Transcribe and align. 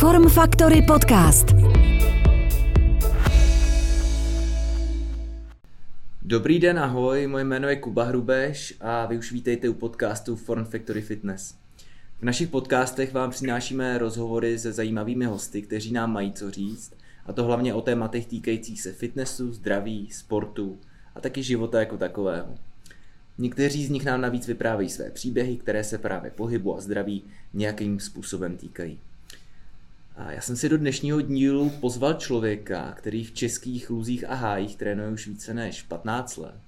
Form 0.00 0.28
Factory 0.28 0.82
Podcast. 0.82 1.46
Dobrý 6.22 6.58
den, 6.58 6.78
ahoj, 6.78 7.26
moje 7.26 7.44
jméno 7.44 7.68
je 7.68 7.76
Kuba 7.76 8.04
Hrubeš 8.04 8.74
a 8.80 9.06
vy 9.06 9.18
už 9.18 9.32
vítejte 9.32 9.68
u 9.68 9.74
podcastu 9.74 10.36
Form 10.36 10.64
Factory 10.64 11.02
Fitness. 11.02 11.54
V 12.20 12.22
našich 12.22 12.48
podcastech 12.48 13.12
vám 13.12 13.30
přinášíme 13.30 13.98
rozhovory 13.98 14.58
se 14.58 14.72
zajímavými 14.72 15.24
hosty, 15.24 15.62
kteří 15.62 15.92
nám 15.92 16.12
mají 16.12 16.32
co 16.32 16.50
říct, 16.50 16.92
a 17.26 17.32
to 17.32 17.44
hlavně 17.44 17.74
o 17.74 17.80
tématech 17.80 18.26
týkajících 18.26 18.82
se 18.82 18.92
fitnessu, 18.92 19.52
zdraví, 19.52 20.08
sportu 20.12 20.78
a 21.14 21.20
taky 21.20 21.42
života 21.42 21.80
jako 21.80 21.96
takového. 21.96 22.54
Někteří 23.38 23.86
z 23.86 23.90
nich 23.90 24.04
nám 24.04 24.20
navíc 24.20 24.46
vyprávějí 24.46 24.90
své 24.90 25.10
příběhy, 25.10 25.56
které 25.56 25.84
se 25.84 25.98
právě 25.98 26.30
pohybu 26.30 26.76
a 26.76 26.80
zdraví 26.80 27.24
nějakým 27.54 28.00
způsobem 28.00 28.56
týkají. 28.56 28.98
Já 30.28 30.40
jsem 30.40 30.56
si 30.56 30.68
do 30.68 30.78
dnešního 30.78 31.20
dílu 31.20 31.70
pozval 31.70 32.14
člověka, 32.14 32.92
který 32.92 33.24
v 33.24 33.32
českých 33.32 33.90
luzích 33.90 34.28
a 34.28 34.34
hájích 34.34 34.76
trénuje 34.76 35.10
už 35.10 35.26
více 35.26 35.54
než 35.54 35.82
15 35.82 36.36
let. 36.36 36.60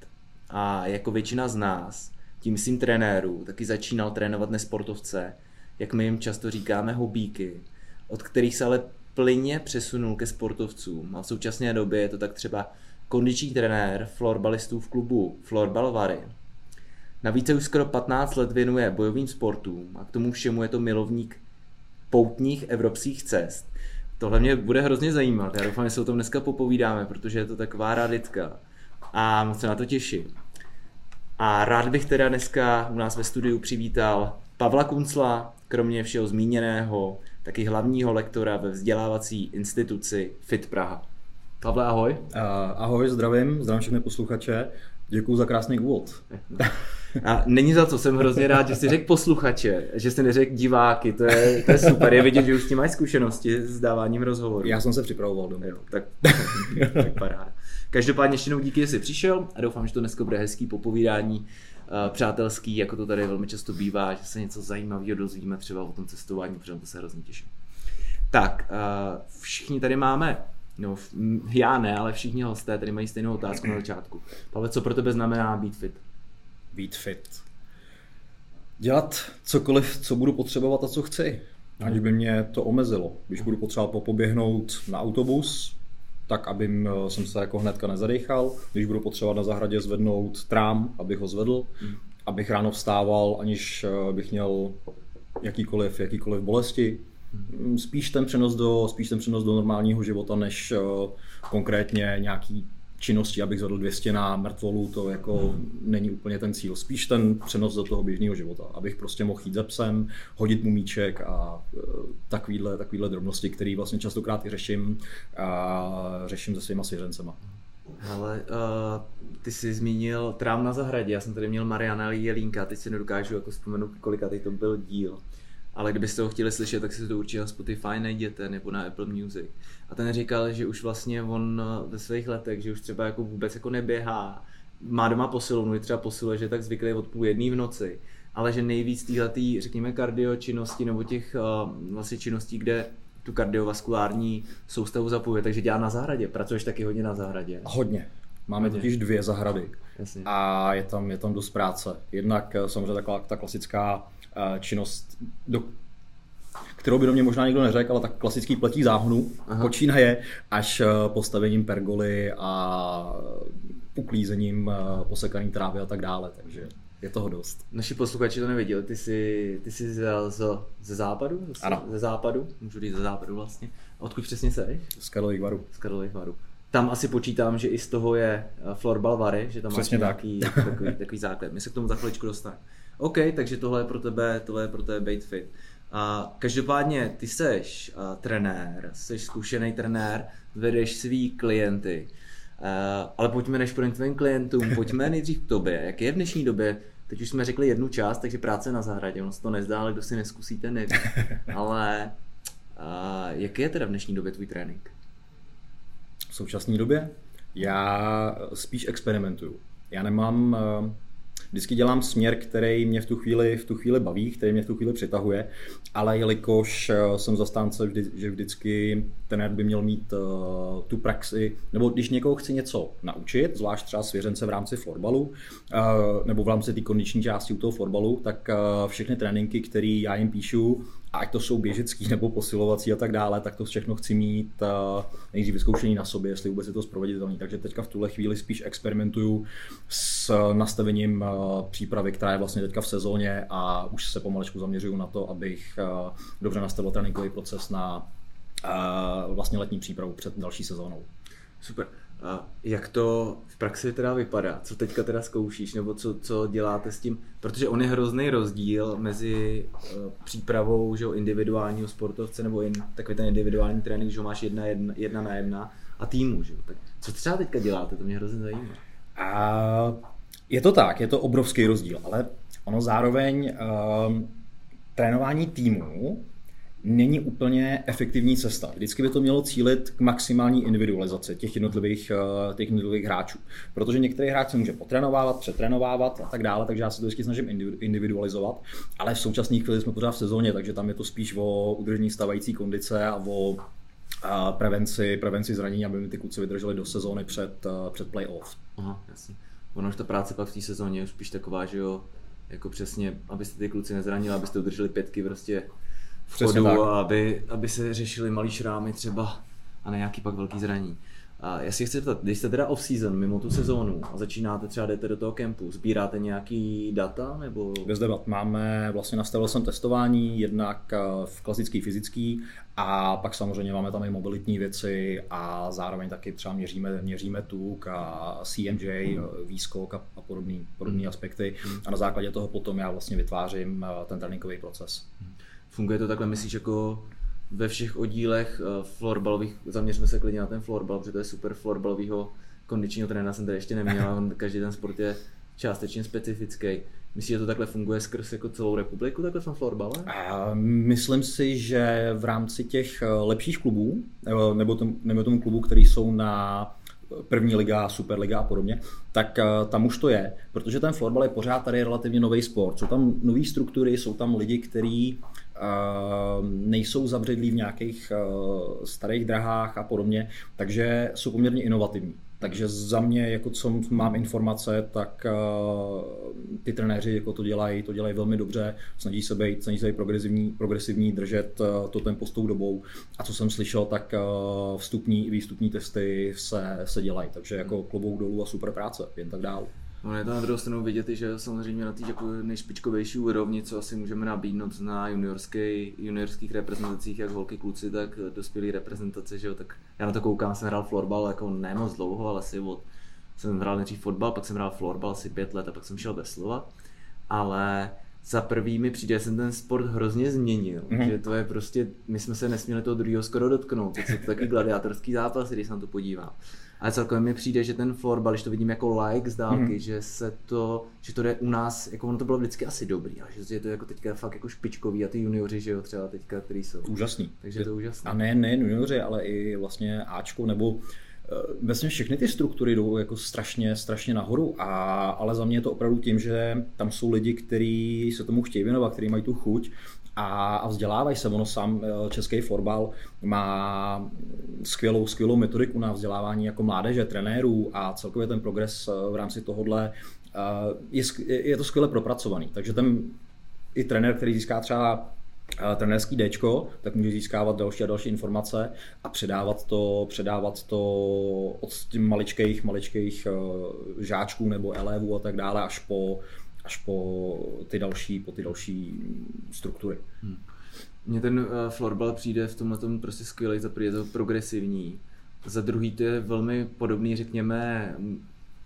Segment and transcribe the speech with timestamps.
[0.50, 5.34] A jako většina z nás, tím myslím trenérů, taky začínal trénovat nesportovce,
[5.78, 7.60] jak my jim často říkáme hobíky,
[8.08, 8.82] od kterých se ale
[9.14, 11.16] plyně přesunul ke sportovcům.
[11.16, 12.72] A v současné době je to tak třeba
[13.08, 16.20] kondiční trenér florbalistů v klubu Florbal Vary.
[17.22, 21.41] Navíc už skoro 15 let věnuje bojovým sportům a k tomu všemu je to milovník
[22.12, 23.72] poutních evropských cest.
[24.18, 25.56] Tohle mě bude hrozně zajímat.
[25.56, 28.56] Já doufám, že se o tom dneska popovídáme, protože je to taková raditka.
[29.12, 30.24] A moc se na to těším.
[31.38, 37.18] A rád bych teda dneska u nás ve studiu přivítal Pavla Kuncla, kromě všeho zmíněného,
[37.42, 41.02] taky hlavního lektora ve vzdělávací instituci FIT Praha.
[41.60, 42.16] Pavle, ahoj.
[42.20, 42.40] Uh,
[42.76, 44.68] ahoj, zdravím, zdravím všechny posluchače.
[45.08, 46.22] Děkuji za krásný úvod.
[47.24, 51.12] A není za to, jsem hrozně rád, že jsi řekl posluchače, že jsi neřekl diváky,
[51.12, 54.22] to je, to je super, je vidět, že už s tím máš zkušenosti s dáváním
[54.22, 54.68] rozhovoru.
[54.68, 55.66] Já jsem se připravoval doma.
[55.66, 56.04] Jo, tak,
[56.92, 57.52] tak paráda.
[57.90, 61.38] Každopádně ještě jednou díky, že jsi přišel a doufám, že to dneska bude hezký popovídání,
[61.38, 61.46] uh,
[62.12, 66.06] přátelský, jako to tady velmi často bývá, že se něco zajímavého dozvíme třeba o tom
[66.06, 67.48] cestování, protože to se hrozně těším.
[68.30, 70.36] Tak, uh, všichni tady máme
[70.78, 70.96] No,
[71.50, 74.22] já ne, ale všichni hosté tady mají stejnou otázku na začátku.
[74.50, 75.94] Pavel, co pro tebe znamená být fit?
[76.74, 77.40] Být fit.
[78.78, 81.40] Dělat cokoliv, co budu potřebovat a co chci.
[81.80, 83.12] Aniž by mě to omezilo.
[83.28, 85.76] Když budu potřebovat popoběhnout na autobus,
[86.26, 88.52] tak abym eh, jsem se jako hnedka nezadechal.
[88.72, 91.64] Když budu potřebovat na zahradě zvednout trám, abych ho zvedl.
[91.80, 91.94] Hmm.
[92.26, 94.72] Abych ráno vstával, aniž eh, bych měl
[95.42, 96.98] jakýkoliv, jakýkoliv bolesti.
[97.32, 101.10] Mm, spíš ten přenos do, spíš ten přenos do normálního života, než uh,
[101.50, 102.66] konkrétně nějaký
[103.02, 105.80] činnosti, abych zvedl 200 na mrtvolu, to jako hmm.
[105.82, 106.76] není úplně ten cíl.
[106.76, 110.70] Spíš ten přenos do toho běžného života, abych prostě mohl jít ze psem, hodit mu
[110.70, 111.82] míček a uh,
[112.28, 114.98] takovýhle, takovýhle drobnosti, které vlastně častokrát i řeším
[115.36, 117.36] a řeším se svýma svěřencema.
[118.10, 122.78] Ale uh, ty jsi zmínil Trám na zahradě, já jsem tady měl Mariana Jelínka, teď
[122.78, 125.18] si nedokážu jako vzpomenout, kolika to byl díl
[125.74, 129.06] ale kdybyste ho chtěli slyšet, tak si to určitě na Spotify najděte nebo na Apple
[129.06, 129.46] Music.
[129.88, 133.24] A ten říkal, že už vlastně on eh, ve svých letech, že už třeba jako
[133.24, 134.44] vůbec jako neběhá,
[134.80, 138.00] má doma posilovnu, je třeba posiluje, že je tak zvyklý od půl jedný v noci,
[138.34, 142.86] ale že nejvíc týhletý, řekněme, kardio činnosti nebo těch uh, vlastně činností, kde
[143.22, 146.28] tu kardiovaskulární soustavu zapojuje, takže dělá na zahradě.
[146.28, 147.60] Pracuješ taky hodně na zahradě?
[147.64, 148.08] Hodně.
[148.48, 148.80] Máme hodně.
[148.80, 149.70] totiž dvě zahrady.
[149.98, 150.22] Jasně.
[150.24, 151.96] A je tam, je tam dost práce.
[152.12, 154.11] Jednak eh, samozřejmě taková ta klasická
[154.60, 155.62] činnost, do,
[156.76, 159.62] kterou by do mě možná nikdo neřekl, ale tak klasický pletí záhonu Aha.
[159.62, 163.16] počínaje až eh, postavením pergoly a
[163.94, 166.68] uklízením eh, posekaný trávy a tak dále, takže
[167.02, 167.66] je toho dost.
[167.72, 170.10] Naši posluchači to neviděli, ty jsi, ty jsi ze,
[170.82, 171.46] ze západu?
[171.62, 171.84] Ano.
[171.90, 173.68] Ze západu, můžu říct ze západu vlastně.
[174.00, 174.80] A odkud přesně seš?
[174.98, 175.64] Z Karlových varů.
[175.72, 176.36] Z Karlových varů.
[176.70, 180.40] Tam asi počítám, že i z toho je florbal vary, že tam Přesně máš nějaký
[180.40, 181.52] takový, takový základ.
[181.52, 182.60] My se k tomu za chviličku dostaneme.
[182.98, 185.46] OK, takže tohle je pro tebe, tohle je pro tebe bait fit.
[185.92, 192.08] A každopádně ty seš uh, trenér, seš zkušený trenér, vedeš svý klienty.
[192.60, 192.66] Uh,
[193.18, 195.82] ale pojďme než pro tvým klientům, pojďme nejdřív k tobě.
[195.84, 196.76] Jak je v dnešní době,
[197.06, 199.92] teď už jsme řekli jednu část, takže práce na zahradě, ono se to nezdá, ale
[199.92, 200.92] kdo si neskusíte, neví.
[201.54, 202.12] Ale
[202.78, 204.90] uh, jak je teda v dnešní době tvůj trénink?
[206.28, 207.10] V současné době?
[207.54, 209.60] Já spíš experimentuju.
[209.90, 210.92] Já nemám uh
[211.52, 214.66] vždycky dělám směr, který mě v tu chvíli, v tu chvíli baví, který mě v
[214.66, 215.48] tu chvíli přitahuje,
[215.94, 221.56] ale jelikož eh, jsem zastánce, vždy, že vždycky ten by měl mít uh, tu praxi,
[221.72, 226.48] nebo když někoho chci něco naučit, zvlášť třeba svěřence v rámci florbalu, uh, nebo v
[226.48, 230.84] rámci té kondiční části u toho florbalu, tak uh, všechny tréninky, které já jim píšu,
[231.12, 235.04] ať to jsou běžecký nebo posilovací a tak dále, tak to všechno chci mít uh,
[235.32, 237.36] nejdřív vyzkoušení na sobě, jestli vůbec je to zproveditelné.
[237.36, 239.46] Takže teďka v tuhle chvíli spíš experimentuju
[239.88, 244.96] s nastavením uh, přípravy, která je vlastně teďka v sezóně a už se pomalečku zaměřuju
[244.96, 246.10] na to, abych uh,
[246.42, 248.12] dobře nastavil tréninkový proces na
[249.28, 251.02] vlastně letní přípravu před další sezónou.
[251.60, 251.86] Super.
[252.22, 254.60] A jak to v praxi teda vypadá?
[254.62, 257.18] Co teďka teda zkoušíš, nebo co, co děláte s tím?
[257.40, 263.26] Protože on je hrozný rozdíl mezi uh, přípravou že, individuálního sportovce nebo jen takový ten
[263.26, 266.42] individuální trénink, že máš jedna, jedna, jedna na jedna a týmu.
[266.42, 266.54] Že?
[266.64, 267.96] Tak co třeba teďka děláte?
[267.96, 268.74] To mě hrozně zajímá.
[269.16, 269.94] A
[270.48, 272.26] je to tak, je to obrovský rozdíl, ale
[272.64, 274.22] ono zároveň uh,
[274.94, 276.24] trénování týmu
[276.84, 278.72] není úplně efektivní cesta.
[278.76, 283.38] Vždycky by to mělo cílit k maximální individualizaci těch jednotlivých, eh, těch jednotlivých hráčů.
[283.74, 287.24] Protože některý hráč se může potrénovávat, přetrénovávat a tak dále, takže já se to vždycky
[287.24, 287.48] snažím
[287.80, 288.62] individualizovat.
[288.98, 292.10] Ale v současné chvíli jsme pořád v sezóně, takže tam je to spíš o udržení
[292.10, 293.56] stavající kondice a o
[294.22, 298.56] a prevenci, prevenci zranění, aby ty kluci vydrželi do sezóny před, eh, před playoff.
[298.76, 299.34] Aha, jasně.
[299.74, 302.04] Ono už ta práce pak v té sezóně je spíš taková, že jo,
[302.50, 305.91] jako přesně, abyste ty kluci nezranili, abyste udrželi pětky prostě v
[306.28, 309.40] chodu, aby, aby se řešili malý šrámy třeba
[309.84, 310.98] a ne nějaký pak velký zraní.
[311.42, 314.86] A já si chci zeptat, když jste teda off-season, mimo tu sezónu a začínáte třeba,
[314.86, 317.36] jdete do toho kempu, sbíráte nějaký data?
[317.40, 317.72] Nebo...
[317.86, 318.26] Bez debat.
[318.26, 322.42] Máme, vlastně nastavil jsem testování, jednak eh, v klasický fyzický
[322.76, 327.86] a pak samozřejmě máme tam i mobilitní věci a zároveň taky třeba měříme, měříme tuk
[327.86, 329.26] a CMJ, hmm.
[329.46, 331.08] výskok a, a podobné podobný hmm.
[331.08, 331.54] aspekty.
[331.64, 331.80] Hmm.
[331.86, 335.06] A na základě toho potom já vlastně vytvářím eh, ten tréninkový proces.
[335.20, 335.31] Hmm.
[335.72, 337.04] Funguje to takhle, myslíš, jako
[337.50, 341.54] ve všech oddílech uh, florbalových, zaměřme se klidně na ten florbal, protože to je super
[341.54, 342.32] florbalového
[342.66, 345.16] kondičního trenéra jsem tady ještě neměl, on, každý ten sport je
[345.56, 346.80] částečně specifický.
[347.14, 349.92] Myslíš, že to takhle funguje skrz jako celou republiku, takhle v florbale?
[350.54, 355.60] Myslím si, že v rámci těch eh, lepších klubů, eh, nebo, tom, nebo tomu klubu,
[355.60, 356.74] který jsou na
[357.28, 358.80] první liga, superliga a podobně,
[359.12, 359.38] tak
[359.68, 362.78] tam už to je, protože ten florbal je pořád tady relativně nový sport.
[362.78, 365.18] Jsou tam nové struktury, jsou tam lidi, kteří
[366.42, 368.12] nejsou zabředlí v nějakých
[368.84, 372.14] starých drahách a podobně, takže jsou poměrně inovativní.
[372.38, 375.26] Takže za mě, jako co mám informace, tak
[376.62, 379.96] ty trenéři jako to dělají, to dělají velmi dobře, snaží se být, snaží se být
[379.96, 381.60] progresivní, progresivní, držet
[381.90, 382.82] to tempo s tou dobou.
[383.18, 384.14] A co jsem slyšel, tak
[384.76, 389.30] vstupní i výstupní testy se, se dělají, takže jako klobouk dolů a super práce, jen
[389.30, 389.66] tak dál.
[390.04, 393.78] No je to na druhou stranu vidět, že samozřejmě na té jako nejšpičkovější úrovni, co
[393.78, 399.54] asi můžeme nabídnout na juniorský, juniorských reprezentacích, jak holky, kluci, tak dospělí reprezentace, že jo,
[399.54, 402.82] tak já na to koukám, jsem hrál florbal jako ne moc dlouho, ale asi od,
[403.36, 406.16] jsem hrál nejdřív fotbal, pak jsem hrál florbal asi pět let a pak jsem šel
[406.22, 406.68] slova.
[407.30, 407.90] ale
[408.24, 411.10] za prvý mi přijde, že jsem ten sport hrozně změnil, mm-hmm.
[411.10, 414.46] že to je prostě, my jsme se nesměli toho druhého skoro dotknout, to jsou taky
[414.46, 416.32] gladiátorský zápas, když se na to podívám.
[416.82, 419.78] Ale celkově mi přijde, že ten florbal, když to vidím jako like z dálky, mm-hmm.
[419.78, 423.20] že se to, že to jde u nás, jako ono to bylo vždycky asi dobrý,
[423.20, 426.08] ale že je to jako teďka fakt jako špičkový a ty junioři, že jo, třeba
[426.08, 426.80] teďka, který jsou.
[426.80, 427.30] Úžasný.
[427.42, 428.10] Takže je to úžasný.
[428.10, 430.78] A ne, ne junioři, ale i vlastně Ačko nebo
[431.62, 435.72] Vlastně všechny ty struktury jdou jako strašně, strašně nahoru, a, ale za mě je to
[435.72, 439.70] opravdu tím, že tam jsou lidi, kteří se tomu chtějí věnovat, kteří mají tu chuť
[440.16, 441.28] a, a vzdělávají se.
[441.28, 442.90] Ono sám eh, český florbal
[443.22, 444.10] má
[444.62, 449.40] skvělou, skvělou metodiku na vzdělávání jako mládeže, trenérů a celkově ten progres eh, v rámci
[449.40, 449.92] tohohle
[450.90, 451.04] je,
[451.48, 452.48] je to skvěle propracovaný.
[452.54, 452.98] Takže ten
[453.74, 455.12] i trenér, který získá třeba
[455.76, 456.30] trenérský D,
[456.82, 458.72] tak může získávat další a další informace
[459.04, 460.78] a předávat to, předávat to
[461.60, 466.20] od maličkých, maličkých eh, žáčků nebo elevů a tak dále až po,
[466.64, 467.38] až po
[467.68, 469.00] ty další, po ty další
[469.50, 469.98] struktury.
[470.22, 470.36] Hmm.
[471.06, 474.98] Mně ten uh, florbal přijde v tomhle tom prostě skvělý, za je to progresivní,
[475.44, 477.94] za druhý to je velmi podobný, řekněme,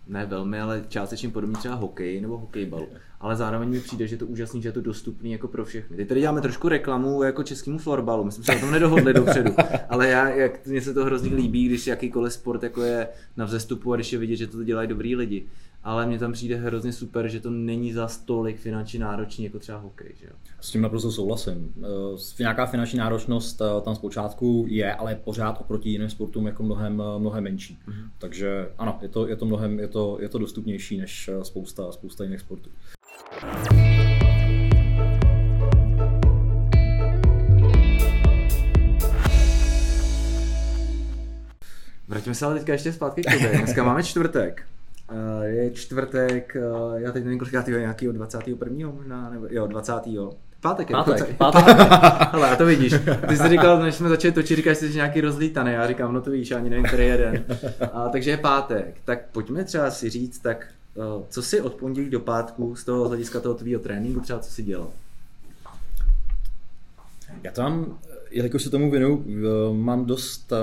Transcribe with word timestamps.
ne 0.07 0.25
velmi, 0.25 0.61
ale 0.61 0.85
částečně 0.89 1.29
podobný 1.29 1.55
třeba 1.55 1.75
hokej 1.75 2.21
nebo 2.21 2.37
hokejbalu. 2.37 2.87
Ale 3.19 3.35
zároveň 3.35 3.69
mi 3.69 3.79
přijde, 3.79 4.07
že 4.07 4.13
je 4.13 4.19
to 4.19 4.25
úžasný, 4.25 4.61
že 4.61 4.69
je 4.69 4.73
to 4.73 4.81
dostupný 4.81 5.31
jako 5.31 5.47
pro 5.47 5.65
všechny. 5.65 5.97
Teď 5.97 6.07
tady 6.07 6.19
děláme 6.19 6.41
trošku 6.41 6.69
reklamu 6.69 7.23
jako 7.23 7.43
českému 7.43 7.77
florbalu, 7.77 8.23
my 8.23 8.31
jsme 8.31 8.43
se 8.43 8.55
o 8.55 8.59
tom 8.59 8.71
nedohodli 8.71 9.13
dopředu, 9.13 9.55
ale 9.89 10.07
já, 10.07 10.29
jak 10.29 10.67
mně 10.67 10.81
se 10.81 10.93
to 10.93 11.05
hrozně 11.05 11.35
líbí, 11.35 11.65
když 11.65 11.87
jakýkoliv 11.87 12.33
sport 12.33 12.63
jako 12.63 12.83
je 12.83 13.07
na 13.37 13.45
vzestupu 13.45 13.93
a 13.93 13.95
když 13.95 14.13
je 14.13 14.19
vidět, 14.19 14.35
že 14.35 14.47
to 14.47 14.63
dělají 14.63 14.87
dobrý 14.87 15.15
lidi 15.15 15.45
ale 15.87 16.05
mně 16.05 16.19
tam 16.19 16.31
přijde 16.31 16.55
hrozně 16.55 16.93
super, 16.93 17.27
že 17.27 17.39
to 17.39 17.49
není 17.49 17.93
za 17.93 18.07
stolik 18.07 18.59
finančně 18.59 18.99
náročný 18.99 19.45
jako 19.45 19.59
třeba 19.59 19.77
hokej. 19.77 20.15
Že 20.19 20.25
jo? 20.25 20.31
S 20.61 20.71
tím 20.71 20.81
naprosto 20.81 21.11
souhlasím. 21.11 21.73
Eh, 21.77 22.17
nějaká 22.39 22.65
finanční 22.65 22.99
náročnost 22.99 23.61
eh, 23.61 23.81
tam 23.81 23.95
zpočátku 23.95 24.65
je, 24.69 24.95
ale 24.95 25.15
pořád 25.15 25.61
oproti 25.61 25.89
jiným 25.89 26.09
sportům 26.09 26.47
jako 26.47 26.63
mnohem, 26.63 27.03
eh, 27.15 27.19
mnohem 27.19 27.43
menší. 27.43 27.79
Mm-hmm. 27.87 28.09
Takže 28.17 28.69
ano, 28.77 28.99
je 29.01 29.09
to, 29.09 29.27
je 29.27 29.35
to 29.35 29.45
mnohem, 29.45 29.79
je 29.79 29.87
to, 29.87 30.17
je 30.21 30.29
to 30.29 30.37
dostupnější 30.37 30.97
než 30.97 31.29
spousta, 31.43 31.91
spousta 31.91 32.23
jiných 32.23 32.39
sportů. 32.39 32.69
Vrátíme 42.07 42.35
se 42.35 42.45
ale 42.45 42.55
teďka 42.55 42.73
ještě 42.73 42.93
zpátky 42.93 43.21
k 43.21 43.31
tobě. 43.33 43.57
Dneska 43.57 43.83
máme 43.83 44.03
čtvrtek. 44.03 44.76
Uh, 45.11 45.43
je 45.43 45.71
čtvrtek, 45.71 46.57
uh, 46.59 47.01
já 47.01 47.11
teď 47.11 47.23
nevím, 47.23 47.39
kolik 47.39 47.67
je 47.67 47.79
nějakého 47.79 48.13
21. 48.13 48.91
možná, 48.91 49.29
nebo 49.29 49.47
jo, 49.49 49.67
20. 49.67 49.93
Pátek 50.61 50.89
je 50.89 50.95
pátek, 50.95 51.37
pátek. 51.37 51.63
Ale 52.33 52.55
to 52.55 52.65
vidíš. 52.65 52.93
Ty 53.27 53.37
jsi 53.37 53.49
říkal, 53.49 53.81
než 53.81 53.95
jsme 53.95 54.09
začali 54.09 54.31
točit, 54.31 54.55
říkáš, 54.55 54.79
že 54.79 54.87
jsi 54.87 54.95
nějaký 54.95 55.21
rozlítaný. 55.21 55.71
Já 55.71 55.87
říkám, 55.87 56.13
no 56.13 56.21
to 56.21 56.31
víš, 56.31 56.51
ani 56.51 56.69
nevím, 56.69 56.85
který 56.85 57.05
jeden. 57.05 57.45
A, 57.93 58.09
takže 58.09 58.31
je 58.31 58.37
pátek. 58.37 58.95
Tak 59.05 59.19
pojďme 59.31 59.63
třeba 59.63 59.91
si 59.91 60.09
říct, 60.09 60.39
tak 60.39 60.67
uh, 60.95 61.23
co 61.29 61.41
si 61.41 61.61
od 61.61 61.73
pondělí 61.73 62.09
do 62.09 62.19
pátku 62.19 62.75
z 62.75 62.83
toho 62.83 63.07
hlediska 63.07 63.39
toho 63.39 63.55
tvýho 63.55 63.79
tréninku 63.79 64.19
třeba 64.19 64.39
co 64.39 64.51
si 64.51 64.63
dělal? 64.63 64.87
Já 67.43 67.51
tam, 67.51 67.97
jelikož 68.31 68.63
se 68.63 68.69
tomu 68.69 68.91
věnu, 68.91 69.25
mám 69.73 70.05
dost 70.05 70.53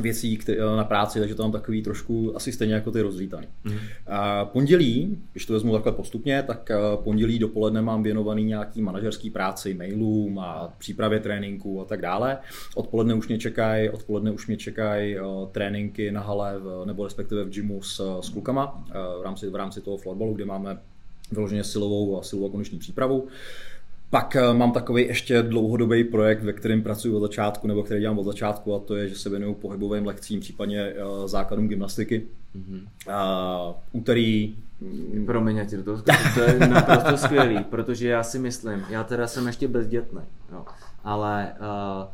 věcí 0.00 0.38
na 0.76 0.84
práci, 0.84 1.18
takže 1.18 1.34
to 1.34 1.42
mám 1.42 1.52
takový 1.52 1.82
trošku 1.82 2.36
asi 2.36 2.52
stejně 2.52 2.74
jako 2.74 2.90
ty 2.90 3.00
rozlítaný. 3.00 3.46
Mm. 3.64 3.78
A 4.06 4.44
pondělí, 4.44 5.18
když 5.32 5.46
to 5.46 5.52
vezmu 5.52 5.72
takhle 5.72 5.92
postupně, 5.92 6.42
tak 6.42 6.70
pondělí 6.96 7.38
dopoledne 7.38 7.82
mám 7.82 8.02
věnovaný 8.02 8.44
nějaký 8.44 8.82
manažerský 8.82 9.30
práci, 9.30 9.74
mailům 9.74 10.38
a 10.38 10.72
přípravě 10.78 11.20
tréninku 11.20 11.80
a 11.80 11.84
tak 11.84 12.00
dále. 12.00 12.38
Odpoledne 12.74 13.14
už 13.14 13.28
mě 13.28 13.38
čekají, 13.38 13.90
odpoledne 13.90 14.30
už 14.30 14.46
mě 14.46 14.56
čekají 14.56 15.16
tréninky 15.52 16.12
na 16.12 16.20
hale 16.20 16.54
nebo 16.84 17.04
respektive 17.04 17.44
v 17.44 17.50
gymu 17.50 17.82
s, 17.82 18.20
s 18.20 18.28
klukama 18.28 18.84
v 19.20 19.22
rámci, 19.22 19.48
v 19.50 19.54
rámci 19.54 19.80
toho 19.80 19.96
florbalu, 19.96 20.34
kde 20.34 20.44
máme 20.44 20.78
vyloženě 21.32 21.64
silovou 21.64 22.18
a 22.18 22.22
silovou 22.22 22.50
kondiční 22.50 22.78
přípravu. 22.78 23.28
Pak 24.14 24.36
eh, 24.36 24.54
mám 24.54 24.72
takový 24.72 25.06
ještě 25.06 25.42
dlouhodobý 25.42 26.04
projekt, 26.04 26.42
ve 26.42 26.52
kterém 26.52 26.82
pracuji 26.82 27.16
od 27.16 27.20
začátku, 27.20 27.66
nebo 27.66 27.82
který 27.82 28.00
dělám 28.00 28.18
od 28.18 28.24
začátku, 28.24 28.74
a 28.74 28.78
to 28.78 28.96
je, 28.96 29.08
že 29.08 29.16
se 29.16 29.30
věnuju 29.30 29.54
pohybovým 29.54 30.06
lekcím, 30.06 30.40
případně 30.40 30.80
eh, 30.80 31.28
základům 31.28 31.68
gymnastiky. 31.68 32.22
Mm-hmm. 32.56 33.12
A, 33.12 33.74
úterý 33.92 34.56
mm, 34.80 35.26
Promiň, 35.26 35.56
já 35.56 35.64
ti 35.64 35.76
do 35.76 35.82
toho 35.82 36.02
to 36.34 36.40
je 36.40 36.58
naprosto 36.58 37.16
skvělý, 37.16 37.64
protože 37.64 38.08
já 38.08 38.22
si 38.22 38.38
myslím, 38.38 38.84
já 38.90 39.04
teda 39.04 39.26
jsem 39.26 39.46
ještě 39.46 39.68
bezdětný, 39.68 40.20
jo, 40.52 40.64
ale 41.04 41.52
uh, 41.60 42.08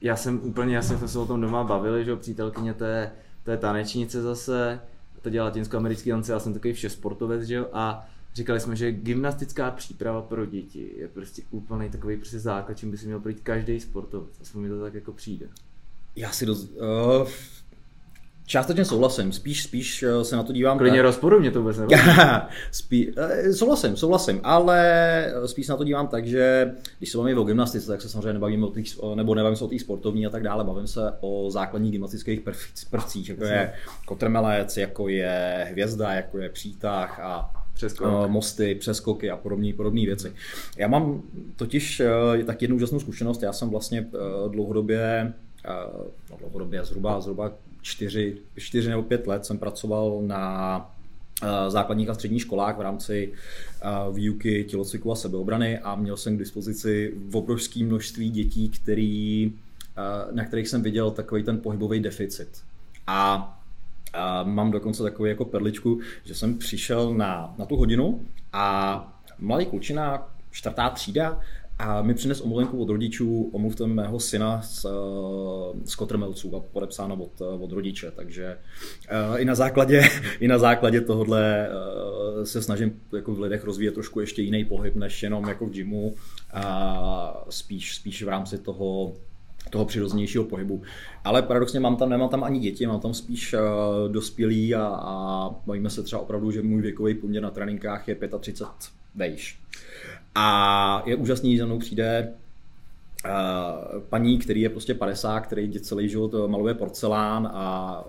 já 0.00 0.16
jsem 0.16 0.40
úplně, 0.42 0.76
jasně 0.76 0.96
jsme 0.96 1.08
se 1.08 1.18
o 1.18 1.26
tom 1.26 1.40
doma 1.40 1.64
bavili, 1.64 2.04
že 2.04 2.16
přítelkyně 2.16 2.74
to 2.74 2.84
je, 2.84 3.10
to 3.44 3.50
je 3.50 3.56
tanečnice 3.56 4.22
zase, 4.22 4.80
to 5.22 5.30
dělá 5.30 5.46
latinsko-americký 5.46 6.10
tance, 6.10 6.32
já 6.32 6.38
jsem 6.38 6.52
takový 6.54 6.74
vše 6.74 6.90
sportovec, 6.90 7.42
že 7.42 7.54
jo, 7.54 7.66
a 7.72 8.06
říkali 8.34 8.60
jsme, 8.60 8.76
že 8.76 8.92
gymnastická 8.92 9.70
příprava 9.70 10.22
pro 10.22 10.46
děti 10.46 10.92
je 10.96 11.08
prostě 11.08 11.42
úplný 11.50 11.90
takový 11.90 12.16
prostě 12.16 12.38
základ, 12.38 12.78
čím 12.78 12.90
by 12.90 12.98
si 12.98 13.06
měl 13.06 13.20
projít 13.20 13.40
každý 13.40 13.80
sportovec. 13.80 14.40
Aspoň 14.40 14.62
mi 14.62 14.68
to 14.68 14.80
tak 14.80 14.94
jako 14.94 15.12
přijde. 15.12 15.46
Já 16.16 16.30
si 16.30 16.46
dost, 16.46 16.70
uh, 16.70 17.28
Částečně 18.46 18.84
souhlasím, 18.84 19.32
spíš, 19.32 19.62
spíš 19.62 20.02
eh, 20.02 20.24
se 20.24 20.36
na 20.36 20.42
to 20.42 20.52
dívám. 20.52 20.78
Klidně 20.78 20.98
tak... 20.98 21.04
rozporu 21.04 21.40
mě 21.40 21.50
to 21.50 21.60
vůbec 21.62 21.80
Spí... 22.70 23.12
Eh, 23.16 23.52
souhlasím, 23.52 23.96
souhlasím, 23.96 24.40
ale 24.42 25.34
spíš 25.46 25.66
se 25.66 25.72
na 25.72 25.76
to 25.76 25.84
dívám 25.84 26.08
tak, 26.08 26.26
že 26.26 26.72
když 26.98 27.10
se 27.10 27.18
bavíme 27.18 27.40
o 27.40 27.44
gymnastice, 27.44 27.86
tak 27.86 28.02
se 28.02 28.08
samozřejmě 28.08 28.32
nebavím 28.32 28.64
o 28.64 28.68
tých, 28.68 28.98
nebo 29.14 29.34
nebavím 29.34 29.56
se 29.56 29.64
o 29.64 29.68
té 29.68 29.78
sportovní 29.78 30.26
a 30.26 30.30
tak 30.30 30.42
dále, 30.42 30.64
bavím 30.64 30.86
se 30.86 31.12
o 31.20 31.50
základních 31.50 31.92
gymnastických 31.92 32.40
prvcích, 32.90 33.28
jako 33.28 33.44
je 33.44 33.72
kotrmelec, 34.06 34.76
jako 34.76 35.08
je 35.08 35.66
hvězda, 35.70 36.12
jako 36.12 36.38
je 36.38 36.48
přítah 36.48 37.20
a 37.20 37.63
Přeskok. 37.74 38.06
Uh, 38.06 38.26
mosty, 38.26 38.74
přeskoky 38.74 39.30
a 39.30 39.36
podobné 39.36 39.72
podobné 39.72 40.06
věci. 40.06 40.32
Já 40.76 40.88
mám 40.88 41.22
totiž 41.56 42.00
uh, 42.00 42.42
tak 42.44 42.62
jednu 42.62 42.76
úžasnou 42.76 43.00
zkušenost. 43.00 43.42
Já 43.42 43.52
jsem 43.52 43.70
vlastně 43.70 44.00
uh, 44.00 44.52
dlouhodobě, 44.52 45.32
no 46.30 46.36
dlouhodobě 46.38 46.84
zhruba, 46.84 47.20
zhruba 47.20 47.52
čtyři, 47.82 48.36
čtyři 48.56 48.88
nebo 48.88 49.02
pět 49.02 49.26
let 49.26 49.46
jsem 49.46 49.58
pracoval 49.58 50.22
na 50.26 50.90
základních 51.68 52.08
a 52.08 52.14
středních 52.14 52.42
školách 52.42 52.78
v 52.78 52.80
rámci 52.80 53.32
výuky 54.12 54.64
tělocviku 54.64 55.12
a 55.12 55.16
sebeobrany 55.16 55.78
a 55.78 55.94
měl 55.94 56.16
jsem 56.16 56.36
k 56.36 56.38
dispozici 56.38 57.14
obrovské 57.32 57.84
množství 57.84 58.30
dětí, 58.30 58.68
který, 58.68 59.52
na 60.32 60.44
kterých 60.44 60.68
jsem 60.68 60.82
viděl 60.82 61.10
takový 61.10 61.42
ten 61.42 61.58
pohybový 61.58 62.00
deficit. 62.00 62.48
A 63.06 63.63
a 64.14 64.42
mám 64.42 64.70
dokonce 64.70 65.02
takovou 65.02 65.24
jako 65.24 65.44
perličku, 65.44 66.00
že 66.24 66.34
jsem 66.34 66.58
přišel 66.58 67.14
na, 67.14 67.54
na 67.58 67.66
tu 67.66 67.76
hodinu 67.76 68.20
a 68.52 69.18
mladý 69.38 69.66
klučina, 69.66 70.28
čtvrtá 70.50 70.90
třída, 70.90 71.40
a 71.78 72.02
mi 72.02 72.14
přines 72.14 72.40
omluvenku 72.40 72.82
od 72.82 72.88
rodičů, 72.88 73.50
omluvte 73.52 73.86
mého 73.86 74.20
syna 74.20 74.62
z, 74.62 74.86
z 75.84 75.94
Kotrmelců 75.94 76.56
a 76.56 76.60
podepsáno 76.60 77.14
od, 77.14 77.40
od 77.60 77.72
rodiče, 77.72 78.10
takže 78.10 78.56
uh, 79.30 79.40
i 79.40 79.44
na 79.44 79.54
základě, 79.54 80.02
i 80.40 80.48
na 80.48 80.58
základě 80.58 81.00
tohohle 81.00 81.68
se 82.44 82.62
snažím 82.62 83.00
jako 83.16 83.34
v 83.34 83.40
lidech 83.40 83.64
rozvíjet 83.64 83.94
trošku 83.94 84.20
ještě 84.20 84.42
jiný 84.42 84.64
pohyb, 84.64 84.94
než 84.96 85.22
jenom 85.22 85.48
jako 85.48 85.66
v 85.66 85.70
gymu, 85.70 86.14
a 86.52 87.44
spíš, 87.50 87.94
spíš 87.94 88.22
v 88.22 88.28
rámci 88.28 88.58
toho 88.58 89.12
toho 89.74 89.84
přirozenějšího 89.84 90.44
pohybu. 90.44 90.82
Ale 91.24 91.42
paradoxně 91.42 91.80
mám 91.80 91.96
tam, 91.96 92.08
nemám 92.08 92.28
tam 92.28 92.44
ani 92.44 92.60
děti, 92.60 92.86
mám 92.86 93.00
tam 93.00 93.14
spíš 93.14 93.54
uh, 93.54 93.60
dospělí 94.12 94.74
a, 94.74 94.86
a 94.86 95.50
bavíme 95.66 95.90
se 95.90 96.02
třeba 96.02 96.22
opravdu, 96.22 96.50
že 96.50 96.62
můj 96.62 96.82
věkový 96.82 97.14
poměr 97.14 97.42
na 97.42 97.50
tréninkách 97.50 98.08
je 98.08 98.18
35 98.40 98.68
vejš. 99.14 99.58
A 100.34 101.02
je 101.06 101.16
úžasný, 101.16 101.56
že 101.56 101.62
za 101.62 101.66
mnou 101.66 101.78
přijde 101.78 102.32
Uh, 103.24 104.00
paní, 104.00 104.38
který 104.38 104.60
je 104.60 104.68
prostě 104.68 104.94
50, 104.94 105.40
který 105.40 105.72
celý 105.80 106.08
život 106.08 106.34
maluje 106.46 106.74
porcelán 106.74 107.50
a 107.54 108.04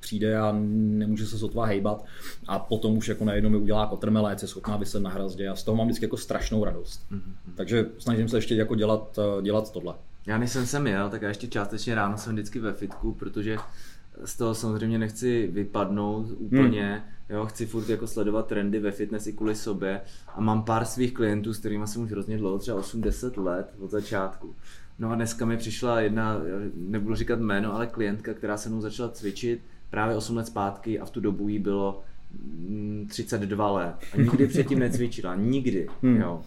přijde 0.00 0.38
a 0.38 0.52
nemůže 0.98 1.26
se 1.26 1.38
sotva 1.38 1.66
hejbat 1.66 2.04
a 2.46 2.58
potom 2.58 2.96
už 2.96 3.08
jako 3.08 3.24
najednou 3.24 3.50
mi 3.50 3.56
udělá 3.56 3.86
kotrmelec, 3.86 4.42
je 4.42 4.48
schopná 4.48 4.76
vyset 4.76 5.02
na 5.02 5.10
hrazdě 5.10 5.48
a 5.48 5.56
z 5.56 5.64
toho 5.64 5.76
mám 5.76 5.86
vždycky 5.86 6.04
jako 6.04 6.16
strašnou 6.16 6.64
radost. 6.64 7.00
Mm-hmm. 7.12 7.54
Takže 7.54 7.86
snažím 7.98 8.28
se 8.28 8.36
ještě 8.36 8.54
jako 8.54 8.74
dělat, 8.74 9.18
dělat 9.42 9.72
tohle. 9.72 9.94
Já 10.26 10.38
než 10.38 10.50
jsem 10.50 10.66
sem 10.66 10.86
jel, 10.86 11.10
tak 11.10 11.22
já 11.22 11.28
ještě 11.28 11.46
částečně 11.46 11.94
ráno 11.94 12.18
jsem 12.18 12.32
vždycky 12.32 12.58
ve 12.58 12.72
fitku, 12.72 13.12
protože 13.12 13.56
z 14.24 14.36
toho 14.36 14.54
samozřejmě 14.54 14.98
nechci 14.98 15.46
vypadnout 15.52 16.26
úplně, 16.38 16.90
hmm. 16.92 17.36
jo, 17.36 17.46
chci 17.46 17.66
furt 17.66 17.88
jako 17.88 18.06
sledovat 18.06 18.46
trendy 18.46 18.78
ve 18.78 18.90
fitness 18.90 19.26
i 19.26 19.32
kvůli 19.32 19.54
sobě 19.54 20.00
a 20.34 20.40
mám 20.40 20.62
pár 20.62 20.84
svých 20.84 21.14
klientů, 21.14 21.54
s 21.54 21.58
kterými 21.58 21.86
jsem 21.86 22.02
už 22.02 22.10
hrozně 22.10 22.38
dlouho, 22.38 22.58
třeba 22.58 22.80
8-10 22.80 23.44
let 23.44 23.74
od 23.80 23.90
začátku. 23.90 24.54
No 24.98 25.10
a 25.10 25.14
dneska 25.14 25.44
mi 25.44 25.56
přišla 25.56 26.00
jedna, 26.00 26.36
nebudu 26.74 27.14
říkat 27.14 27.40
jméno, 27.40 27.74
ale 27.74 27.86
klientka, 27.86 28.34
která 28.34 28.56
se 28.56 28.68
mnou 28.68 28.80
začala 28.80 29.08
cvičit 29.08 29.60
právě 29.90 30.16
8 30.16 30.36
let 30.36 30.46
zpátky 30.46 31.00
a 31.00 31.04
v 31.04 31.10
tu 31.10 31.20
dobu 31.20 31.48
jí 31.48 31.58
bylo 31.58 32.02
32 33.08 33.68
mm, 33.68 33.74
let 33.74 33.94
a 34.12 34.16
nikdy 34.16 34.46
předtím 34.46 34.78
necvičila, 34.78 35.34
nikdy, 35.34 35.88
hmm. 36.02 36.16
jo. 36.16 36.42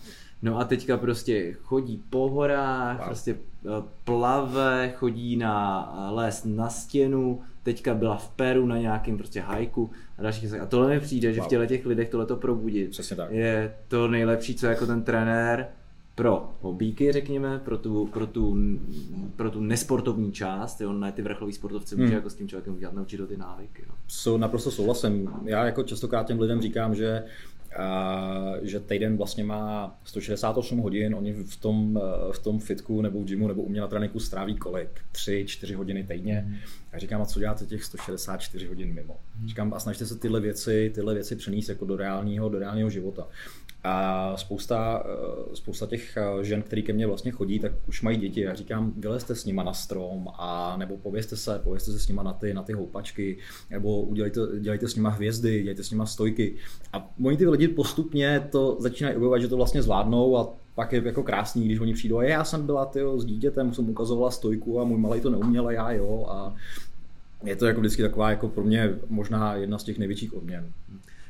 No 0.45 0.59
a 0.59 0.63
teďka 0.63 0.97
prostě 0.97 1.53
chodí 1.63 2.03
po 2.09 2.29
horách, 2.29 2.97
wow. 2.97 3.05
prostě 3.05 3.31
eh, 3.31 3.83
plave, 4.03 4.93
chodí 4.95 5.37
na 5.37 5.85
eh, 5.97 6.13
les 6.13 6.45
na 6.45 6.69
stěnu, 6.69 7.41
teďka 7.63 7.93
byla 7.93 8.17
v 8.17 8.29
Peru 8.29 8.65
na 8.65 8.77
nějakém 8.77 9.17
prostě 9.17 9.41
hajku 9.41 9.89
a 10.17 10.21
další 10.21 10.47
A 10.47 10.65
tohle 10.65 10.89
mi 10.89 10.99
přijde, 10.99 11.27
wow. 11.27 11.35
že 11.35 11.41
v 11.41 11.47
těle 11.47 11.67
těch 11.67 11.85
lidech 11.85 12.09
tohle 12.09 12.25
to 12.25 12.35
probudit 12.35 12.89
Přesně 12.89 13.15
tak. 13.15 13.31
je 13.31 13.75
to 13.87 14.07
nejlepší, 14.07 14.55
co 14.55 14.67
jako 14.67 14.85
ten 14.85 15.03
trenér 15.03 15.67
pro 16.15 16.49
hobíky, 16.61 17.11
řekněme, 17.11 17.59
pro 17.59 17.77
tu, 17.77 18.09
pro 18.13 18.27
tu, 18.27 18.57
pro 19.35 19.51
tu 19.51 19.59
nesportovní 19.59 20.31
část, 20.31 20.81
jo, 20.81 20.93
ne 20.93 21.11
ty 21.11 21.21
vrcholový 21.21 21.53
sportovce, 21.53 21.95
může 21.95 22.05
hmm. 22.05 22.15
jako 22.15 22.29
s 22.29 22.35
tím 22.35 22.47
člověkem 22.47 22.73
udělat, 22.73 22.95
naučit 22.95 23.17
do 23.17 23.27
ty 23.27 23.37
návyky. 23.37 23.83
Jo. 23.87 23.95
So, 24.07 24.41
naprosto 24.41 24.71
souhlasím. 24.71 25.29
Já 25.45 25.65
jako 25.65 25.83
častokrát 25.83 26.27
těm 26.27 26.39
lidem 26.39 26.61
říkám, 26.61 26.95
že 26.95 27.23
že 28.61 28.79
týden 28.79 29.17
vlastně 29.17 29.43
má 29.43 29.99
168 30.03 30.79
hodin, 30.79 31.15
oni 31.15 31.33
v 31.33 31.57
tom, 31.57 32.01
v 32.31 32.39
tom 32.39 32.59
fitku 32.59 33.01
nebo 33.01 33.21
v 33.21 33.25
gymu 33.25 33.47
nebo 33.47 33.61
u 33.61 33.69
mě 33.69 33.81
na 33.81 33.87
tréninku 33.87 34.19
stráví 34.19 34.55
kolik? 34.55 34.89
3-4 35.11 35.75
hodiny 35.75 36.03
týdně. 36.03 36.45
Mm. 36.47 36.55
A 36.93 36.99
říkám, 36.99 37.21
a 37.21 37.25
co 37.25 37.39
děláte 37.39 37.65
těch 37.65 37.83
164 37.83 38.67
hodin 38.67 38.93
mimo? 38.93 39.17
Mm. 39.41 39.47
Říkám, 39.47 39.73
a 39.73 39.79
snažte 39.79 40.05
se 40.05 40.19
tyhle 40.19 40.41
věci, 40.41 40.91
tyhle 40.95 41.13
věci 41.13 41.35
přenést 41.35 41.69
jako 41.69 41.85
do 41.85 41.95
reálního, 41.95 42.49
do 42.49 42.59
reálního 42.59 42.89
života. 42.89 43.27
A 43.85 44.37
spousta, 44.37 45.03
eh, 45.05 45.55
spousta 45.55 45.85
těch 45.85 46.17
eh, 46.17 46.43
žen, 46.43 46.61
který 46.61 46.83
ke 46.83 46.93
mně 46.93 47.07
vlastně 47.07 47.31
chodí, 47.31 47.59
tak 47.59 47.71
už 47.87 48.01
mají 48.01 48.17
děti. 48.17 48.41
Já 48.41 48.53
říkám, 48.53 48.93
vylezte 48.97 49.35
s 49.35 49.45
nima 49.45 49.63
na 49.63 49.73
strom 49.73 50.27
a 50.37 50.77
nebo 50.77 50.97
povězte 50.97 51.37
se, 51.37 51.59
povězte 51.63 51.91
se 51.91 51.99
s 51.99 52.07
nima 52.07 52.23
na 52.23 52.33
ty, 52.33 52.53
na 52.53 52.63
ty 52.63 52.73
houpačky, 52.73 53.37
nebo 53.69 54.01
udělejte, 54.01 54.39
dělejte 54.59 54.87
s 54.87 54.95
nima 54.95 55.09
hvězdy, 55.09 55.61
dělejte 55.63 55.83
s 55.83 55.91
nima 55.91 56.05
stojky. 56.05 56.55
A 56.93 57.09
oni 57.23 57.37
ty 57.37 57.47
lidi 57.47 57.67
postupně 57.67 58.47
to 58.51 58.77
začínají 58.79 59.15
objevovat, 59.15 59.41
že 59.41 59.47
to 59.47 59.57
vlastně 59.57 59.81
zvládnou 59.81 60.37
a 60.37 60.53
pak 60.75 60.93
je 60.93 61.01
jako 61.05 61.23
krásný, 61.23 61.65
když 61.65 61.79
oni 61.79 61.93
přijdou 61.93 62.17
a 62.17 62.23
já 62.23 62.43
jsem 62.43 62.65
byla 62.65 62.85
tyjo, 62.85 63.19
s 63.19 63.25
dítětem, 63.25 63.73
jsem 63.73 63.89
ukazovala 63.89 64.31
stojku 64.31 64.81
a 64.81 64.83
můj 64.83 64.97
malý 64.97 65.21
to 65.21 65.29
neuměl 65.29 65.67
a 65.67 65.71
já 65.71 65.91
jo. 65.91 66.25
A 66.29 66.55
je 67.43 67.55
to 67.55 67.65
jako 67.65 67.79
vždycky 67.79 68.01
taková 68.01 68.29
jako 68.29 68.47
pro 68.47 68.63
mě 68.63 68.95
možná 69.09 69.55
jedna 69.55 69.77
z 69.77 69.83
těch 69.83 69.97
největších 69.97 70.33
odměn. 70.33 70.71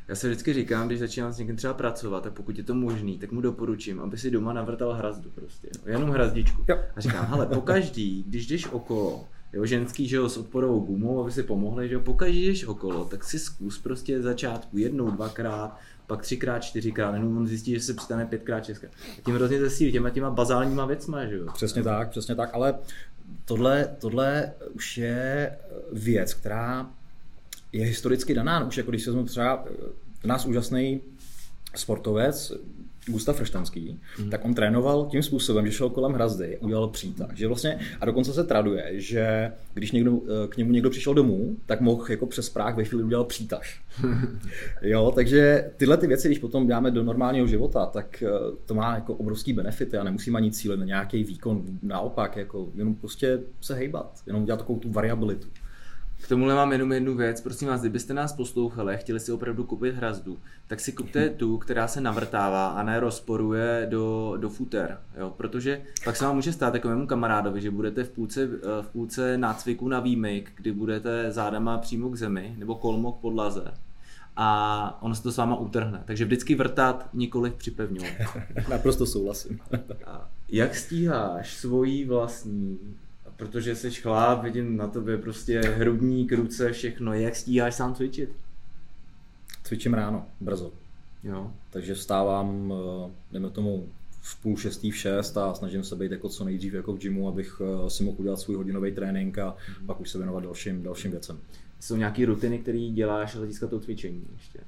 Já 0.08 0.16
se 0.16 0.28
vždycky 0.28 0.54
říkám, 0.54 0.88
když 0.88 1.00
začínám 1.00 1.34
s 1.34 1.38
někým 1.38 1.56
třeba 1.56 1.74
pracovat, 1.74 2.24
tak 2.24 2.34
pokud 2.34 2.58
je 2.58 2.64
to 2.64 2.76
možný, 2.76 3.20
tak 3.20 3.32
mu 3.32 3.42
doporučím, 3.42 4.00
aby 4.00 4.18
si 4.18 4.32
doma 4.32 4.54
navrtal 4.54 4.94
hrazdu 4.94 5.30
prostě. 5.36 5.68
Jo. 5.74 5.82
Jenom 5.86 6.10
hrazdičku. 6.10 6.66
Jo. 6.70 6.80
A 6.96 7.02
říkám, 7.02 7.26
hele, 7.26 7.46
pokaždý, 7.46 8.24
když 8.28 8.48
jdeš 8.48 8.68
okolo, 8.68 9.28
jo, 9.54 9.66
ženský, 9.66 10.08
že 10.08 10.16
jo, 10.16 10.30
s 10.30 10.38
odporovou 10.38 10.80
gumou, 10.80 11.22
aby 11.22 11.32
si 11.32 11.44
pomohli, 11.44 11.88
že 11.88 11.94
jo, 11.94 12.00
pokaždý 12.00 12.46
jdeš 12.46 12.66
okolo, 12.66 13.06
tak 13.06 13.24
si 13.24 13.40
zkus 13.40 13.80
prostě 13.80 14.22
začátku 14.22 14.78
jednou, 14.78 15.12
dvakrát, 15.12 15.80
pak 16.08 16.22
třikrát, 16.22 16.60
čtyřikrát, 16.60 17.14
jenom 17.14 17.38
on 17.38 17.48
zjistí, 17.48 17.74
že 17.74 17.80
se 17.80 17.94
přistane 17.94 18.26
pětkrát, 18.26 18.66
šestkrát. 18.66 18.92
A 19.18 19.22
tím 19.26 19.36
hrozně 19.36 19.60
zesílí 19.60 19.92
těma 19.92 20.10
těma 20.10 20.30
bazálníma 20.30 20.86
věcma, 20.86 21.26
že 21.26 21.36
jo. 21.36 21.46
Přesně 21.54 21.84
tak, 21.84 22.10
přesně 22.10 22.36
tak, 22.36 22.50
ale 22.54 22.80
tohle, 23.46 23.96
tohle 24.00 24.54
už 24.74 24.98
je 24.98 25.58
věc, 25.92 26.34
která 26.34 26.90
je 27.72 27.86
historicky 27.86 28.34
daná. 28.34 28.68
Už 28.68 28.78
jako 28.78 28.92
když 28.92 29.04
se 29.04 29.10
vezmu 29.10 29.26
třeba 29.26 29.66
nás 30.24 30.46
úžasný 30.46 31.02
sportovec, 31.76 32.54
Gustav 33.08 33.38
Frštanský, 33.38 34.00
hmm. 34.18 34.30
tak 34.30 34.46
on 34.46 34.54
trénoval 34.54 35.08
tím 35.12 35.24
způsobem, 35.24 35.66
že 35.66 35.72
šel 35.72 35.90
kolem 35.90 36.14
hrazdy, 36.14 36.58
udělal 36.58 36.88
přítah. 36.88 37.36
Že 37.36 37.48
vlastně, 37.48 37.80
a 38.02 38.06
dokonce 38.06 38.34
se 38.34 38.44
traduje, 38.44 38.92
že 38.94 39.52
když 39.74 39.92
někdo, 39.92 40.22
eh, 40.24 40.48
k 40.48 40.58
němu 40.58 40.72
někdo 40.72 40.90
přišel 40.90 41.14
domů, 41.14 41.58
tak 41.66 41.82
mohl 41.82 42.06
jako 42.10 42.26
přes 42.26 42.50
práh 42.50 42.76
ve 42.76 42.84
chvíli 42.84 43.04
udělat 43.04 43.28
přítah. 43.28 43.62
jo, 44.82 45.12
takže 45.16 45.72
tyhle 45.78 45.98
ty 45.98 46.08
věci, 46.08 46.28
když 46.28 46.40
potom 46.40 46.68
dáme 46.68 46.92
do 46.92 47.04
normálního 47.04 47.48
života, 47.48 47.86
tak 47.86 48.24
eh, 48.24 48.30
to 48.66 48.74
má 48.74 48.96
jako 48.96 49.14
obrovský 49.14 49.54
benefity 49.54 49.98
a 49.98 50.04
nemusíme 50.04 50.38
ani 50.38 50.52
cílit 50.52 50.80
na 50.80 50.86
nějaký 50.86 51.24
výkon. 51.24 51.64
Naopak, 51.82 52.38
jako 52.38 52.70
jenom 52.76 52.96
prostě 52.96 53.40
se 53.62 53.76
hejbat, 53.76 54.22
jenom 54.28 54.46
dělat 54.46 54.58
takovou 54.58 54.80
tu 54.80 54.92
variabilitu. 54.92 55.48
K 56.26 56.28
tomuhle 56.28 56.56
mám 56.56 56.72
jenom 56.72 56.92
jednu 56.92 57.16
věc. 57.16 57.42
Prosím 57.42 57.68
vás, 57.68 57.82
kdybyste 57.82 58.14
nás 58.14 58.34
poslouchali 58.34 58.94
a 58.94 58.98
chtěli 58.98 59.20
si 59.20 59.32
opravdu 59.32 59.64
koupit 59.64 59.96
hrazdu, 59.96 60.40
tak 60.68 60.80
si 60.80 60.92
kupte 60.92 61.30
tu, 61.30 61.58
která 61.58 61.88
se 61.88 62.02
navrtává 62.02 62.68
a 62.68 62.84
ne 62.84 63.00
rozporuje 63.00 63.88
do, 63.90 64.34
do 64.38 64.50
futer. 64.50 64.98
Jo? 65.18 65.34
Protože 65.38 65.82
pak 66.04 66.16
se 66.16 66.26
vám 66.26 66.36
může 66.36 66.54
stát 66.54 66.72
takovému 66.72 67.08
kamarádovi, 67.08 67.62
že 67.62 67.72
budete 67.72 68.04
v 68.04 68.10
půlce, 68.10 68.48
v 68.82 68.88
půlce 68.92 69.38
nácviku 69.38 69.88
na 69.88 70.00
výmyk, 70.00 70.52
kdy 70.56 70.72
budete 70.72 71.32
zádama 71.32 71.78
přímo 71.78 72.10
k 72.10 72.16
zemi 72.16 72.56
nebo 72.58 72.76
kolmo 72.76 73.12
k 73.12 73.22
podlaze 73.22 73.74
a 74.36 74.98
ono 75.02 75.16
se 75.16 75.24
to 75.24 75.32
s 75.32 75.38
váma 75.38 75.56
utrhne. 75.56 76.02
Takže 76.06 76.26
vždycky 76.26 76.56
vrtat, 76.56 77.10
nikoliv 77.14 77.54
připevňovat. 77.54 78.12
Naprosto 78.70 79.06
souhlasím. 79.06 79.60
Jak 80.50 80.76
stíháš 80.76 81.54
svojí 81.54 82.06
vlastní 82.06 82.80
protože 83.38 83.76
jsi 83.76 83.92
chláp, 83.92 84.44
vidím 84.44 84.78
na 84.78 84.88
tobě 84.88 85.18
prostě 85.18 85.60
hrubní, 85.60 86.28
ruce, 86.28 86.72
všechno. 86.72 87.14
Jak 87.14 87.36
stíháš 87.36 87.76
sám 87.76 87.96
cvičit? 87.96 88.30
Cvičím 89.64 89.94
ráno, 89.94 90.26
brzo. 90.42 90.72
Jo. 91.24 91.52
Takže 91.70 91.94
vstávám, 91.94 92.74
eh, 92.74 93.12
jdeme 93.32 93.50
tomu 93.50 93.90
v 94.22 94.42
půl 94.42 94.58
šestý, 94.58 94.92
v 94.92 94.98
šest 94.98 95.38
a 95.38 95.54
snažím 95.54 95.84
se 95.84 95.96
být 95.96 96.12
jako 96.12 96.30
co 96.30 96.46
nejdřív 96.46 96.74
jako 96.74 96.94
v 96.94 96.98
gymu, 96.98 97.28
abych 97.28 97.62
eh, 97.62 97.90
si 97.90 98.04
mohl 98.04 98.18
udělat 98.20 98.40
svůj 98.40 98.56
hodinový 98.56 98.92
trénink 98.92 99.38
a 99.38 99.56
mm. 99.80 99.88
pak 99.88 100.00
už 100.00 100.10
se 100.10 100.18
věnovat 100.18 100.44
dalším, 100.44 100.84
dalším 100.84 101.12
věcem. 101.12 101.40
Jsou 101.80 101.96
nějaké 101.96 102.26
rutiny, 102.26 102.60
které 102.60 102.90
děláš 102.94 103.32
z 103.32 103.36
hlediska 103.36 103.68
toho 103.68 103.82
cvičení 103.82 104.24
ještě? 104.34 104.60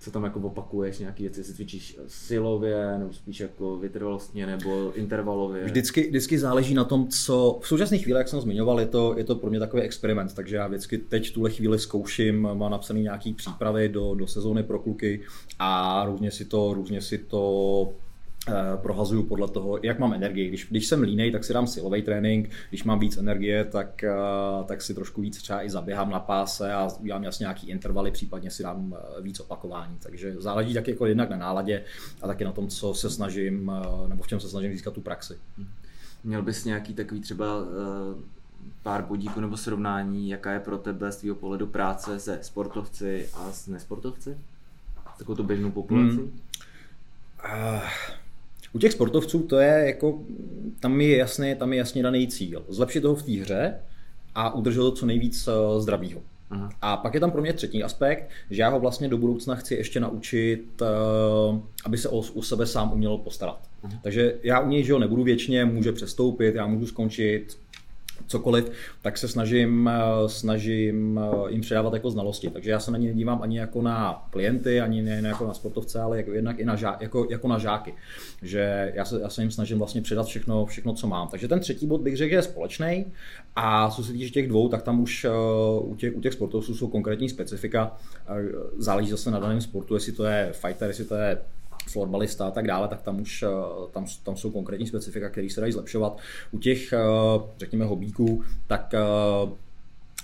Co 0.00 0.10
tam 0.10 0.24
jako 0.24 0.40
opakuješ, 0.40 0.98
nějaký 0.98 1.22
věci, 1.22 1.40
jestli 1.40 1.54
cvičíš 1.54 1.98
silově, 2.06 2.98
nebo 2.98 3.12
spíš 3.12 3.40
jako 3.40 3.76
vytrvalostně, 3.76 4.46
nebo 4.46 4.92
intervalově? 4.94 5.64
Vždycky, 5.64 6.08
vždycky 6.08 6.38
záleží 6.38 6.74
na 6.74 6.84
tom, 6.84 7.08
co 7.08 7.58
v 7.62 7.68
současné 7.68 7.98
chvíli, 7.98 8.18
jak 8.18 8.28
jsem 8.28 8.40
zmiňoval, 8.40 8.80
je 8.80 8.86
to, 8.86 9.14
je 9.18 9.24
to 9.24 9.34
pro 9.34 9.50
mě 9.50 9.58
takový 9.58 9.82
experiment, 9.82 10.34
takže 10.34 10.56
já 10.56 10.66
vždycky 10.66 10.98
teď 10.98 11.34
tuhle 11.34 11.50
chvíli 11.50 11.78
zkouším, 11.78 12.42
mám 12.42 12.70
napsaný 12.70 13.02
nějaký 13.02 13.34
přípravy 13.34 13.88
do, 13.88 14.14
do 14.14 14.26
sezóny 14.26 14.62
pro 14.62 14.78
kluky 14.78 15.20
a 15.58 16.04
různě 16.04 16.30
si 16.30 16.44
to, 16.44 16.74
různě 16.74 17.02
si 17.02 17.18
to 17.18 17.88
Eh, 17.88 18.07
prohazuju 18.82 19.22
podle 19.22 19.48
toho, 19.48 19.78
jak 19.82 19.98
mám 19.98 20.12
energii. 20.12 20.48
Když, 20.48 20.66
když 20.70 20.86
jsem 20.86 21.02
línej, 21.02 21.32
tak 21.32 21.44
si 21.44 21.52
dám 21.52 21.66
silový 21.66 22.02
trénink, 22.02 22.50
když 22.68 22.84
mám 22.84 22.98
víc 22.98 23.16
energie, 23.16 23.64
tak, 23.64 24.04
eh, 24.04 24.14
tak 24.66 24.82
si 24.82 24.94
trošku 24.94 25.20
víc 25.20 25.42
třeba 25.42 25.64
i 25.64 25.70
zaběhám 25.70 26.10
na 26.10 26.20
páse 26.20 26.72
a 26.72 26.88
udělám 27.00 27.24
jasně 27.24 27.44
nějaký 27.44 27.70
intervaly, 27.70 28.10
případně 28.10 28.50
si 28.50 28.62
dám 28.62 28.96
eh, 28.98 29.22
víc 29.22 29.40
opakování. 29.40 29.96
Takže 30.02 30.34
záleží 30.38 30.74
tak 30.74 30.88
jako 30.88 31.06
jednak 31.06 31.30
na 31.30 31.36
náladě 31.36 31.84
a 32.22 32.26
taky 32.26 32.44
na 32.44 32.52
tom, 32.52 32.68
co 32.68 32.94
se 32.94 33.10
snažím, 33.10 33.72
nebo 34.08 34.22
v 34.22 34.28
čem 34.28 34.40
se 34.40 34.48
snažím 34.48 34.72
získat 34.72 34.94
tu 34.94 35.00
praxi. 35.00 35.34
Měl 36.24 36.42
bys 36.42 36.64
nějaký 36.64 36.94
takový 36.94 37.20
třeba 37.20 37.46
pár 38.82 39.02
bodíků 39.02 39.40
nebo 39.40 39.56
srovnání, 39.56 40.28
jaká 40.28 40.52
je 40.52 40.60
pro 40.60 40.78
tebe 40.78 41.12
z 41.12 41.16
tvého 41.16 41.36
pohledu 41.36 41.66
práce 41.66 42.20
se 42.20 42.38
sportovci 42.42 43.28
a 43.34 43.52
s 43.52 43.66
nesportovci? 43.66 44.38
S 45.14 45.18
takovou 45.18 45.36
tu 45.36 45.42
běžnou 45.42 45.70
populací? 45.70 46.16
Hmm. 46.16 46.40
Uh, 47.44 47.82
u 48.72 48.78
těch 48.78 48.92
sportovců 48.92 49.42
to 49.42 49.58
je 49.58 49.82
jako, 49.86 50.18
tam 50.80 51.00
je 51.00 51.16
jasný, 51.16 51.54
tam 51.58 51.72
je 51.72 51.78
jasně 51.78 52.02
daný 52.02 52.28
cíl. 52.28 52.64
Zlepšit 52.68 53.00
toho 53.00 53.14
v 53.14 53.22
té 53.22 53.32
hře 53.32 53.74
a 54.34 54.54
udržet 54.54 54.78
to 54.78 54.92
co 54.92 55.06
nejvíc 55.06 55.48
eh, 55.48 55.80
zdravýho. 55.80 56.20
Aha. 56.50 56.70
A 56.82 56.96
pak 56.96 57.14
je 57.14 57.20
tam 57.20 57.30
pro 57.30 57.42
mě 57.42 57.52
třetí 57.52 57.82
aspekt, 57.82 58.28
že 58.50 58.62
já 58.62 58.68
ho 58.68 58.80
vlastně 58.80 59.08
do 59.08 59.18
budoucna 59.18 59.54
chci 59.54 59.74
ještě 59.74 60.00
naučit, 60.00 60.82
eh, 60.82 61.60
aby 61.84 61.98
se 61.98 62.08
o, 62.08 62.18
o 62.18 62.42
sebe 62.42 62.66
sám 62.66 62.92
uměl 62.92 63.18
postarat. 63.18 63.60
Aha. 63.82 63.98
Takže 64.02 64.34
já 64.42 64.60
u 64.60 64.68
něj, 64.68 64.84
že 64.84 64.92
ho 64.92 64.98
nebudu 64.98 65.22
věčně, 65.22 65.64
může 65.64 65.92
přestoupit, 65.92 66.54
já 66.54 66.66
můžu 66.66 66.86
skončit 66.86 67.58
cokoliv, 68.26 68.70
tak 69.02 69.18
se 69.18 69.28
snažím, 69.28 69.88
eh, 69.88 70.28
snažím 70.28 71.20
eh, 71.22 71.52
jim 71.52 71.60
předávat 71.60 71.94
jako 71.94 72.10
znalosti. 72.10 72.50
Takže 72.50 72.70
já 72.70 72.80
se 72.80 72.90
na 72.90 72.98
ně 72.98 73.14
dívám 73.14 73.42
ani 73.42 73.58
jako 73.58 73.82
na 73.82 74.26
klienty, 74.30 74.80
ani 74.80 75.02
ne 75.02 75.28
jako 75.28 75.46
na 75.46 75.54
sportovce, 75.54 76.00
ale 76.00 76.16
jako, 76.16 76.32
jednak 76.32 76.58
i 76.58 76.64
na 76.64 76.76
žá, 76.76 76.96
jako, 77.00 77.26
jako 77.30 77.48
na 77.48 77.58
žáky. 77.58 77.94
Že 78.42 78.92
já 78.94 79.04
se, 79.04 79.20
já 79.20 79.28
se 79.28 79.42
jim 79.42 79.50
snažím 79.50 79.78
vlastně 79.78 80.02
předat 80.02 80.26
všechno, 80.26 80.66
všechno, 80.66 80.92
co 80.92 81.06
mám. 81.06 81.28
Takže 81.28 81.48
ten 81.48 81.60
třetí 81.60 81.86
bod 81.86 82.00
bych 82.00 82.16
řekl, 82.16 82.34
je 82.34 82.42
společný. 82.42 83.06
A 83.56 83.90
co 83.90 84.04
se 84.04 84.12
týče 84.12 84.30
těch 84.30 84.48
dvou, 84.48 84.68
tak 84.68 84.82
tam 84.82 85.00
už 85.00 85.24
eh, 85.24 85.30
u 85.80 85.94
těch, 85.96 86.16
u 86.16 86.20
těch 86.20 86.32
sportovců 86.32 86.74
jsou 86.74 86.88
konkrétní 86.88 87.28
specifika. 87.28 87.96
Záleží 88.78 89.10
zase 89.10 89.30
na 89.30 89.38
daném 89.38 89.60
sportu, 89.60 89.94
jestli 89.94 90.12
to 90.12 90.24
je 90.24 90.48
fighter, 90.52 90.88
jestli 90.88 91.04
to 91.04 91.14
je 91.14 91.38
florbalista 91.88 92.46
a 92.46 92.50
tak 92.50 92.66
dále, 92.66 92.88
tak 92.88 93.02
tam 93.02 93.20
už 93.20 93.42
eh, 93.42 93.48
tam, 93.90 94.06
tam 94.22 94.36
jsou 94.36 94.50
konkrétní 94.50 94.86
specifika, 94.86 95.28
které 95.28 95.50
se 95.50 95.60
dají 95.60 95.72
zlepšovat. 95.72 96.18
U 96.50 96.58
těch, 96.58 96.92
eh, 96.92 96.98
řekněme, 97.58 97.84
hobíků, 97.84 98.42
tak 98.66 98.94
eh, 98.94 99.00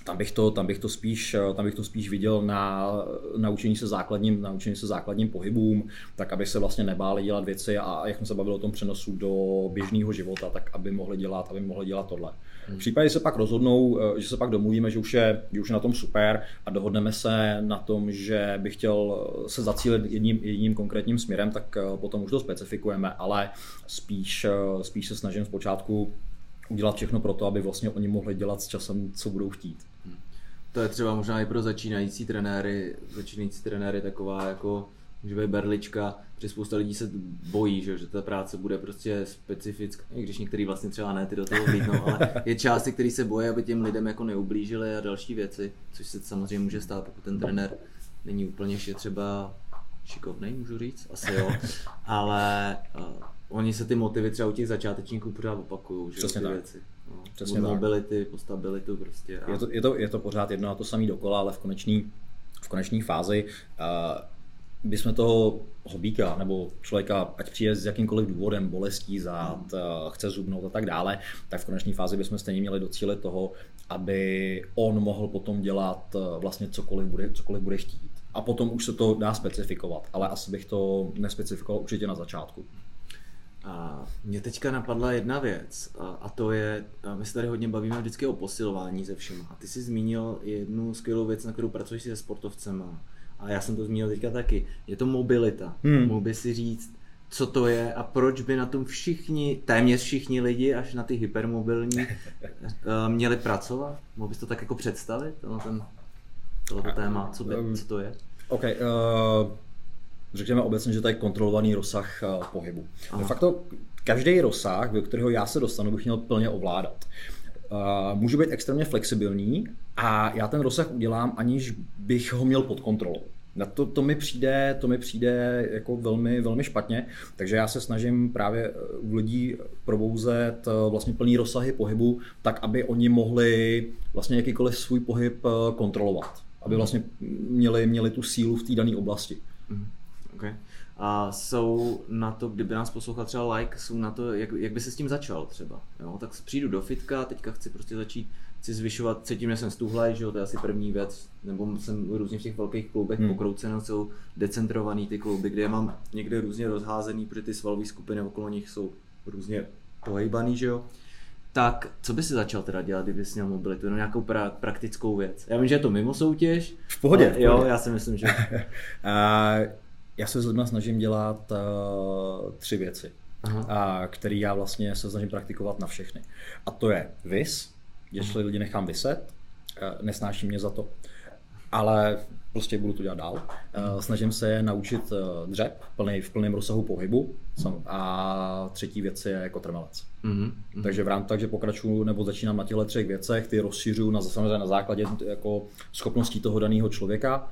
tam 0.04 0.16
bych 0.16 0.32
to, 0.32 0.50
tam 0.50 0.66
bych 0.66 0.78
to, 0.78 0.88
spíš, 0.88 1.36
tam 1.56 1.64
bych 1.64 1.74
to 1.74 1.84
spíš 1.84 2.10
viděl 2.10 2.42
na 2.42 2.92
naučení 3.36 3.76
se 3.76 3.86
základním, 3.86 4.42
naučení 4.42 4.76
se 4.76 4.86
základním 4.86 5.28
pohybům, 5.28 5.88
tak 6.16 6.32
aby 6.32 6.46
se 6.46 6.58
vlastně 6.58 6.84
nebáli 6.84 7.22
dělat 7.22 7.44
věci 7.44 7.78
a 7.78 8.02
jak 8.06 8.16
jsme 8.16 8.26
se 8.26 8.34
bavili 8.34 8.54
o 8.54 8.58
tom 8.58 8.72
přenosu 8.72 9.16
do 9.16 9.34
běžného 9.72 10.12
života, 10.12 10.50
tak 10.50 10.70
aby 10.72 10.90
mohli 10.90 11.16
dělat, 11.16 11.46
aby 11.50 11.60
mohli 11.60 11.86
dělat 11.86 12.08
tohle. 12.08 12.32
V 12.68 12.78
případě, 12.78 13.06
že 13.06 13.12
se 13.12 13.20
pak 13.20 13.36
rozhodnou, 13.36 14.00
eh, 14.00 14.20
že 14.20 14.28
se 14.28 14.36
pak 14.36 14.50
domluvíme, 14.50 14.90
že 14.90 14.98
už, 14.98 15.14
je, 15.14 15.42
že 15.52 15.60
už 15.60 15.68
je 15.68 15.72
na 15.72 15.80
tom 15.80 15.94
super 15.94 16.42
a 16.66 16.70
dohodneme 16.70 17.12
se 17.12 17.58
na 17.60 17.78
tom, 17.78 18.12
že 18.12 18.54
bych 18.62 18.74
chtěl 18.74 19.26
eh, 19.44 19.48
se 19.48 19.62
zacílit 19.62 20.12
jedním, 20.12 20.38
jedním 20.42 20.74
konkrétním 20.74 21.18
směrem, 21.18 21.50
tak 21.50 21.76
eh, 21.76 21.96
potom 21.96 22.22
už 22.22 22.30
to 22.30 22.40
specifikujeme, 22.40 23.12
ale 23.12 23.50
spíš, 23.86 24.46
spíš 24.82 25.08
se 25.08 25.16
snažím 25.16 25.44
zpočátku 25.44 26.12
udělat 26.68 26.96
všechno 26.96 27.20
pro 27.20 27.34
to, 27.34 27.46
aby 27.46 27.60
vlastně 27.60 27.90
oni 27.90 28.08
mohli 28.08 28.34
dělat 28.34 28.62
s 28.62 28.66
časem, 28.66 29.12
co 29.12 29.30
budou 29.30 29.50
chtít. 29.50 29.78
To 30.74 30.80
je 30.80 30.88
třeba 30.88 31.14
možná 31.14 31.40
i 31.40 31.46
pro 31.46 31.62
začínající 31.62 32.26
trenéry, 32.26 32.96
začínající 33.10 33.62
trenéry 33.62 34.00
taková 34.00 34.48
jako 34.48 34.88
může 35.22 35.34
být 35.34 35.46
berlička, 35.46 36.14
protože 36.34 36.48
spousta 36.48 36.76
lidí 36.76 36.94
se 36.94 37.10
bojí, 37.50 37.82
že, 37.82 37.98
že 37.98 38.06
ta 38.06 38.22
práce 38.22 38.56
bude 38.56 38.78
prostě 38.78 39.26
specifická, 39.26 40.04
i 40.14 40.22
když 40.22 40.38
některý 40.38 40.64
vlastně 40.64 40.90
třeba 40.90 41.12
ne, 41.12 41.26
ty 41.26 41.36
do 41.36 41.44
toho 41.44 41.64
vlídnou, 41.64 42.02
ale 42.06 42.42
je 42.44 42.54
části, 42.54 42.92
který 42.92 43.10
se 43.10 43.24
bojí, 43.24 43.48
aby 43.48 43.62
těm 43.62 43.82
lidem 43.82 44.06
jako 44.06 44.24
neublížili 44.24 44.96
a 44.96 45.00
další 45.00 45.34
věci, 45.34 45.72
což 45.92 46.06
se 46.06 46.20
samozřejmě 46.20 46.58
může 46.58 46.80
stát, 46.80 47.04
pokud 47.04 47.24
ten 47.24 47.40
trenér 47.40 47.74
není 48.24 48.46
úplně 48.46 48.74
ještě 48.74 48.94
třeba 48.94 49.54
šikovný, 50.04 50.52
můžu 50.52 50.78
říct, 50.78 51.06
asi 51.12 51.34
jo, 51.34 51.52
ale 52.06 52.76
uh, 52.98 53.02
oni 53.48 53.72
se 53.72 53.84
ty 53.84 53.94
motivy 53.94 54.30
třeba 54.30 54.48
u 54.48 54.52
těch 54.52 54.68
začátečníků 54.68 55.30
pořád 55.32 55.58
opakují, 55.58 56.12
že 56.12 56.18
Přesně 56.18 56.40
ty 56.40 56.44
tak. 56.44 56.52
věci. 56.52 56.82
No, 57.14 57.22
Přesně 57.34 57.60
mobility, 57.60 58.24
po 58.24 58.38
stabilitu 58.38 58.96
prostě. 58.96 59.40
A... 59.40 59.50
Je, 59.50 59.58
to, 59.58 59.68
je, 59.70 59.80
to, 59.80 59.96
je 59.96 60.08
to 60.08 60.18
pořád 60.18 60.50
jedno 60.50 60.70
a 60.70 60.74
to 60.74 60.84
samé 60.84 61.06
dokola, 61.06 61.38
ale 61.38 61.52
v 61.52 61.58
konečný, 61.58 62.12
v 62.62 62.68
konečné 62.68 63.02
fázi 63.02 63.44
uh, 63.44 64.24
bychom 64.84 65.14
toho 65.14 65.60
hobíka 65.84 66.36
nebo 66.38 66.70
člověka, 66.82 67.34
ať 67.38 67.50
přijde 67.50 67.76
s 67.76 67.86
jakýmkoliv 67.86 68.28
důvodem, 68.28 68.68
bolestí 68.68 69.20
zad, 69.20 69.74
eh, 69.74 69.78
chce 70.10 70.30
zubnout 70.30 70.64
a 70.64 70.68
tak 70.68 70.86
dále, 70.86 71.18
tak 71.48 71.60
v 71.60 71.64
konečné 71.64 71.92
fázi 71.92 72.16
bychom 72.16 72.38
stejně 72.38 72.60
měli 72.60 72.80
docílit 72.80 73.20
toho, 73.20 73.52
aby 73.88 74.62
on 74.74 75.00
mohl 75.00 75.28
potom 75.28 75.62
dělat 75.62 76.16
eh, 76.16 76.38
vlastně 76.38 76.68
cokoliv 76.68 77.08
bude, 77.08 77.30
cokoliv 77.30 77.62
bude 77.62 77.76
chtít. 77.76 78.10
A 78.34 78.40
potom 78.40 78.70
už 78.72 78.84
se 78.84 78.92
to 78.92 79.14
dá 79.14 79.34
specifikovat, 79.34 80.08
ale 80.12 80.28
asi 80.28 80.50
bych 80.50 80.64
to 80.64 81.12
nespecifikoval 81.18 81.82
určitě 81.82 82.06
na 82.06 82.14
začátku. 82.14 82.64
A 83.64 84.06
mě 84.24 84.40
teďka 84.40 84.70
napadla 84.70 85.12
jedna 85.12 85.38
věc 85.38 85.90
a, 85.98 86.06
a 86.06 86.28
to 86.28 86.52
je, 86.52 86.84
a 87.02 87.14
my 87.14 87.26
se 87.26 87.34
tady 87.34 87.48
hodně 87.48 87.68
bavíme 87.68 88.00
vždycky 88.00 88.26
o 88.26 88.32
posilování 88.32 89.04
ze 89.04 89.14
všema. 89.14 89.46
A 89.50 89.54
ty 89.54 89.68
jsi 89.68 89.82
zmínil 89.82 90.38
jednu 90.42 90.94
skvělou 90.94 91.26
věc, 91.26 91.44
na 91.44 91.52
kterou 91.52 91.68
pracuješ 91.68 92.02
se 92.02 92.16
sportovcem 92.16 92.82
a 93.38 93.50
já 93.50 93.60
jsem 93.60 93.76
to 93.76 93.84
zmínil 93.84 94.08
teďka 94.08 94.30
taky, 94.30 94.66
je 94.86 94.96
to 94.96 95.06
mobilita. 95.06 95.76
Hmm. 95.84 96.06
Mohl 96.06 96.20
by 96.20 96.34
si 96.34 96.54
říct, 96.54 96.94
co 97.28 97.46
to 97.46 97.66
je 97.66 97.94
a 97.94 98.02
proč 98.02 98.40
by 98.40 98.56
na 98.56 98.66
tom 98.66 98.84
všichni, 98.84 99.62
téměř 99.64 100.02
všichni 100.02 100.40
lidi, 100.40 100.74
až 100.74 100.94
na 100.94 101.02
ty 101.02 101.14
hypermobilní, 101.14 101.98
eh, 102.42 102.68
měli 103.08 103.36
pracovat? 103.36 104.00
Mohl 104.16 104.28
bys 104.28 104.38
to 104.38 104.46
tak 104.46 104.60
jako 104.60 104.74
představit, 104.74 105.34
tohle 105.40 105.58
ten, 105.58 105.82
tohle 106.68 106.92
téma, 106.92 107.30
co, 107.32 107.44
by, 107.44 107.54
co 107.76 107.86
to 107.86 107.98
je? 107.98 108.14
OK, 108.48 108.62
uh, 108.62 109.56
řekněme 110.34 110.62
obecně, 110.62 110.92
že 110.92 111.00
to 111.00 111.08
je 111.08 111.14
kontrolovaný 111.14 111.74
rozsah 111.74 112.22
uh, 112.38 112.44
pohybu. 112.44 112.86
Aha. 113.10 113.22
De 113.22 113.28
facto 113.28 113.62
každý 114.04 114.40
rozsah, 114.40 114.92
do 114.92 115.02
kterého 115.02 115.30
já 115.30 115.46
se 115.46 115.60
dostanu, 115.60 115.90
bych 115.90 116.04
měl 116.04 116.16
plně 116.16 116.48
ovládat. 116.48 117.04
Uh, 117.70 118.18
můžu 118.18 118.38
být 118.38 118.50
extrémně 118.50 118.84
flexibilní 118.84 119.66
a 119.96 120.36
já 120.36 120.48
ten 120.48 120.60
rozsah 120.60 120.90
udělám, 120.90 121.34
aniž 121.36 121.74
bych 121.98 122.32
ho 122.32 122.44
měl 122.44 122.62
pod 122.62 122.80
kontrolou. 122.80 123.22
Na 123.56 123.66
to, 123.66 123.86
to, 123.86 124.02
mi 124.02 124.14
přijde, 124.14 124.76
to 124.80 124.88
mi 124.88 124.98
přijde 124.98 125.66
jako 125.70 125.96
velmi, 125.96 126.40
velmi 126.40 126.64
špatně, 126.64 127.06
takže 127.36 127.56
já 127.56 127.68
se 127.68 127.80
snažím 127.80 128.32
právě 128.32 128.72
u 129.00 129.14
lidí 129.14 129.56
probouzet 129.84 130.68
vlastně 130.88 131.12
plný 131.12 131.36
rozsahy 131.36 131.72
pohybu, 131.72 132.20
tak 132.42 132.58
aby 132.62 132.84
oni 132.84 133.08
mohli 133.08 133.86
vlastně 134.12 134.36
jakýkoliv 134.36 134.78
svůj 134.78 135.00
pohyb 135.00 135.42
kontrolovat, 135.76 136.42
aby 136.62 136.76
vlastně 136.76 137.02
měli, 137.48 137.86
měli 137.86 138.10
tu 138.10 138.22
sílu 138.22 138.56
v 138.56 138.62
té 138.62 138.74
dané 138.74 138.96
oblasti. 138.96 139.36
Mm. 139.68 139.86
Okay. 140.34 140.56
A 140.96 141.32
jsou 141.32 142.00
na 142.08 142.32
to, 142.32 142.48
kdyby 142.48 142.74
nás 142.74 142.90
poslouchal 142.90 143.24
třeba 143.24 143.56
like, 143.56 143.78
jsou 143.78 143.98
na 143.98 144.10
to, 144.10 144.32
jak, 144.32 144.52
jak 144.52 144.72
by 144.72 144.80
se 144.80 144.90
s 144.90 144.96
tím 144.96 145.08
začal 145.08 145.46
třeba. 145.46 145.80
Jo? 146.00 146.16
Tak 146.20 146.30
přijdu 146.44 146.68
do 146.68 146.80
fitka, 146.80 147.24
teďka 147.24 147.52
chci 147.52 147.70
prostě 147.70 147.96
začít 147.96 148.30
chci 148.64 148.74
zvyšovat, 148.74 149.26
cítím, 149.26 149.50
že 149.50 149.56
jsem 149.56 149.70
stuhlej, 149.70 150.14
že 150.14 150.24
jo, 150.24 150.32
to 150.32 150.38
je 150.38 150.44
asi 150.44 150.56
první 150.56 150.92
věc, 150.92 151.28
nebo 151.44 151.78
jsem 151.78 152.10
různě 152.10 152.38
v 152.38 152.42
těch 152.42 152.58
velkých 152.58 152.90
kloubech 152.90 153.18
hmm. 153.18 153.28
pokrouceno, 153.28 153.80
jsou 153.80 154.10
decentrovaný 154.36 155.06
ty 155.06 155.18
klouby, 155.18 155.50
kde 155.50 155.62
je 155.62 155.68
mám 155.68 155.98
někde 156.14 156.40
různě 156.40 156.68
rozházený, 156.68 157.26
protože 157.26 157.42
ty 157.42 157.54
svalové 157.54 157.84
skupiny 157.86 158.20
okolo 158.20 158.48
nich 158.48 158.68
jsou 158.68 158.92
různě 159.26 159.66
pohejbaný, 160.04 160.56
že 160.56 160.66
jo. 160.66 160.84
Tak, 161.52 161.88
co 162.02 162.12
by 162.12 162.22
si 162.22 162.34
začal 162.34 162.62
teda 162.62 162.82
dělat, 162.82 163.02
kdyby 163.02 163.24
jsi 163.24 163.34
měl 163.34 163.48
mobilitu? 163.48 163.90
No 163.90 163.96
nějakou 163.96 164.20
pra- 164.20 164.50
praktickou 164.50 165.16
věc. 165.16 165.46
Já 165.48 165.56
vím, 165.56 165.68
že 165.68 165.74
je 165.74 165.78
to 165.78 165.90
mimo 165.90 166.14
soutěž. 166.14 166.76
V 166.88 167.00
pohodě. 167.00 167.24
Ale, 167.24 167.34
v 167.34 167.36
pohodě. 167.36 167.62
Jo, 167.62 167.64
já 167.68 167.78
si 167.78 167.90
myslím, 167.90 168.16
že... 168.16 168.26
já 170.16 170.26
se 170.26 170.40
s 170.40 170.46
lidmi 170.46 170.62
snažím 170.66 170.98
dělat 170.98 171.52
uh, 171.52 172.52
tři 172.58 172.76
věci, 172.76 173.12
Aha. 173.42 174.06
které 174.06 174.34
já 174.34 174.54
vlastně 174.54 174.94
se 174.94 175.10
snažím 175.10 175.28
praktikovat 175.28 175.78
na 175.78 175.86
všechny. 175.86 176.22
A 176.66 176.70
to 176.70 176.90
je 176.90 177.10
vis, 177.24 177.74
jestli 178.12 178.42
lidi 178.42 178.58
nechám 178.58 178.86
vyset, 178.86 179.34
uh, 179.82 180.06
nesnáší 180.06 180.46
mě 180.46 180.58
za 180.58 180.70
to, 180.70 180.88
ale 181.72 182.18
prostě 182.52 182.78
budu 182.78 182.92
to 182.92 183.02
dělat 183.02 183.18
dál. 183.18 183.32
Uh, 183.32 184.00
snažím 184.00 184.32
se 184.32 184.62
naučit 184.62 185.12
uh, 185.12 185.50
dřep 185.50 185.84
plný, 185.96 186.20
v 186.20 186.30
plném 186.30 186.54
rozsahu 186.54 186.82
pohybu 186.82 187.34
a 187.86 188.70
třetí 188.72 189.00
věc 189.00 189.26
je 189.26 189.48
kotrmelec. 189.48 190.06
Mm-hmm. 190.24 190.52
Takže 190.82 191.04
v 191.04 191.08
rámci 191.08 191.28
takže 191.28 191.48
pokračuju 191.48 192.04
nebo 192.04 192.24
začínám 192.24 192.56
na 192.56 192.64
těchto 192.64 192.84
třech 192.84 193.06
věcech, 193.06 193.46
ty 193.46 193.60
rozšiřuju 193.60 194.10
na, 194.10 194.20
samozřejmě 194.20 194.58
na 194.58 194.66
základě 194.66 195.04
jako 195.26 195.66
schopností 195.92 196.40
toho 196.40 196.58
daného 196.58 196.88
člověka 196.88 197.50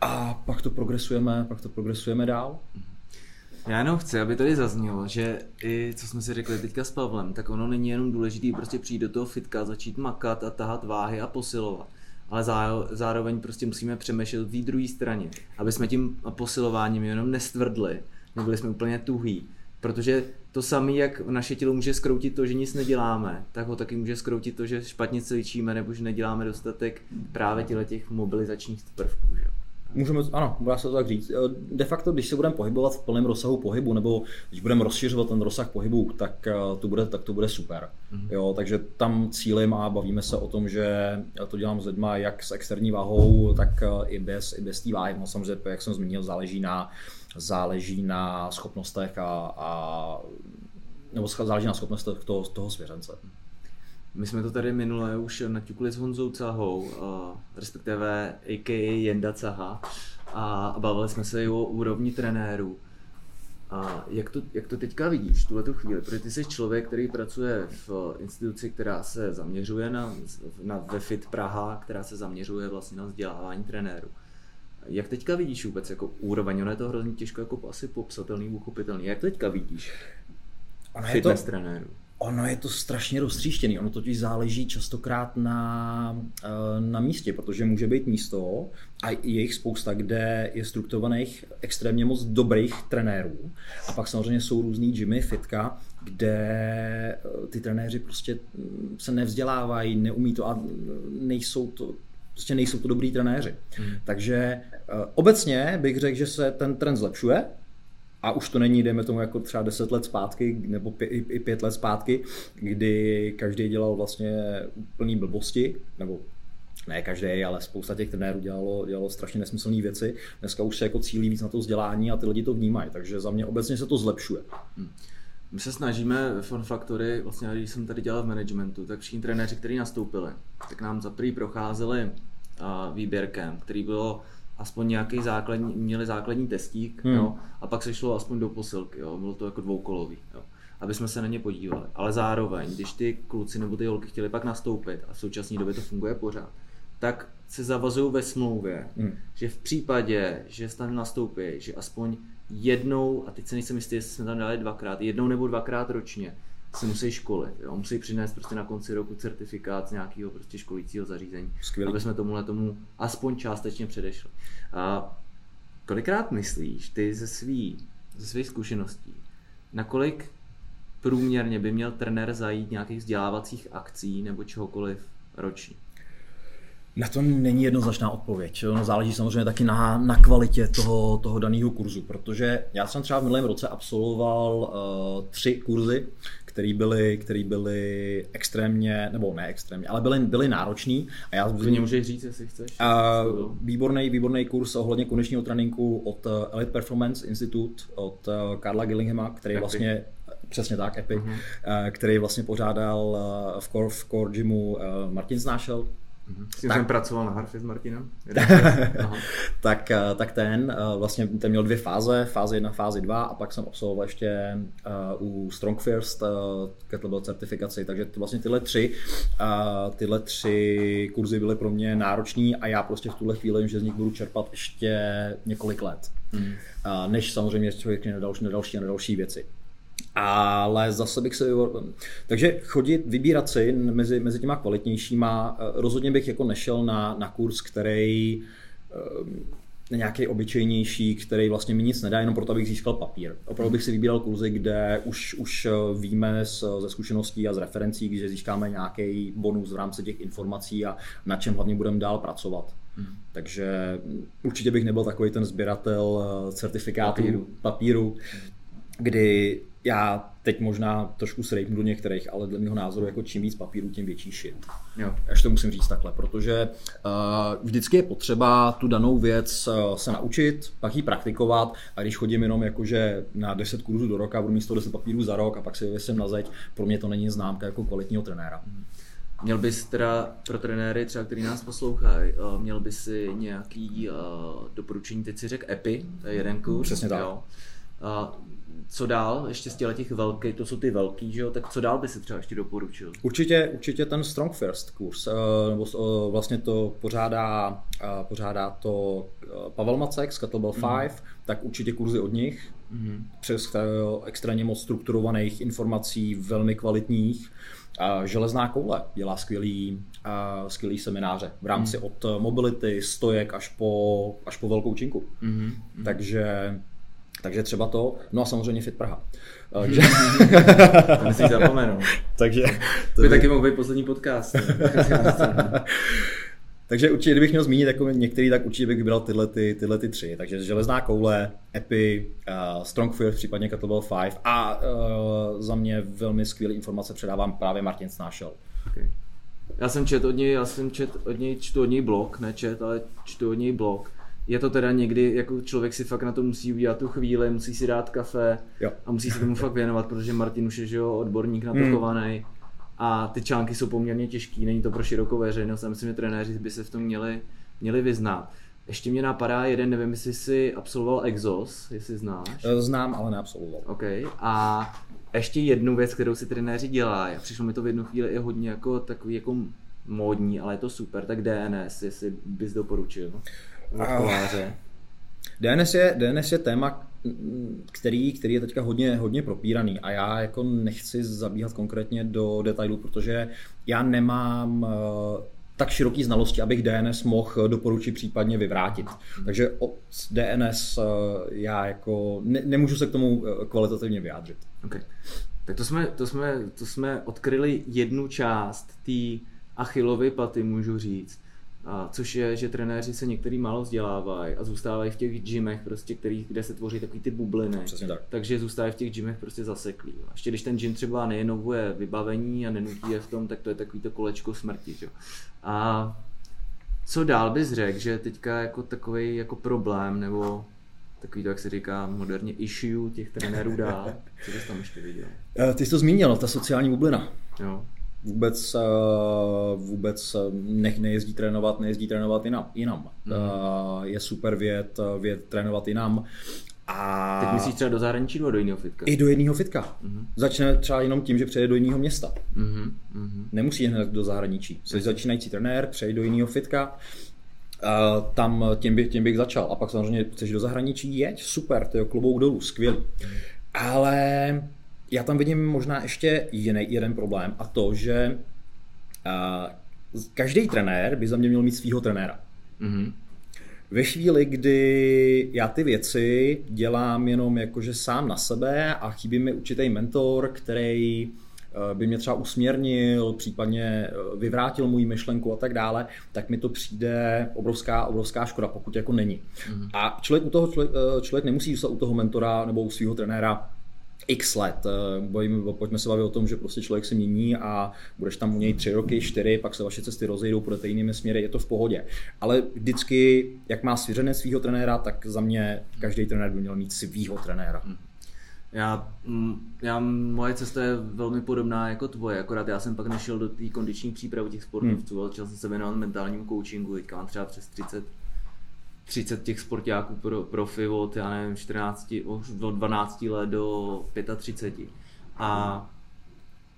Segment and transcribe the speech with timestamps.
[0.00, 2.58] a pak to progresujeme, pak to progresujeme dál.
[3.68, 7.32] Já jenom chci, aby tady zaznělo, že i co jsme si řekli teďka s Pavlem,
[7.32, 11.20] tak ono není jenom důležité prostě přijít do toho fitka, začít makat a tahat váhy
[11.20, 11.88] a posilovat.
[12.28, 12.44] Ale
[12.90, 18.02] zároveň prostě musíme přemýšlet v té druhé straně, aby jsme tím posilováním jenom nestvrdli,
[18.36, 19.48] nebyli jsme úplně tuhý.
[19.80, 23.96] Protože to samé, jak naše tělo může skroutit to, že nic neděláme, tak ho taky
[23.96, 29.36] může skroutit to, že špatně cvičíme nebo že neděláme dostatek právě těch mobilizačních prvků.
[29.36, 29.59] Že?
[29.94, 31.30] Můžeme, ano, dá se to tak říct.
[31.30, 31.34] Eh,
[31.72, 35.40] de facto, když se budeme pohybovat v plném rozsahu pohybu, nebo když budeme rozšiřovat ten
[35.40, 37.88] rozsah pohybu, tak eh, to bude, tak to bude super.
[38.12, 38.28] Mm-hmm.
[38.30, 42.42] Jo, takže tam cílím a bavíme se o tom, že to dělám s lidmi jak
[42.42, 45.16] s externí váhou, tak eh, i bez, i bez té váhy.
[45.18, 46.90] No samozřejmě, jak jsem zmínil, záleží na,
[47.36, 50.20] záleží na schopnostech a, a
[51.12, 53.18] nebo záleží na schopnostech toho, toho svěřence.
[54.14, 56.90] My jsme to tady minule už naťukli s Honzou Cahou,
[57.56, 59.02] respektive a.k.a.
[59.02, 59.82] Jenda Caha,
[60.26, 62.78] a bavili jsme se i o úrovni trenérů.
[63.70, 66.00] A jak to, jak to teďka vidíš, tuhle tu chvíli?
[66.00, 70.14] Protože ty jsi člověk, který pracuje v instituci, která se zaměřuje na,
[70.62, 74.08] na ve Fit Praha, která se zaměřuje vlastně na vzdělávání trenérů.
[74.86, 76.62] Jak teďka vidíš vůbec jako úroveň?
[76.62, 79.04] Ono je to hrozně těžko jako asi popsatelný, uchopitelný.
[79.06, 79.92] Jak teďka vidíš
[81.12, 81.86] fitness to, trenérů?
[82.22, 86.48] Ono je to strašně roztříštěný, ono totiž záleží častokrát na, eh,
[86.80, 88.68] na místě, protože může být místo
[89.02, 93.50] a je jich spousta, kde je strukturovaných extrémně moc dobrých trenérů
[93.88, 96.38] a pak samozřejmě jsou různý gymy, fitka, kde
[97.14, 98.38] eh, ty trenéři prostě
[98.98, 100.62] se nevzdělávají, neumí to a
[101.20, 101.94] nejsou to
[102.32, 103.54] prostě nejsou to dobrý trenéři.
[103.76, 103.90] Hmm.
[104.04, 104.82] Takže eh,
[105.14, 107.44] obecně bych řekl, že se ten trend zlepšuje,
[108.22, 111.72] a už to není, dejme tomu, jako třeba 10 let zpátky, nebo i 5 let
[111.72, 114.32] zpátky, kdy každý dělal vlastně
[114.76, 116.20] úplný blbosti, nebo
[116.88, 120.14] ne každý, ale spousta těch trenérů dělalo, dělalo strašně nesmyslné věci.
[120.40, 123.20] Dneska už se jako cílí víc na to vzdělání a ty lidi to vnímají, takže
[123.20, 124.42] za mě obecně se to zlepšuje.
[124.76, 124.88] Hmm.
[125.52, 129.56] My se snažíme Fun Factory, vlastně když jsem tady dělal v managementu, tak všichni trenéři,
[129.56, 130.30] kteří nastoupili,
[130.68, 132.10] tak nám za prvý procházeli
[132.94, 134.22] výběrkem, který bylo
[134.60, 137.14] aspoň nějaký základní, měli základní testík, hmm.
[137.14, 140.42] jo, a pak se šlo aspoň do posilky, jo, bylo to jako dvoukolový, jo,
[140.80, 141.86] aby jsme se na ně podívali.
[141.94, 145.74] Ale zároveň, když ty kluci nebo ty holky chtěli pak nastoupit, a v současné době
[145.74, 146.50] to funguje pořád,
[146.98, 149.12] tak se zavazují ve smlouvě, hmm.
[149.34, 152.16] že v případě, že tam nastoupí, že aspoň
[152.50, 156.34] jednou, a teď se nejsem jistý, jestli jsme tam dali dvakrát, jednou nebo dvakrát ročně,
[156.76, 157.54] se musí školit.
[157.60, 157.76] Jo?
[157.76, 161.90] Musí přinést prostě na konci roku certifikát z nějakého prostě školícího zařízení, Skvělý.
[161.90, 164.30] aby jsme tomuhle tomu aspoň částečně předešli.
[164.72, 165.16] A
[165.86, 167.76] kolikrát myslíš ty ze svý,
[168.16, 169.14] ze svých zkušeností,
[169.72, 170.30] nakolik
[171.00, 174.98] průměrně by měl trenér zajít nějakých vzdělávacích akcí nebo čehokoliv
[175.36, 175.76] ročně?
[176.96, 178.64] Na to není jednoznačná odpověď.
[178.74, 183.18] No, záleží samozřejmě taky na, na kvalitě toho, toho daného kurzu, protože já jsem třeba
[183.18, 186.06] v minulém roce absolvoval uh, tři kurzy,
[186.60, 191.08] který byly, který byly extrémně, nebo ne extrémně, ale byly, byly náročný.
[191.32, 192.76] A já Klidně můžeš říct, jestli chceš.
[192.80, 198.84] Uh, výborný, výborný kurz ohledně konečního tréninku od uh, Elite Performance Institute, od uh, Karla
[198.84, 199.60] Gillinghama, který Epi.
[199.60, 200.04] vlastně
[200.48, 201.90] Přesně tak, Epi, uh-huh.
[201.90, 203.18] který vlastně pořádal
[203.60, 204.78] v Core, v Core Gymu
[205.10, 205.88] Martin Znášel,
[206.56, 208.10] S tím jsem pracoval na harfě s Martinem.
[209.60, 213.34] Tak, eh, tak ten, eh, vlastně ten měl dvě fáze, fáze 1, fáze 2 a
[213.34, 214.58] pak jsem absolvoval ještě
[215.20, 216.22] uh, u Strong First
[216.86, 218.92] kettlebell certifikaci, takže vlastně tyhle tři,
[219.96, 223.80] tyhle tři kurzy byly pro mě náročný a já prostě v tuhle chvíli vím, že
[223.80, 225.00] z nich budu čerpat ještě
[225.46, 226.10] několik let.
[226.32, 226.42] Mm.
[226.42, 229.46] Uh, než samozřejmě člověk na další, na další a na další věci.
[230.14, 231.50] Ale zase bych se...
[232.26, 237.28] Takže chodit, vybírat si mezi, mezi těma kvalitnějšíma, eh, rozhodně bych jako nešel na, na
[237.28, 238.42] kurz, který
[239.90, 243.36] eh, nějaký obyčejnější, který vlastně mi nic nedá, jenom proto, abych získal papír.
[243.44, 245.70] Opravdu bych si vybíral kurzy, kde už, už eh,
[246.00, 250.86] víme z, ze zkušeností a z referencí, že získáme nějaký bonus v rámci těch informací
[250.86, 250.96] a
[251.26, 252.74] na čem hlavně budeme dál pracovat.
[252.96, 253.06] Hmm.
[253.32, 253.98] Takže
[254.42, 258.16] určitě bych nebyl takový ten sběratel certifikátů, papíru, papíru
[259.00, 263.54] kdy já teď možná trošku srejpnu do některých, ale dle mého názoru jako čím víc
[263.54, 264.66] papíru, tím větší shit.
[264.96, 265.14] Jo.
[265.30, 270.12] Až to musím říct takhle, protože uh, vždycky je potřeba tu danou věc uh, se
[270.12, 274.54] naučit, pak ji praktikovat a když chodím jenom jakože na 10 kurzů do roka, budu
[274.54, 277.30] mít 110 papírů za rok a pak si vyvěsím na zeď, pro mě to není
[277.30, 278.62] známka jako kvalitního trenéra.
[279.42, 284.16] Měl bys teda pro trenéry, třeba který nás poslouchají, eh, měl bys si nějaký uh,
[284.74, 286.88] doporučení, teď si řekl EPI, to je jeden kurz.
[286.88, 287.20] Přesně tak.
[287.20, 287.42] Jo.
[288.02, 288.34] Uh,
[288.90, 291.98] co dál, ještě z těch velkých, to jsou ty velký, že jo, tak co dál
[291.98, 293.12] by si třeba ještě doporučil?
[293.22, 295.30] Určitě, určitě ten Strong First kurz, eh,
[295.70, 299.26] nebo eh, vlastně to pořádá, eh, pořádá to
[299.74, 301.18] Pavel Macek z Kettlebell 5, mm.
[301.44, 303.26] tak určitě kurzy od nich, mm.
[303.40, 303.76] přes
[304.24, 307.52] extrémně moc strukturovaných informací, velmi kvalitních.
[308.24, 310.04] Železná koule dělá skvělý,
[310.68, 312.04] skvělý semináře v rámci mm.
[312.04, 315.24] od mobility, stojek až po, až po velkou činku.
[315.40, 315.72] Mm.
[316.04, 316.74] Takže
[317.42, 319.24] takže třeba to, no a samozřejmě Fit Praha.
[319.72, 320.00] Takže...
[321.18, 322.02] to musíš zapomenout.
[322.38, 322.64] Takže...
[323.16, 324.56] To by taky mohl být poslední podcast.
[326.90, 330.08] Takže určitě, kdybych měl zmínit jako některý, tak určitě bych vybral tyhle, ty, tyhle ty
[330.08, 330.34] tři.
[330.36, 336.46] Takže železná koule, Epi, uh, Strong Fear, případně Kettlebell 5 a uh, za mě velmi
[336.46, 338.52] skvělé informace předávám právě Martin Snášel.
[338.86, 339.10] Okay.
[339.78, 342.82] Já jsem čet od něj, já jsem čet od něj, čtu od něj blog, nečet,
[342.82, 344.10] ale čtu od něj blog
[344.46, 347.74] je to teda někdy, jako člověk si fakt na to musí udělat tu chvíli, musí
[347.74, 348.90] si dát kafe jo.
[349.06, 351.78] a musí se tomu fakt věnovat, protože Martin už je že jo, odborník na to
[351.78, 351.92] hmm.
[351.92, 352.46] chovaný.
[352.98, 356.58] A ty články jsou poměrně těžký, není to pro širokou veřejnost a myslím, že trenéři
[356.58, 357.42] by se v tom měli,
[357.80, 358.52] měli vyznat.
[358.86, 362.64] Ještě mě napadá jeden, nevím, jestli jsi absolvoval Exos, jestli znáš.
[362.64, 363.82] Eh, znám, ale neabsolvoval.
[363.86, 364.02] OK.
[364.38, 368.28] A ještě jednu věc, kterou si trenéři dělají, a přišlo mi to v jednu chvíli
[368.28, 369.56] i hodně jako takový jako
[370.06, 373.32] módní, ale je to super, tak DNS, jestli bys doporučil
[373.90, 374.74] koláře?
[375.60, 377.10] DNS je, DNS je téma,
[377.92, 382.96] který, který je teďka hodně, hodně propíraný a já jako nechci zabíhat konkrétně do detailů,
[382.96, 383.48] protože
[383.86, 384.90] já nemám uh,
[385.76, 389.06] tak široký znalosti, abych DNS mohl doporučit případně vyvrátit.
[389.44, 389.94] Takže o
[390.30, 391.04] DNS uh,
[391.50, 394.56] já jako ne, nemůžu se k tomu eh, kvalitativně vyjádřit.
[394.84, 395.00] Okay.
[395.64, 399.44] Tak to jsme, to, jsme, to jsme odkryli jednu část té
[399.76, 401.40] Achillovy paty, můžu říct.
[401.92, 406.14] A což je, že trenéři se některý málo vzdělávají a zůstávají v těch gymech, prostě,
[406.14, 407.78] který, kde se tvoří takový ty bubliny.
[407.84, 408.22] Přesně tak.
[408.28, 410.12] Takže zůstávají v těch gymech prostě zaseklí.
[410.28, 413.68] A ještě když ten gym třeba nejenovuje vybavení a nenutí je v tom, tak to
[413.68, 414.94] je takový to kolečko smrti.
[414.94, 415.08] Že?
[415.62, 416.16] A
[417.06, 420.64] co dál bys řekl, že teďka jako takový jako problém nebo
[421.20, 424.12] takový to, jak se říká moderně, issue těch trenérů dál.
[424.44, 425.26] Co bys tam ještě viděl?
[425.58, 427.32] Eh, ty jsi to zmínil, ta sociální bublina.
[427.60, 427.84] Jo
[428.24, 428.78] vůbec, eh,
[429.76, 432.70] vůbec eh, nech nejezdí trénovat, nejezdí trénovat jinam.
[432.74, 433.10] jinam.
[433.24, 433.34] Mm.
[434.02, 436.24] Je super věd, věd trénovat jinam.
[436.86, 437.40] A...
[437.40, 439.06] Teď myslíš třeba do zahraničí nebo do jiného fitka?
[439.08, 439.96] I do jiného fitka.
[440.04, 440.24] Mm-hmm.
[440.36, 442.32] Začne třeba jenom tím, že přejde do jiného města.
[442.56, 442.92] Mm-hmm.
[443.52, 444.80] Nemusí hned do zahraničí.
[444.84, 446.98] Jsi začínající trenér, přejde do jiného fitka,
[447.82, 449.68] Uh, tam tím, by, tím bych začal.
[449.72, 452.96] A pak samozřejmě chceš do zahraničí, jeď, super, to je klobouk dolů, skvělý.
[453.74, 454.62] Ale
[455.10, 458.38] já tam vidím možná ještě jiný, jeden problém a to, že
[459.26, 462.40] uh, každý trenér by za mě měl mít svého trenéra.
[462.80, 463.12] Mm-hmm.
[463.90, 469.52] Ve chvíli, kdy já ty věci dělám jenom jakože sám na sebe a chybí mi
[469.52, 471.30] určitý mentor, který
[471.94, 477.48] by mě třeba usměrnil, případně vyvrátil můj myšlenku a tak dále, tak mi to přijde
[477.54, 479.40] obrovská, obrovská škoda, pokud jako není.
[479.74, 479.88] Mm.
[479.92, 480.90] A člověk u toho člověk,
[481.22, 483.70] člověk nemusí zůstat u toho mentora nebo u svého trenéra
[484.28, 484.86] x let.
[484.86, 488.56] Eh, bojím, pojďme se bavit o tom, že prostě člověk se mění a budeš tam
[488.56, 491.58] u něj tři roky, čtyři, pak se vaše cesty rozejdou, půjdete jinými směry, je to
[491.58, 492.04] v pohodě.
[492.40, 496.92] Ale vždycky, jak má svěřené svého trenéra, tak za mě každý trenér by měl mít
[496.92, 497.82] svého trenéra.
[497.84, 497.96] Hmm.
[498.72, 503.38] Já, mm, já, moje cesta je velmi podobná jako tvoje, akorát já jsem pak nešel
[503.38, 505.20] do té kondiční přípravy těch sportovců, hmm.
[505.20, 508.04] ale začal jsem se věnovat mentálnímu coachingu, teďka mám třeba přes 30
[509.04, 514.04] 30 těch sportáků pro, profi od, já nevím, 14, od 12 let do
[514.36, 514.88] 35.
[515.36, 515.90] A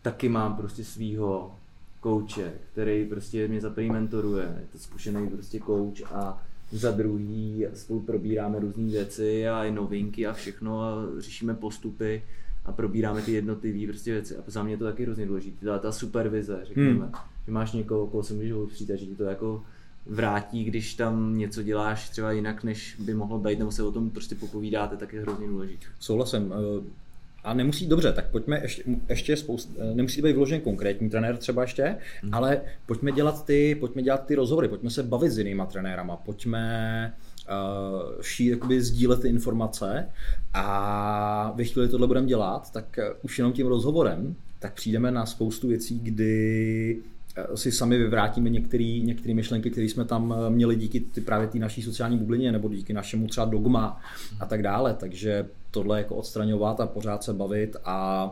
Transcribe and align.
taky 0.03 0.29
mám 0.29 0.57
prostě 0.57 0.85
svýho 0.85 1.55
kouče, 2.01 2.53
který 2.73 3.07
prostě 3.07 3.49
mě 3.49 3.61
za 3.61 3.71
prvý 3.71 3.91
mentoruje, 3.91 4.57
je 4.61 4.67
to 4.73 4.79
zkušený 4.79 5.29
prostě 5.29 5.59
kouč 5.59 6.03
a 6.03 6.43
za 6.73 6.91
druhý 6.91 7.67
spolu 7.75 8.01
probíráme 8.01 8.59
různé 8.59 8.85
věci 8.85 9.49
a 9.49 9.65
i 9.65 9.71
novinky 9.71 10.27
a 10.27 10.33
všechno 10.33 10.83
a 10.83 10.95
řešíme 11.19 11.55
postupy 11.55 12.23
a 12.65 12.73
probíráme 12.73 13.23
ty 13.23 13.33
jednotlivé 13.33 13.87
prostě 13.87 14.13
věci. 14.13 14.37
A 14.37 14.43
za 14.47 14.63
mě 14.63 14.77
to 14.77 14.85
taky 14.85 15.03
hrozně 15.03 15.27
důležité. 15.27 15.67
Ta, 15.67 15.79
ta 15.79 15.93
supervize, 15.93 16.61
řekněme, 16.63 16.91
hmm. 16.91 17.13
že 17.47 17.53
máš 17.53 17.73
někoho, 17.73 18.07
koho 18.07 18.23
se 18.23 18.35
můžeš 18.35 18.53
opřít 18.53 18.91
a 18.91 18.97
že 18.97 19.07
ti 19.07 19.15
to 19.15 19.25
jako 19.25 19.65
vrátí, 20.07 20.65
když 20.65 20.95
tam 20.95 21.39
něco 21.39 21.63
děláš 21.63 22.09
třeba 22.09 22.33
jinak, 22.33 22.65
než 22.65 22.97
by 22.99 23.15
mohlo 23.15 23.39
být, 23.39 23.59
nebo 23.59 23.73
se 23.73 23.83
o 23.83 23.93
tom 23.93 24.11
prostě 24.11 24.35
popovídáte, 24.35 24.97
tak 24.97 25.13
je 25.13 25.21
hrozně 25.21 25.47
důležité. 25.47 25.87
Souhlasím. 26.01 26.53
Eh, 26.53 27.03
a 27.45 27.55
nemusí, 27.55 27.87
dobře, 27.87 28.13
tak 28.13 28.31
pojďme 28.31 28.61
ještě, 28.63 28.83
ještě 29.09 29.37
spoust, 29.37 29.71
eh, 29.79 29.95
nemusí 29.95 30.23
být 30.23 30.33
vyložen 30.33 30.61
konkrétní 30.61 31.11
trenér 31.11 31.37
třeba 31.37 31.63
ještě, 31.63 31.97
hmm. 32.23 32.35
ale 32.35 32.61
pojďme 32.87 33.13
dělat, 33.13 33.47
ty, 33.47 33.75
pojďme 33.81 34.03
dělat 34.03 34.27
ty 34.27 34.35
rozhovory, 34.35 34.69
pojďme 34.69 34.91
se 34.91 35.03
bavit 35.03 35.31
s 35.31 35.39
jinýma 35.39 35.67
trenérama, 35.67 36.17
pojďme 36.17 37.15
uh, 37.49 38.23
ší, 38.23 38.47
jakoby 38.47 38.83
sdílet 38.83 39.23
ty 39.23 39.29
informace 39.29 40.09
a 40.55 41.53
ve 41.57 41.65
chvíli 41.65 41.89
tohle 41.89 42.07
budeme 42.07 42.27
dělat, 42.27 42.73
tak 42.73 42.99
už 43.23 43.39
jenom 43.39 43.53
tím 43.53 43.67
rozhovorem, 43.67 44.35
tak 44.59 44.75
přijdeme 44.75 45.11
na 45.11 45.27
spoustu 45.27 45.69
věcí, 45.69 45.99
kdy 45.99 47.03
Eh, 47.22 47.22
si 47.55 47.73
sami 47.73 47.99
vyvrátíme 47.99 48.51
některé 48.51 49.35
myšlenky, 49.35 49.71
které 49.71 49.87
jsme 49.87 50.05
tam 50.05 50.35
eh, 50.35 50.51
měli 50.51 50.77
díky 50.77 51.01
ty, 51.01 51.21
právě 51.21 51.49
té 51.49 51.59
naší 51.59 51.83
sociální 51.83 52.19
bublině 52.19 52.53
nebo 52.53 52.69
díky 52.69 52.93
našemu 52.93 53.27
třeba 53.27 53.47
dogma 53.47 54.01
a 54.41 54.47
tak 54.47 54.63
dále. 54.63 54.95
Takže 54.95 55.49
tohle 55.71 55.99
jako 55.99 56.17
odstraňovat 56.17 56.81
a 56.81 56.87
pořád 56.87 57.25
se 57.25 57.33
bavit 57.33 57.77
a 57.85 58.29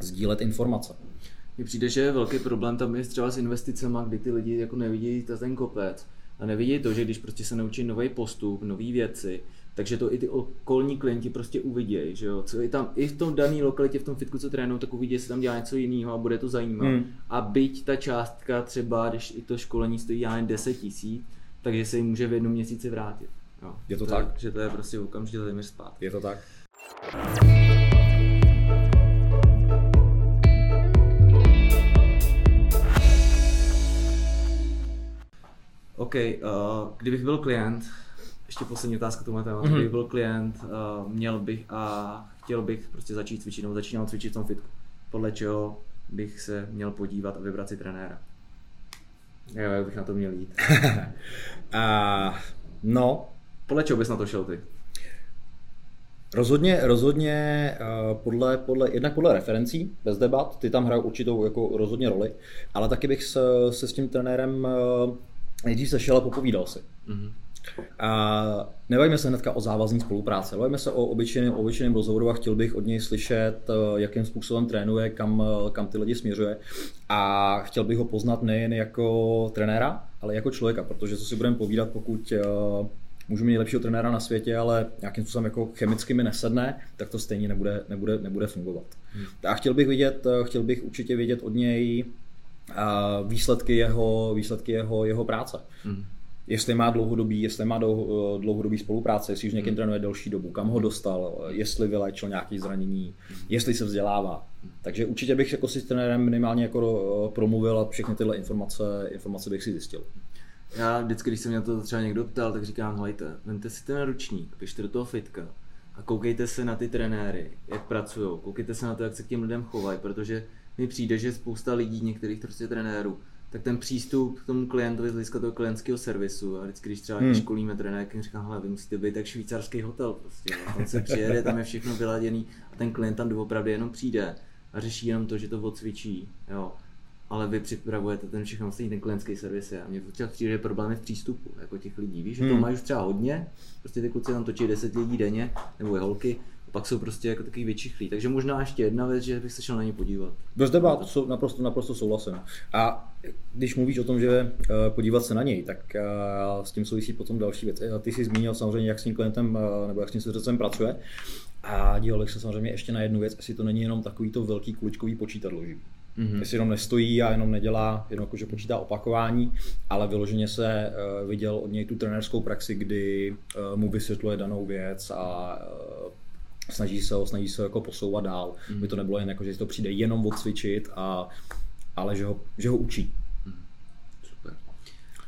sdílet 0.00 0.40
informace. 0.40 0.94
Mně 1.56 1.64
přijde, 1.64 1.88
že 1.88 2.00
je 2.00 2.12
velký 2.12 2.38
problém 2.38 2.76
tam 2.76 2.96
je 2.96 3.02
třeba 3.02 3.30
s 3.30 3.38
investicemi, 3.38 3.98
kdy 4.06 4.18
ty 4.18 4.32
lidi 4.32 4.56
jako 4.56 4.76
nevidí 4.76 5.22
ten 5.22 5.56
kopec 5.56 6.06
a 6.38 6.46
nevidí 6.46 6.78
to, 6.78 6.92
že 6.92 7.04
když 7.04 7.18
prostě 7.18 7.44
se 7.44 7.56
naučí 7.56 7.84
nový 7.84 8.08
postup, 8.08 8.62
nové 8.62 8.92
věci, 8.92 9.40
takže 9.76 9.96
to 9.96 10.12
i 10.12 10.18
ty 10.18 10.28
okolní 10.28 10.98
klienti 10.98 11.30
prostě 11.30 11.60
uvidějí, 11.60 12.16
že 12.16 12.26
jo, 12.26 12.42
co 12.42 12.60
je 12.60 12.68
tam, 12.68 12.92
i 12.96 13.08
v 13.08 13.18
tom 13.18 13.34
dané 13.34 13.62
lokalitě, 13.62 13.98
v 13.98 14.04
tom 14.04 14.14
fitku, 14.16 14.38
co 14.38 14.50
trénují, 14.50 14.80
tak 14.80 14.94
uvidí, 14.94 15.12
jestli 15.12 15.28
tam 15.28 15.40
dělá 15.40 15.58
něco 15.58 15.76
jiného 15.76 16.12
a 16.12 16.18
bude 16.18 16.38
to 16.38 16.48
zajímat. 16.48 16.84
Hmm. 16.84 17.04
A 17.30 17.40
byť 17.40 17.84
ta 17.84 17.96
částka 17.96 18.62
třeba, 18.62 19.08
když 19.08 19.34
i 19.36 19.42
to 19.42 19.58
školení 19.58 19.98
stojí 19.98 20.20
já 20.20 20.36
jen 20.36 20.46
10 20.46 20.74
tisíc, 20.74 21.26
takže 21.62 21.84
se 21.84 21.96
jim 21.96 22.06
může 22.06 22.26
v 22.26 22.32
jednom 22.32 22.52
měsíci 22.52 22.90
vrátit. 22.90 23.28
Jo. 23.62 23.76
Je 23.88 23.96
to, 23.96 24.06
to 24.06 24.10
tak? 24.10 24.38
Že 24.38 24.50
to 24.50 24.60
je 24.60 24.68
prostě 24.68 25.00
okamžitě 25.00 25.38
téměř 25.38 25.66
zpátky. 25.66 26.04
Je 26.04 26.10
to 26.10 26.20
tak. 26.20 26.38
OK, 35.96 36.14
uh, 36.14 36.90
kdybych 36.98 37.24
byl 37.24 37.38
klient, 37.38 37.84
ještě 38.46 38.64
poslední 38.64 38.96
otázka 38.96 39.24
tomu 39.24 39.42
tématu. 39.42 39.68
Mm-hmm. 39.68 39.74
Kdyby 39.74 39.88
byl 39.88 40.04
klient, 40.04 40.64
uh, 40.64 41.12
měl 41.12 41.38
bych 41.38 41.64
a 41.68 42.34
chtěl 42.44 42.62
bych 42.62 42.88
prostě 42.88 43.14
začít 43.14 43.42
cvičit, 43.42 43.64
nebo 43.64 43.74
začínal 43.74 44.06
cvičit 44.06 44.30
v 44.30 44.34
tom 44.34 44.44
fitku. 44.44 44.66
Podle 45.10 45.32
čeho 45.32 45.80
bych 46.08 46.40
se 46.40 46.68
měl 46.70 46.90
podívat 46.90 47.36
a 47.36 47.40
vybrat 47.40 47.68
si 47.68 47.76
trenéra? 47.76 48.18
Jo, 49.54 49.70
jak 49.70 49.84
bych 49.84 49.96
na 49.96 50.02
to 50.02 50.14
měl 50.14 50.32
jít? 50.32 50.54
uh, 51.74 52.34
no. 52.82 53.28
Podle 53.66 53.82
čeho 53.82 53.96
bys 53.96 54.08
na 54.08 54.16
to 54.16 54.26
šel 54.26 54.44
ty? 54.44 54.60
Rozhodně, 56.34 56.80
rozhodně 56.82 57.78
uh, 57.80 58.16
podle, 58.16 58.58
podle, 58.58 58.90
jednak 58.92 59.14
podle 59.14 59.32
referencí, 59.32 59.96
bez 60.04 60.18
debat, 60.18 60.58
ty 60.58 60.70
tam 60.70 60.84
hrajou 60.84 61.02
určitou 61.02 61.44
jako 61.44 61.70
rozhodně 61.76 62.08
roli, 62.08 62.32
ale 62.74 62.88
taky 62.88 63.08
bych 63.08 63.24
se, 63.24 63.40
se 63.70 63.88
s 63.88 63.92
tím 63.92 64.08
trenérem 64.08 64.64
uh, 64.64 65.16
nejdřív 65.64 65.88
sešel 65.88 66.16
a 66.16 66.20
popovídal 66.20 66.66
si. 66.66 66.78
Mm-hmm. 66.78 67.32
A 67.98 68.74
nebavíme 68.88 69.18
se 69.18 69.28
hnedka 69.28 69.52
o 69.52 69.60
závazní 69.60 70.00
spolupráci, 70.00 70.56
bavíme 70.56 70.78
se 70.78 70.90
o 70.90 71.04
obyčejném, 71.04 71.52
obyčejném 71.52 71.94
rozhovoru 71.94 72.30
a 72.30 72.32
chtěl 72.32 72.54
bych 72.54 72.74
od 72.74 72.86
něj 72.86 73.00
slyšet, 73.00 73.56
eh, 73.68 74.00
jakým 74.00 74.24
způsobem 74.24 74.66
trénuje, 74.66 75.10
kam, 75.10 75.42
eh, 75.42 75.70
kam 75.70 75.86
ty 75.86 75.98
lidi 75.98 76.14
směřuje. 76.14 76.56
A 77.08 77.58
chtěl 77.60 77.84
bych 77.84 77.98
ho 77.98 78.04
poznat 78.04 78.42
nejen 78.42 78.72
jako 78.72 79.50
trenéra, 79.54 80.04
ale 80.20 80.34
jako 80.34 80.50
člověka, 80.50 80.82
protože 80.82 81.16
co 81.16 81.24
si 81.24 81.36
budeme 81.36 81.56
povídat, 81.56 81.88
pokud 81.90 82.32
eh, 82.32 82.42
můžu 83.28 83.44
mít 83.44 83.50
nejlepšího 83.50 83.82
trenéra 83.82 84.10
na 84.10 84.20
světě, 84.20 84.56
ale 84.56 84.86
nějakým 85.00 85.24
způsobem 85.24 85.44
jako 85.44 85.68
chemicky 85.74 86.14
mi 86.14 86.22
nesedne, 86.22 86.80
tak 86.96 87.08
to 87.08 87.18
stejně 87.18 87.48
nebude, 87.48 87.84
nebude, 87.88 88.18
nebude 88.18 88.46
fungovat. 88.46 88.84
Hmm. 89.12 89.26
A 89.48 89.54
chtěl 89.54 89.74
bych 89.74 89.88
vidět, 89.88 90.26
chtěl 90.44 90.62
bych 90.62 90.84
určitě 90.84 91.16
vidět 91.16 91.42
od 91.42 91.54
něj 91.54 92.04
výsledky 93.26 93.76
jeho, 93.76 94.34
výsledky 94.34 94.72
jeho, 94.72 95.04
jeho 95.04 95.24
práce. 95.24 95.58
Hmm 95.84 96.04
jestli 96.46 96.74
má 96.74 96.90
dlouhodobý, 96.90 97.42
jestli 97.42 97.64
má 97.64 97.78
dlouhodobý 98.38 98.78
spolupráce, 98.78 99.32
jestli 99.32 99.48
už 99.48 99.54
někým 99.54 99.68
hmm. 99.68 99.76
trénuje 99.76 99.98
delší 99.98 100.30
dobu, 100.30 100.50
kam 100.50 100.68
ho 100.68 100.80
dostal, 100.80 101.44
jestli 101.48 101.88
vyléčil 101.88 102.28
nějaké 102.28 102.60
zranění, 102.60 103.14
hmm. 103.28 103.38
jestli 103.48 103.74
se 103.74 103.84
vzdělává. 103.84 104.48
Takže 104.82 105.06
určitě 105.06 105.34
bych 105.34 105.52
jako 105.52 105.68
si 105.68 105.80
s 105.80 105.84
trenérem 105.84 106.24
minimálně 106.24 106.62
jako 106.62 107.32
promluvil 107.34 107.78
a 107.78 107.88
všechny 107.88 108.14
tyhle 108.14 108.36
informace, 108.36 108.84
informace 109.10 109.50
bych 109.50 109.62
si 109.62 109.72
zjistil. 109.72 110.04
Já 110.76 111.00
vždycky, 111.00 111.30
když 111.30 111.40
se 111.40 111.48
mě 111.48 111.60
to 111.60 111.80
třeba 111.80 112.02
někdo 112.02 112.24
ptal, 112.24 112.52
tak 112.52 112.64
říkám, 112.64 113.02
hejte, 113.02 113.36
vemte 113.44 113.70
si 113.70 113.84
ten 113.84 114.02
ručník, 114.02 114.56
pište 114.56 114.82
do 114.82 114.88
toho 114.88 115.04
fitka 115.04 115.48
a 115.94 116.02
koukejte 116.02 116.46
se 116.46 116.64
na 116.64 116.76
ty 116.76 116.88
trenéry, 116.88 117.50
jak 117.68 117.86
pracují, 117.86 118.38
koukejte 118.42 118.74
se 118.74 118.86
na 118.86 118.94
to, 118.94 119.04
jak 119.04 119.14
se 119.14 119.22
k 119.22 119.26
těm 119.26 119.42
lidem 119.42 119.64
chovají, 119.64 119.98
protože 119.98 120.44
mi 120.78 120.86
přijde, 120.86 121.18
že 121.18 121.32
spousta 121.32 121.74
lidí, 121.74 122.00
některých 122.00 122.38
prostě 122.40 122.68
trenérů, 122.68 123.18
tak 123.56 123.62
ten 123.62 123.78
přístup 123.78 124.40
k 124.40 124.46
tomu 124.46 124.66
klientovi 124.66 125.10
z 125.10 125.12
hlediska 125.12 125.38
toho 125.38 125.52
klientského 125.52 125.98
servisu 125.98 126.60
a 126.60 126.64
vždycky, 126.64 126.88
když 126.88 127.00
třeba 127.00 127.18
hmm. 127.18 127.34
školíme 127.34 127.76
trenér, 127.76 128.06
tak 128.06 128.22
říkám, 128.22 128.44
hele, 128.44 128.60
vy 128.60 128.68
musíte 128.68 128.98
být 128.98 129.14
tak 129.14 129.26
švýcarský 129.26 129.82
hotel 129.82 130.12
prostě, 130.12 130.54
jo. 130.54 130.72
tam 130.76 130.86
se 130.86 131.00
přijede, 131.00 131.42
tam 131.42 131.58
je 131.58 131.64
všechno 131.64 131.96
vyladěný 131.96 132.46
a 132.72 132.76
ten 132.76 132.92
klient 132.92 133.14
tam 133.14 133.28
doopravdy 133.28 133.70
jenom 133.70 133.90
přijde 133.90 134.34
a 134.72 134.80
řeší 134.80 135.06
jenom 135.06 135.26
to, 135.26 135.38
že 135.38 135.48
to 135.48 135.60
odcvičí, 135.60 136.28
jo. 136.50 136.72
Ale 137.30 137.48
vy 137.48 137.60
připravujete 137.60 138.26
ten 138.26 138.44
všechno, 138.44 138.66
vlastně 138.66 138.88
ten 138.88 139.00
klientský 139.00 139.36
servis 139.36 139.72
je. 139.72 139.82
A 139.82 139.88
mě 139.88 140.00
to 140.00 140.26
přijde, 140.26 140.52
že 140.52 140.58
problémy 140.58 140.96
v 140.96 141.00
přístupu 141.00 141.50
jako 141.60 141.78
těch 141.78 141.98
lidí. 141.98 142.22
Víš, 142.22 142.36
že 142.36 142.44
hmm. 142.44 142.52
to 142.52 142.60
mají 142.60 142.74
už 142.74 142.80
třeba 142.80 143.00
hodně, 143.00 143.46
prostě 143.80 144.00
ty 144.00 144.08
kluci 144.08 144.32
tam 144.32 144.44
točí 144.44 144.66
10 144.66 144.96
lidí 144.96 145.16
denně, 145.16 145.52
nebo 145.78 145.96
i 145.96 145.98
holky, 145.98 146.36
pak 146.76 146.86
jsou 146.86 146.98
prostě 146.98 147.28
jako 147.28 147.42
takový 147.42 147.64
vyčichlí. 147.64 148.08
Takže 148.08 148.28
možná 148.28 148.60
ještě 148.60 148.82
jedna 148.82 149.06
věc, 149.06 149.24
že 149.24 149.40
bych 149.40 149.52
se 149.52 149.62
šel 149.62 149.76
na 149.76 149.82
ně 149.82 149.92
podívat. 149.92 150.32
Bez 150.56 150.70
debat, 150.70 151.08
jsou 151.08 151.26
naprosto, 151.26 151.62
naprosto 151.62 151.94
souhlasím. 151.94 152.34
A 152.72 153.14
když 153.54 153.76
mluvíš 153.76 153.98
o 153.98 154.04
tom, 154.04 154.20
že 154.20 154.42
uh, 154.42 154.94
podívat 154.94 155.24
se 155.24 155.34
na 155.34 155.42
něj, 155.42 155.62
tak 155.62 155.96
uh, 156.58 156.64
s 156.64 156.72
tím 156.72 156.84
souvisí 156.84 157.12
potom 157.12 157.38
další 157.38 157.66
věc. 157.66 157.82
Ty 158.00 158.12
jsi 158.12 158.24
zmínil 158.24 158.54
samozřejmě, 158.54 158.88
jak 158.88 158.98
s 158.98 159.04
tím 159.04 159.14
klientem 159.14 159.58
nebo 159.86 160.00
jak 160.00 160.08
s 160.08 160.12
tím 160.12 160.20
srdcem 160.20 160.58
pracuje. 160.58 160.96
A 161.62 161.98
díval 161.98 162.20
bych 162.20 162.30
se 162.30 162.40
samozřejmě 162.40 162.70
ještě 162.70 162.92
na 162.92 163.02
jednu 163.02 163.20
věc, 163.20 163.36
jestli 163.36 163.54
to 163.54 163.64
není 163.64 163.82
jenom 163.82 164.02
takový 164.02 164.30
to 164.30 164.44
velký 164.44 164.74
kuličkový 164.74 165.14
počítadlo 165.14 165.64
živý. 165.64 165.80
Mm-hmm. 166.18 166.38
Jestli 166.38 166.54
jenom 166.54 166.68
nestojí 166.68 167.22
a 167.22 167.32
jenom 167.32 167.50
nedělá, 167.50 168.06
jenom 168.10 168.22
jako, 168.22 168.36
že 168.36 168.46
počítá 168.46 168.78
opakování, 168.78 169.52
ale 169.90 170.08
vyloženě 170.08 170.48
se 170.48 170.92
uh, 171.22 171.28
viděl 171.28 171.56
od 171.56 171.72
něj 171.72 171.84
tu 171.84 171.96
trenérskou 171.96 172.40
praxi, 172.40 172.74
kdy 172.74 173.30
uh, 173.30 173.76
mu 173.76 173.90
vysvětluje 173.90 174.36
danou 174.36 174.66
věc 174.66 175.10
a 175.10 175.58
uh, 176.06 176.12
snaží 176.70 177.02
se 177.02 177.14
ho, 177.14 177.26
snaží 177.26 177.48
se 177.48 177.62
ho 177.62 177.66
jako 177.66 177.80
posouvat 177.80 178.24
dál, 178.24 178.54
mm. 178.70 178.76
aby 178.76 178.88
to 178.88 178.96
nebylo 178.96 179.18
jen 179.18 179.28
jako, 179.28 179.44
že 179.44 179.52
si 179.52 179.58
to 179.58 179.66
přijde 179.66 179.90
jenom 179.90 180.26
odcvičit, 180.26 180.88
a, 180.96 181.28
ale 181.96 182.16
že 182.16 182.26
ho, 182.26 182.40
že 182.58 182.68
ho 182.68 182.76
učí. 182.76 183.14
Mm. 183.46 183.54
Super. 184.22 184.56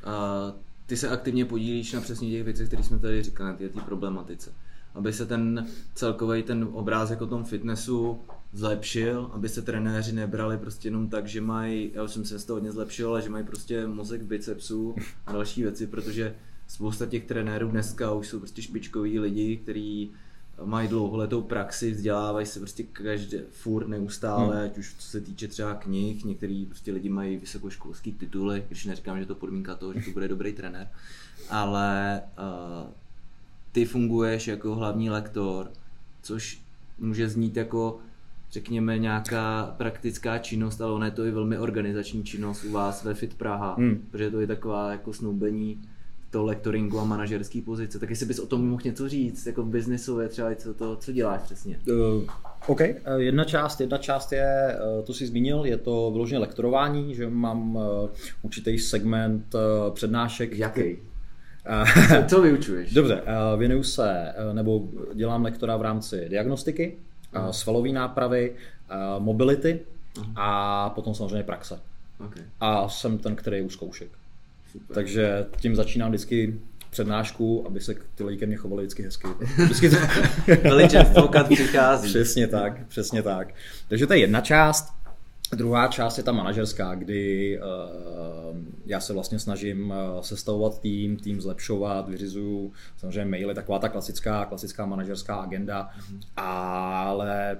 A 0.04 0.52
ty 0.86 0.96
se 0.96 1.08
aktivně 1.08 1.44
podílíš 1.44 1.92
na 1.92 2.00
přesně 2.00 2.30
těch 2.30 2.44
věcech, 2.44 2.66
které 2.66 2.82
jsme 2.82 2.98
tady 2.98 3.22
říkali, 3.22 3.50
na 3.50 3.56
té 3.56 3.80
problematice. 3.84 4.52
Aby 4.94 5.12
se 5.12 5.26
ten 5.26 5.66
celkový 5.94 6.42
ten 6.42 6.68
obrázek 6.72 7.20
o 7.20 7.26
tom 7.26 7.44
fitnessu 7.44 8.18
zlepšil, 8.52 9.30
aby 9.32 9.48
se 9.48 9.62
trenéři 9.62 10.12
nebrali 10.12 10.58
prostě 10.58 10.88
jenom 10.88 11.08
tak, 11.08 11.26
že 11.26 11.40
mají, 11.40 11.90
já 11.94 12.02
už 12.02 12.10
jsem 12.10 12.24
se 12.24 12.38
z 12.38 12.44
toho 12.44 12.56
hodně 12.56 12.72
zlepšil, 12.72 13.08
ale 13.08 13.22
že 13.22 13.28
mají 13.28 13.44
prostě 13.44 13.86
mozek 13.86 14.22
bicepsů 14.22 14.94
a 15.26 15.32
další 15.32 15.62
věci, 15.62 15.86
protože 15.86 16.34
spousta 16.66 17.06
těch 17.06 17.24
trenérů 17.24 17.68
dneska 17.68 18.12
už 18.12 18.28
jsou 18.28 18.38
prostě 18.38 18.62
špičkoví 18.62 19.18
lidi, 19.18 19.56
kteří 19.56 20.10
mají 20.64 20.88
dlouholetou 20.88 21.42
praxi, 21.42 21.90
vzdělávají 21.90 22.46
se 22.46 22.60
prostě 22.60 22.82
každé, 22.82 23.42
furt 23.50 23.88
neustále, 23.88 24.56
hmm. 24.56 24.64
ať 24.64 24.78
už 24.78 24.94
co 24.98 25.06
se 25.06 25.20
týče 25.20 25.48
třeba 25.48 25.74
knih, 25.74 26.24
některý 26.24 26.66
prostě 26.66 26.92
lidi 26.92 27.08
mají 27.08 27.36
vysokoškolský 27.36 28.12
tituly, 28.12 28.64
když 28.68 28.84
neříkám, 28.84 29.18
že 29.18 29.26
to 29.26 29.34
podmínka 29.34 29.74
toho, 29.74 29.92
že 29.92 30.00
to 30.00 30.10
bude 30.10 30.28
dobrý 30.28 30.52
trenér, 30.52 30.88
ale 31.50 32.20
uh, 32.38 32.90
ty 33.72 33.84
funguješ 33.84 34.48
jako 34.48 34.74
hlavní 34.74 35.10
lektor, 35.10 35.70
což 36.22 36.60
může 36.98 37.28
znít 37.28 37.56
jako 37.56 37.98
řekněme 38.52 38.98
nějaká 38.98 39.74
praktická 39.76 40.38
činnost, 40.38 40.80
ale 40.80 40.92
ona 40.92 41.06
je 41.06 41.12
to 41.12 41.24
i 41.24 41.30
velmi 41.30 41.58
organizační 41.58 42.24
činnost 42.24 42.64
u 42.64 42.72
vás 42.72 43.04
ve 43.04 43.14
Fit 43.14 43.34
Praha, 43.34 43.74
hmm. 43.74 44.06
protože 44.10 44.30
to 44.30 44.40
je 44.40 44.46
taková 44.46 44.92
jako 44.92 45.12
snoubení 45.12 45.82
to 46.30 46.44
lektoringu 46.44 47.00
a 47.00 47.04
manažerský 47.04 47.60
pozice. 47.60 47.98
Tak 47.98 48.10
jestli 48.10 48.26
bys 48.26 48.38
o 48.38 48.46
tom 48.46 48.68
mohl 48.68 48.82
něco 48.84 49.08
říct, 49.08 49.46
jako 49.46 49.62
biznisové 49.62 50.28
třeba, 50.28 50.54
co, 50.54 50.74
to, 50.74 50.96
co 50.96 51.12
děláš 51.12 51.42
přesně? 51.42 51.80
Uh, 51.88 52.24
OK, 52.66 52.80
eh, 52.80 53.00
jedna 53.16 53.44
část, 53.44 53.80
jedna 53.80 53.98
část 53.98 54.32
je, 54.32 54.78
uh, 54.98 55.04
to 55.04 55.14
jsi 55.14 55.26
zmínil, 55.26 55.64
je 55.64 55.76
to 55.76 56.10
vyloženě 56.10 56.38
lektorování, 56.38 57.14
že 57.14 57.30
mám 57.30 57.78
určitý 58.42 58.78
segment 58.78 59.54
přednášek. 59.94 60.58
Jaký? 60.58 60.96
co, 62.08 62.24
co 62.28 62.42
vyučuješ? 62.42 62.92
Dobře, 62.92 63.22
věnuju 63.56 63.82
se, 63.82 64.34
nebo 64.52 64.88
dělám 65.14 65.44
lektora 65.44 65.76
v 65.76 65.82
rámci 65.82 66.28
diagnostiky, 66.28 66.96
uh 67.36 67.50
svalové 67.50 67.88
nápravy, 67.88 68.54
mobility 69.18 69.80
uh-huh. 70.14 70.32
a 70.36 70.90
potom 70.90 71.14
samozřejmě 71.14 71.42
praxe. 71.42 71.80
Okay. 72.26 72.42
A 72.60 72.88
jsem 72.88 73.18
ten, 73.18 73.36
který 73.36 73.56
je 73.56 73.62
u 73.62 73.70
zkoušek. 73.70 74.08
Super. 74.72 74.94
Takže 74.94 75.46
tím 75.60 75.76
začínám 75.76 76.08
vždycky 76.08 76.60
přednášku, 76.90 77.66
aby 77.66 77.80
se 77.80 77.94
ty 78.14 78.24
lidi 78.24 78.38
ke 78.38 78.46
mně 78.46 78.56
chovali 78.56 78.82
vždycky 78.82 79.02
hezky. 79.02 79.28
Vždycky 79.64 79.90
to... 79.90 79.96
Veličenstvo, 80.62 81.30
přichází. 81.44 82.08
Přesně 82.08 82.46
tak, 82.46 82.86
přesně 82.88 83.22
tak. 83.22 83.54
Takže 83.88 84.06
to 84.06 84.12
je 84.12 84.18
jedna 84.18 84.40
část. 84.40 84.88
Druhá 85.52 85.88
část 85.88 86.18
je 86.18 86.24
ta 86.24 86.32
manažerská, 86.32 86.94
kdy 86.94 87.58
uh, 87.58 87.64
já 88.86 89.00
se 89.00 89.12
vlastně 89.12 89.38
snažím 89.38 89.90
uh, 89.90 90.20
sestavovat 90.20 90.80
tým, 90.80 91.16
tým 91.16 91.40
zlepšovat, 91.40 92.08
vyřizuju 92.08 92.72
samozřejmě 92.96 93.24
maily, 93.24 93.54
taková 93.54 93.78
ta 93.78 93.88
klasická, 93.88 94.44
klasická 94.44 94.86
manažerská 94.86 95.36
agenda, 95.36 95.88
mm-hmm. 95.98 96.20
ale 96.36 97.58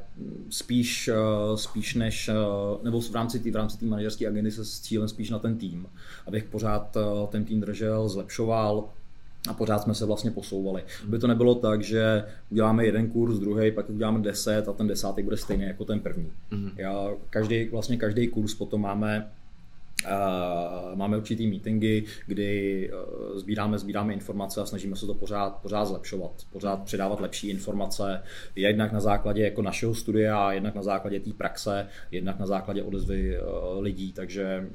spíš, 0.50 1.08
uh, 1.08 1.56
spíš 1.56 1.94
než, 1.94 2.28
uh, 2.28 2.84
nebo 2.84 3.00
v 3.00 3.14
rámci 3.14 3.40
té 3.40 3.50
v 3.50 3.56
rámci 3.56 3.84
manažerské 3.84 4.28
agendy 4.28 4.50
se 4.50 4.64
cílem 4.64 5.08
spíš 5.08 5.30
na 5.30 5.38
ten 5.38 5.58
tým, 5.58 5.86
abych 6.26 6.44
pořád 6.44 6.96
ten 7.28 7.44
tým 7.44 7.60
držel, 7.60 8.08
zlepšoval, 8.08 8.88
a 9.48 9.54
pořád 9.54 9.82
jsme 9.82 9.94
se 9.94 10.06
vlastně 10.06 10.30
posouvali. 10.30 10.82
Aby 11.04 11.18
to 11.18 11.26
nebylo 11.26 11.54
tak, 11.54 11.82
že 11.82 12.24
uděláme 12.50 12.84
jeden 12.84 13.10
kurz, 13.10 13.38
druhý, 13.38 13.72
pak 13.72 13.90
uděláme 13.90 14.22
deset 14.22 14.68
a 14.68 14.72
ten 14.72 14.86
desátý 14.86 15.22
bude 15.22 15.36
stejný 15.36 15.64
jako 15.64 15.84
ten 15.84 16.00
první. 16.00 16.32
Mm-hmm. 16.52 16.72
Já, 16.76 17.08
každý, 17.30 17.68
vlastně 17.68 17.96
každý 17.96 18.28
kurz 18.28 18.54
potom 18.54 18.80
máme 18.80 19.30
máme 20.94 21.16
určitý 21.16 21.46
meetingy, 21.46 22.04
kdy 22.26 22.90
uh, 22.92 23.38
sbíráme, 23.38 23.78
sbíráme 23.78 24.12
informace 24.12 24.60
a 24.60 24.66
snažíme 24.66 24.96
se 24.96 25.06
to 25.06 25.14
pořád, 25.14 25.56
pořád 25.62 25.84
zlepšovat, 25.84 26.30
pořád 26.52 26.82
předávat 26.82 27.20
lepší 27.20 27.48
informace, 27.48 28.22
jednak 28.56 28.92
na 28.92 29.00
základě 29.00 29.42
jako 29.42 29.62
našeho 29.62 29.94
studia, 29.94 30.52
jednak 30.52 30.74
na 30.74 30.82
základě 30.82 31.20
té 31.20 31.30
praxe, 31.32 31.86
jednak 32.10 32.38
na 32.38 32.46
základě 32.46 32.82
odezvy 32.82 33.38
uh, 33.40 33.82
lidí, 33.82 34.12
takže 34.12 34.68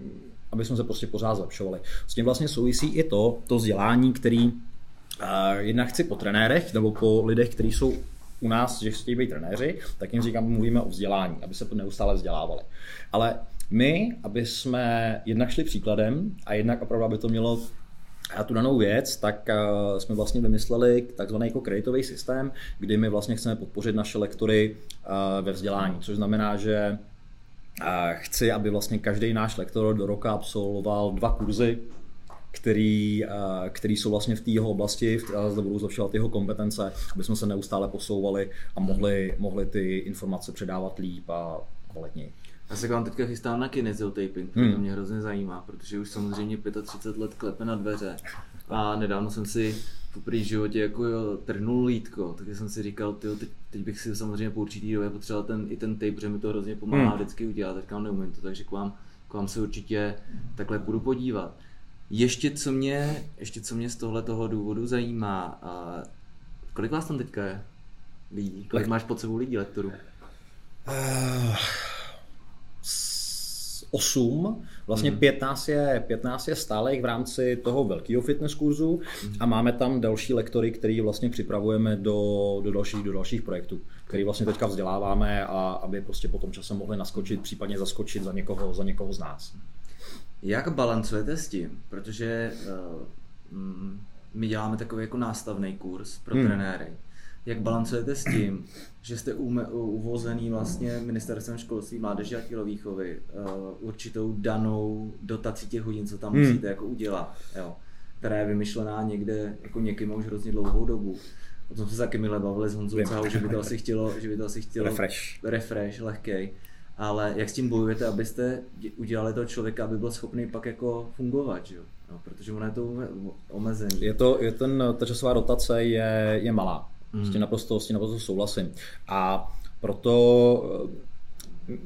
aby 0.51 0.65
jsme 0.65 0.75
se 0.75 0.83
prostě 0.83 1.07
pořád 1.07 1.35
zlepšovali. 1.35 1.79
S 2.07 2.13
tím 2.13 2.25
vlastně 2.25 2.47
souvisí 2.47 2.95
i 2.95 3.03
to, 3.03 3.37
to 3.47 3.55
vzdělání, 3.55 4.13
který 4.13 4.45
uh, 4.45 4.53
jednak 5.57 5.87
chci 5.87 6.03
po 6.03 6.15
trenérech 6.15 6.73
nebo 6.73 6.91
po 6.91 7.25
lidech, 7.25 7.49
kteří 7.49 7.71
jsou 7.71 7.93
u 8.39 8.47
nás, 8.47 8.81
že 8.81 8.91
chtějí 8.91 9.15
být 9.15 9.29
trenéři, 9.29 9.79
tak 9.97 10.13
jim 10.13 10.21
říkám, 10.21 10.49
mluvíme 10.49 10.81
o 10.81 10.89
vzdělání, 10.89 11.35
aby 11.43 11.53
se 11.53 11.65
to 11.65 11.75
neustále 11.75 12.13
vzdělávali. 12.13 12.61
Ale 13.11 13.39
my, 13.73 14.15
aby 14.23 14.45
jsme 14.45 15.21
jednak 15.25 15.49
šli 15.49 15.63
příkladem 15.63 16.35
a 16.45 16.53
jednak 16.53 16.81
opravdu, 16.81 17.05
aby 17.05 17.17
to 17.17 17.29
mělo 17.29 17.59
a 18.35 18.43
tu 18.43 18.53
danou 18.53 18.77
věc, 18.77 19.17
tak 19.17 19.49
uh, 19.49 19.97
jsme 19.97 20.15
vlastně 20.15 20.41
vymysleli 20.41 21.01
takzvaný 21.01 21.47
jako 21.47 21.61
kreditový 21.61 22.03
systém, 22.03 22.51
kdy 22.79 22.97
my 22.97 23.09
vlastně 23.09 23.35
chceme 23.35 23.55
podpořit 23.55 23.95
naše 23.95 24.17
lektory 24.17 24.77
uh, 24.77 25.45
ve 25.45 25.51
vzdělání, 25.51 25.99
což 25.99 26.15
znamená, 26.15 26.55
že 26.55 26.97
chci, 28.13 28.51
aby 28.51 28.69
vlastně 28.69 28.99
každý 28.99 29.33
náš 29.33 29.57
lektor 29.57 29.95
do 29.95 30.05
roka 30.05 30.31
absolvoval 30.31 31.11
dva 31.11 31.31
kurzy, 31.31 31.79
který, 32.51 33.23
který 33.69 33.97
jsou 33.97 34.11
vlastně 34.11 34.35
v 34.35 34.41
té 34.41 34.51
jeho 34.51 34.69
oblasti 34.69 35.19
zde 35.49 35.61
budou 35.61 35.79
zlepšovat 35.79 36.13
jeho 36.13 36.29
kompetence, 36.29 36.93
aby 37.15 37.23
jsme 37.23 37.35
se 37.35 37.45
neustále 37.45 37.87
posouvali 37.87 38.49
a 38.75 38.79
mohli, 38.79 39.35
mohli 39.37 39.65
ty 39.65 39.97
informace 39.97 40.51
předávat 40.51 40.99
líp 40.99 41.29
a 41.29 41.57
kvalitněji. 41.91 42.33
Já 42.73 42.77
se 42.77 42.87
vám 42.87 43.03
teďka 43.03 43.25
chystám 43.25 43.59
na 43.59 43.69
kinesiotaping, 43.69 44.55
hmm. 44.55 44.73
to 44.73 44.79
mě 44.79 44.91
hrozně 44.91 45.21
zajímá, 45.21 45.61
protože 45.61 45.99
už 45.99 46.09
samozřejmě 46.09 46.57
35 46.57 47.17
let 47.17 47.33
klepe 47.33 47.65
na 47.65 47.75
dveře 47.75 48.15
a 48.69 48.95
nedávno 48.95 49.31
jsem 49.31 49.45
si 49.45 49.75
v 50.25 50.33
životě 50.33 50.79
jako 50.79 51.05
jo, 51.05 51.37
trhnul 51.45 51.85
lítko, 51.85 52.35
tak 52.37 52.47
jsem 52.55 52.69
si 52.69 52.83
říkal, 52.83 53.13
tyjo, 53.13 53.35
teď, 53.35 53.49
teď, 53.69 53.81
bych 53.81 53.99
si 53.99 54.15
samozřejmě 54.15 54.49
po 54.49 54.61
určitý 54.61 54.93
době 54.93 55.09
potřeboval 55.09 55.43
ten, 55.43 55.65
i 55.69 55.77
ten 55.77 55.95
tape, 55.95 56.11
protože 56.11 56.29
mi 56.29 56.39
to 56.39 56.49
hrozně 56.49 56.75
pomáhá 56.75 57.03
hmm. 57.03 57.13
vždycky 57.13 57.47
udělat, 57.47 57.73
teďka 57.73 57.99
neumím 57.99 58.31
to, 58.31 58.41
takže 58.41 58.63
k 58.63 58.71
vám, 58.71 58.93
k 59.27 59.33
vám 59.33 59.47
se 59.47 59.61
určitě 59.61 60.15
takhle 60.55 60.79
budu 60.79 60.99
podívat. 60.99 61.55
Ještě 62.09 62.51
co 62.51 62.71
mě, 62.71 63.23
ještě 63.37 63.61
co 63.61 63.75
mě 63.75 63.89
z 63.89 63.95
tohle 63.95 64.21
toho 64.21 64.47
důvodu 64.47 64.87
zajímá, 64.87 65.59
a 65.61 66.03
kolik 66.73 66.91
vás 66.91 67.07
tam 67.07 67.17
teďka 67.17 67.45
je 67.45 67.63
lidí? 68.31 68.65
Kolik 68.65 68.87
máš 68.87 69.03
pod 69.03 69.19
sebou 69.19 69.37
lidí 69.37 69.57
lektorů? 69.57 69.91
Uh, 70.87 71.55
8, 73.95 74.65
vlastně 74.87 75.11
mm. 75.11 75.17
15 75.17 75.67
je, 75.67 76.03
15 76.07 76.47
je 76.47 76.55
stálých 76.55 77.01
v 77.01 77.05
rámci 77.05 77.55
toho 77.55 77.83
velkého 77.83 78.21
fitness 78.21 78.53
kurzu 78.55 79.01
mm. 79.23 79.35
a 79.39 79.45
máme 79.45 79.71
tam 79.71 80.01
další 80.01 80.33
lektory, 80.33 80.71
který 80.71 81.01
vlastně 81.01 81.29
připravujeme 81.29 81.95
do, 81.95 82.59
do, 82.63 82.71
dalších, 82.71 83.03
do 83.03 83.13
dalších 83.13 83.41
projektů, 83.41 83.81
který 84.05 84.23
vlastně 84.23 84.45
teďka 84.45 84.67
vzděláváme 84.67 85.45
a 85.45 85.71
aby 85.71 86.01
prostě 86.01 86.27
po 86.27 86.37
tom 86.37 86.51
čase 86.51 86.73
mohli 86.73 86.97
naskočit, 86.97 87.41
případně 87.41 87.77
zaskočit 87.77 88.23
za 88.23 88.31
někoho, 88.31 88.73
za 88.73 88.83
někoho 88.83 89.13
z 89.13 89.19
nás. 89.19 89.55
Jak 90.41 90.73
balancujete 90.73 91.37
s 91.37 91.47
tím? 91.47 91.83
Protože 91.89 92.51
uh, 92.65 93.57
my 94.33 94.47
děláme 94.47 94.77
takový 94.77 95.03
jako 95.03 95.17
nástavný 95.17 95.73
kurz 95.77 96.17
pro 96.17 96.35
hmm. 96.35 96.45
trenéry 96.45 96.87
jak 97.45 97.61
balancujete 97.61 98.15
s 98.15 98.23
tím, 98.23 98.65
že 99.01 99.17
jste 99.17 99.33
uvozený 99.33 100.49
vlastně 100.49 100.99
ministerstvem 101.05 101.57
školství, 101.57 101.99
mládeže 101.99 102.37
a 102.37 102.41
tělovýchovy 102.41 103.19
uh, 103.19 103.87
určitou 103.87 104.35
danou 104.37 105.13
dotací 105.21 105.67
těch 105.67 105.81
hodin, 105.81 106.07
co 106.07 106.17
tam 106.17 106.33
hmm. 106.33 106.41
musíte 106.41 106.67
jako 106.67 106.85
udělat, 106.85 107.37
jo, 107.55 107.75
která 108.19 108.37
je 108.37 108.47
vymyšlená 108.47 109.03
někde 109.03 109.57
jako 109.61 109.79
někým 109.79 110.13
už 110.15 110.25
hrozně 110.25 110.51
dlouhou 110.51 110.85
dobu. 110.85 111.17
O 111.71 111.75
tom 111.75 111.87
jsme 111.87 111.95
se 111.95 112.01
taky 112.01 112.17
milé 112.17 112.39
bavili 112.39 112.69
s 112.69 112.75
Honzou 112.75 112.97
Cahou, 113.07 113.29
že 113.29 113.39
by 113.39 113.49
to 113.49 113.59
asi 113.59 113.77
chtělo, 113.77 114.19
že 114.19 114.29
by 114.29 114.37
to 114.37 114.45
asi 114.45 114.61
chtělo 114.61 114.85
refresh, 114.85 115.43
refresh 115.43 116.01
lehkej. 116.01 116.53
Ale 116.97 117.33
jak 117.35 117.49
s 117.49 117.53
tím 117.53 117.69
bojujete, 117.69 118.05
abyste 118.05 118.61
udělali 118.97 119.33
toho 119.33 119.45
člověka, 119.45 119.83
aby 119.85 119.97
byl 119.97 120.11
schopný 120.11 120.47
pak 120.47 120.65
jako 120.65 121.09
fungovat, 121.15 121.65
že 121.65 121.75
jo? 121.75 121.81
No, 122.11 122.21
protože 122.23 122.53
ono 122.53 122.65
je 122.65 122.71
to 122.71 122.93
omezený. 123.49 124.01
Je 124.01 124.13
to, 124.13 124.43
je 124.43 124.51
ten, 124.51 124.83
ta 124.97 125.05
časová 125.05 125.33
dotace 125.33 125.83
je, 125.83 126.39
je 126.43 126.51
malá. 126.51 126.92
Mm. 127.13 127.25
S 127.25 127.29
tím 127.29 127.41
naprosto, 127.41 127.79
s 127.79 127.87
tím 127.87 127.93
naprosto 127.93 128.19
souhlasím. 128.19 128.71
A 129.07 129.51
proto 129.81 130.89
eh, 131.69 131.77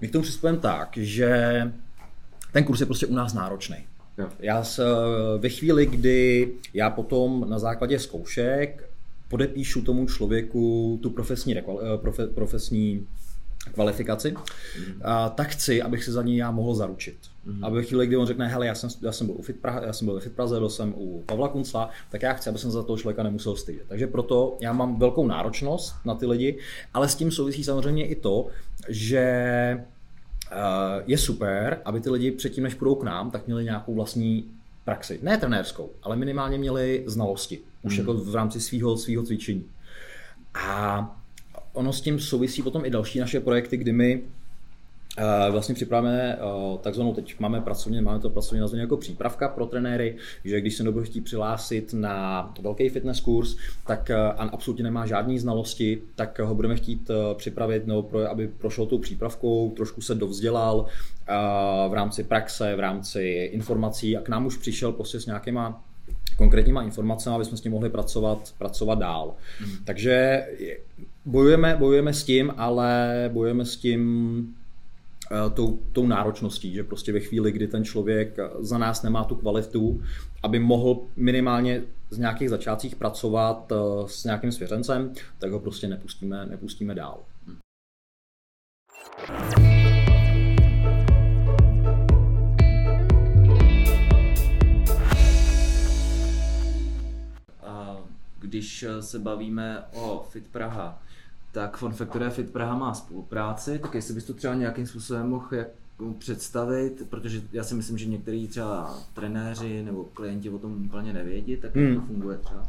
my 0.00 0.08
k 0.08 0.12
tomu 0.12 0.22
přistupujeme 0.22 0.58
tak, 0.58 0.96
že 0.96 1.62
ten 2.52 2.64
kurz 2.64 2.80
je 2.80 2.86
prostě 2.86 3.06
u 3.06 3.14
nás 3.14 3.34
náročný. 3.34 3.76
Já 4.38 4.64
se, 4.64 4.82
ve 5.38 5.48
chvíli, 5.48 5.86
kdy 5.86 6.52
já 6.74 6.90
potom 6.90 7.46
na 7.48 7.58
základě 7.58 7.98
zkoušek 7.98 8.90
podepíšu 9.28 9.82
tomu 9.82 10.06
člověku 10.06 10.98
tu 11.02 11.10
profesní, 11.10 11.58
eh, 11.58 11.62
profe, 11.96 12.26
profesní 12.26 13.06
kvalifikaci, 13.74 14.34
a, 15.04 15.28
tak 15.28 15.48
chci, 15.48 15.82
abych 15.82 16.04
si 16.04 16.12
za 16.12 16.22
ní 16.22 16.36
já 16.36 16.50
mohl 16.50 16.74
zaručit. 16.74 17.16
Mm. 17.44 17.64
A 17.64 17.68
ve 17.68 17.82
chvíli, 17.82 18.06
kdy 18.06 18.16
on 18.16 18.26
řekne, 18.26 18.48
hele, 18.48 18.66
já 18.66 18.74
jsem, 18.74 18.90
já 19.02 19.12
jsem 19.12 19.26
byl 19.26 19.36
u 19.38 19.42
Fit 19.42 19.60
Praha, 19.60 19.82
já 19.86 19.92
jsem 19.92 20.06
byl 20.06 20.14
ve 20.14 20.20
Fit 20.20 20.32
Praze, 20.32 20.58
byl 20.58 20.70
jsem 20.70 20.94
u 20.96 21.22
Pavla 21.26 21.48
Kunca, 21.48 21.88
tak 22.10 22.22
já 22.22 22.32
chci, 22.32 22.50
aby 22.50 22.58
jsem 22.58 22.70
za 22.70 22.82
toho 22.82 22.98
člověka 22.98 23.22
nemusel 23.22 23.56
stydět. 23.56 23.82
Takže 23.88 24.06
proto 24.06 24.56
já 24.60 24.72
mám 24.72 24.98
velkou 24.98 25.26
náročnost 25.26 25.94
na 26.04 26.14
ty 26.14 26.26
lidi, 26.26 26.58
ale 26.94 27.08
s 27.08 27.14
tím 27.14 27.30
souvisí 27.30 27.64
samozřejmě 27.64 28.06
i 28.06 28.14
to, 28.14 28.46
že 28.88 29.84
uh, 30.52 31.02
je 31.06 31.18
super, 31.18 31.80
aby 31.84 32.00
ty 32.00 32.10
lidi 32.10 32.30
předtím, 32.30 32.64
než 32.64 32.74
půjdou 32.74 32.94
k 32.94 33.02
nám, 33.02 33.30
tak 33.30 33.46
měli 33.46 33.64
nějakou 33.64 33.94
vlastní 33.94 34.44
praxi. 34.84 35.18
Ne 35.22 35.38
trenérskou, 35.38 35.90
ale 36.02 36.16
minimálně 36.16 36.58
měli 36.58 37.04
znalosti. 37.06 37.58
Už 37.82 37.92
mm. 37.92 37.98
jako 37.98 38.14
v 38.14 38.34
rámci 38.34 38.60
svého 38.60 38.96
svého 38.96 39.22
cvičení. 39.22 39.64
A 40.54 41.20
ono 41.76 41.92
s 41.92 42.00
tím 42.00 42.20
souvisí 42.20 42.62
potom 42.62 42.84
i 42.84 42.90
další 42.90 43.18
naše 43.18 43.40
projekty, 43.40 43.76
kdy 43.76 43.92
my 43.92 44.22
eh, 45.18 45.50
Vlastně 45.50 45.74
připravíme 45.74 46.38
eh, 46.38 46.78
takzvanou, 46.80 47.14
teď 47.14 47.40
máme 47.40 47.60
pracovně, 47.60 48.02
máme 48.02 48.18
to 48.18 48.30
pracovně 48.30 48.60
nazvané 48.60 48.82
jako 48.82 48.96
přípravka 48.96 49.48
pro 49.48 49.66
trenéry, 49.66 50.16
že 50.44 50.60
když 50.60 50.76
se 50.76 50.82
někdo 50.82 51.02
chtít 51.02 51.20
přihlásit 51.20 51.92
na 51.92 52.54
velký 52.60 52.88
fitness 52.88 53.20
kurz, 53.20 53.56
tak 53.86 54.10
eh, 54.10 54.14
a 54.14 54.48
absolutně 54.48 54.84
nemá 54.84 55.06
žádné 55.06 55.38
znalosti, 55.38 56.02
tak 56.14 56.38
ho 56.38 56.54
budeme 56.54 56.76
chtít 56.76 57.10
připravit, 57.34 57.86
nebo 57.86 58.02
pro, 58.02 58.30
aby 58.30 58.48
prošel 58.48 58.86
tou 58.86 58.98
přípravkou, 58.98 59.72
trošku 59.76 60.00
se 60.00 60.14
dovzdělal 60.14 60.86
v 61.88 61.92
rámci 61.92 62.24
praxe, 62.24 62.76
v 62.76 62.80
rámci 62.80 63.22
informací 63.52 64.16
a 64.16 64.20
k 64.20 64.28
nám 64.28 64.46
už 64.46 64.56
přišel 64.56 64.92
prostě 64.92 65.20
s 65.20 65.26
nějakýma 65.26 65.84
konkrétníma 66.36 66.82
informacemi, 66.82 67.36
aby 67.36 67.44
jsme 67.44 67.56
s 67.56 67.64
ním 67.64 67.72
mohli 67.72 67.90
pracovat, 67.90 68.54
pracovat 68.58 68.98
dál. 68.98 69.34
Mm. 69.60 69.84
Takže 69.84 70.46
Bojujeme, 71.26 71.76
bojujeme 71.76 72.14
s 72.14 72.24
tím, 72.24 72.52
ale 72.56 73.30
bojujeme 73.32 73.64
s 73.64 73.76
tím 73.76 74.54
eh, 75.32 75.50
tou, 75.50 75.78
tou 75.92 76.06
náročností, 76.06 76.74
že 76.74 76.84
prostě 76.84 77.12
ve 77.12 77.20
chvíli, 77.20 77.52
kdy 77.52 77.66
ten 77.66 77.84
člověk 77.84 78.36
za 78.58 78.78
nás 78.78 79.02
nemá 79.02 79.24
tu 79.24 79.34
kvalitu, 79.34 80.02
aby 80.42 80.58
mohl 80.58 81.00
minimálně 81.16 81.82
z 82.10 82.18
nějakých 82.18 82.50
začátcích 82.50 82.96
pracovat 82.96 83.72
eh, 83.72 83.76
s 84.06 84.24
nějakým 84.24 84.52
svěřencem, 84.52 85.12
tak 85.38 85.52
ho 85.52 85.60
prostě 85.60 85.88
nepustíme, 85.88 86.46
nepustíme 86.46 86.94
dál. 86.94 87.20
když 98.40 98.84
se 99.00 99.18
bavíme 99.18 99.84
o 99.92 100.26
Fit 100.30 100.48
Praha, 100.48 101.02
tak 101.56 101.76
Fun 101.76 101.92
Factory 101.92 102.30
Fit 102.30 102.52
Praha 102.52 102.76
má 102.76 102.94
spolupráci, 102.94 103.78
tak 103.78 103.94
jestli 103.94 104.14
bys 104.14 104.24
to 104.24 104.34
třeba 104.34 104.54
nějakým 104.54 104.86
způsobem 104.86 105.28
mohl 105.28 105.46
jak 105.50 105.68
představit, 106.18 107.02
protože 107.10 107.40
já 107.52 107.64
si 107.64 107.74
myslím, 107.74 107.98
že 107.98 108.06
některý 108.06 108.48
třeba 108.48 108.98
trenéři 109.14 109.82
nebo 109.82 110.04
klienti 110.04 110.50
o 110.50 110.58
tom 110.58 110.84
úplně 110.84 111.12
nevědí, 111.12 111.56
tak 111.56 111.74
hmm. 111.74 111.86
jak 111.86 111.94
to 111.94 112.06
funguje 112.06 112.38
třeba? 112.38 112.68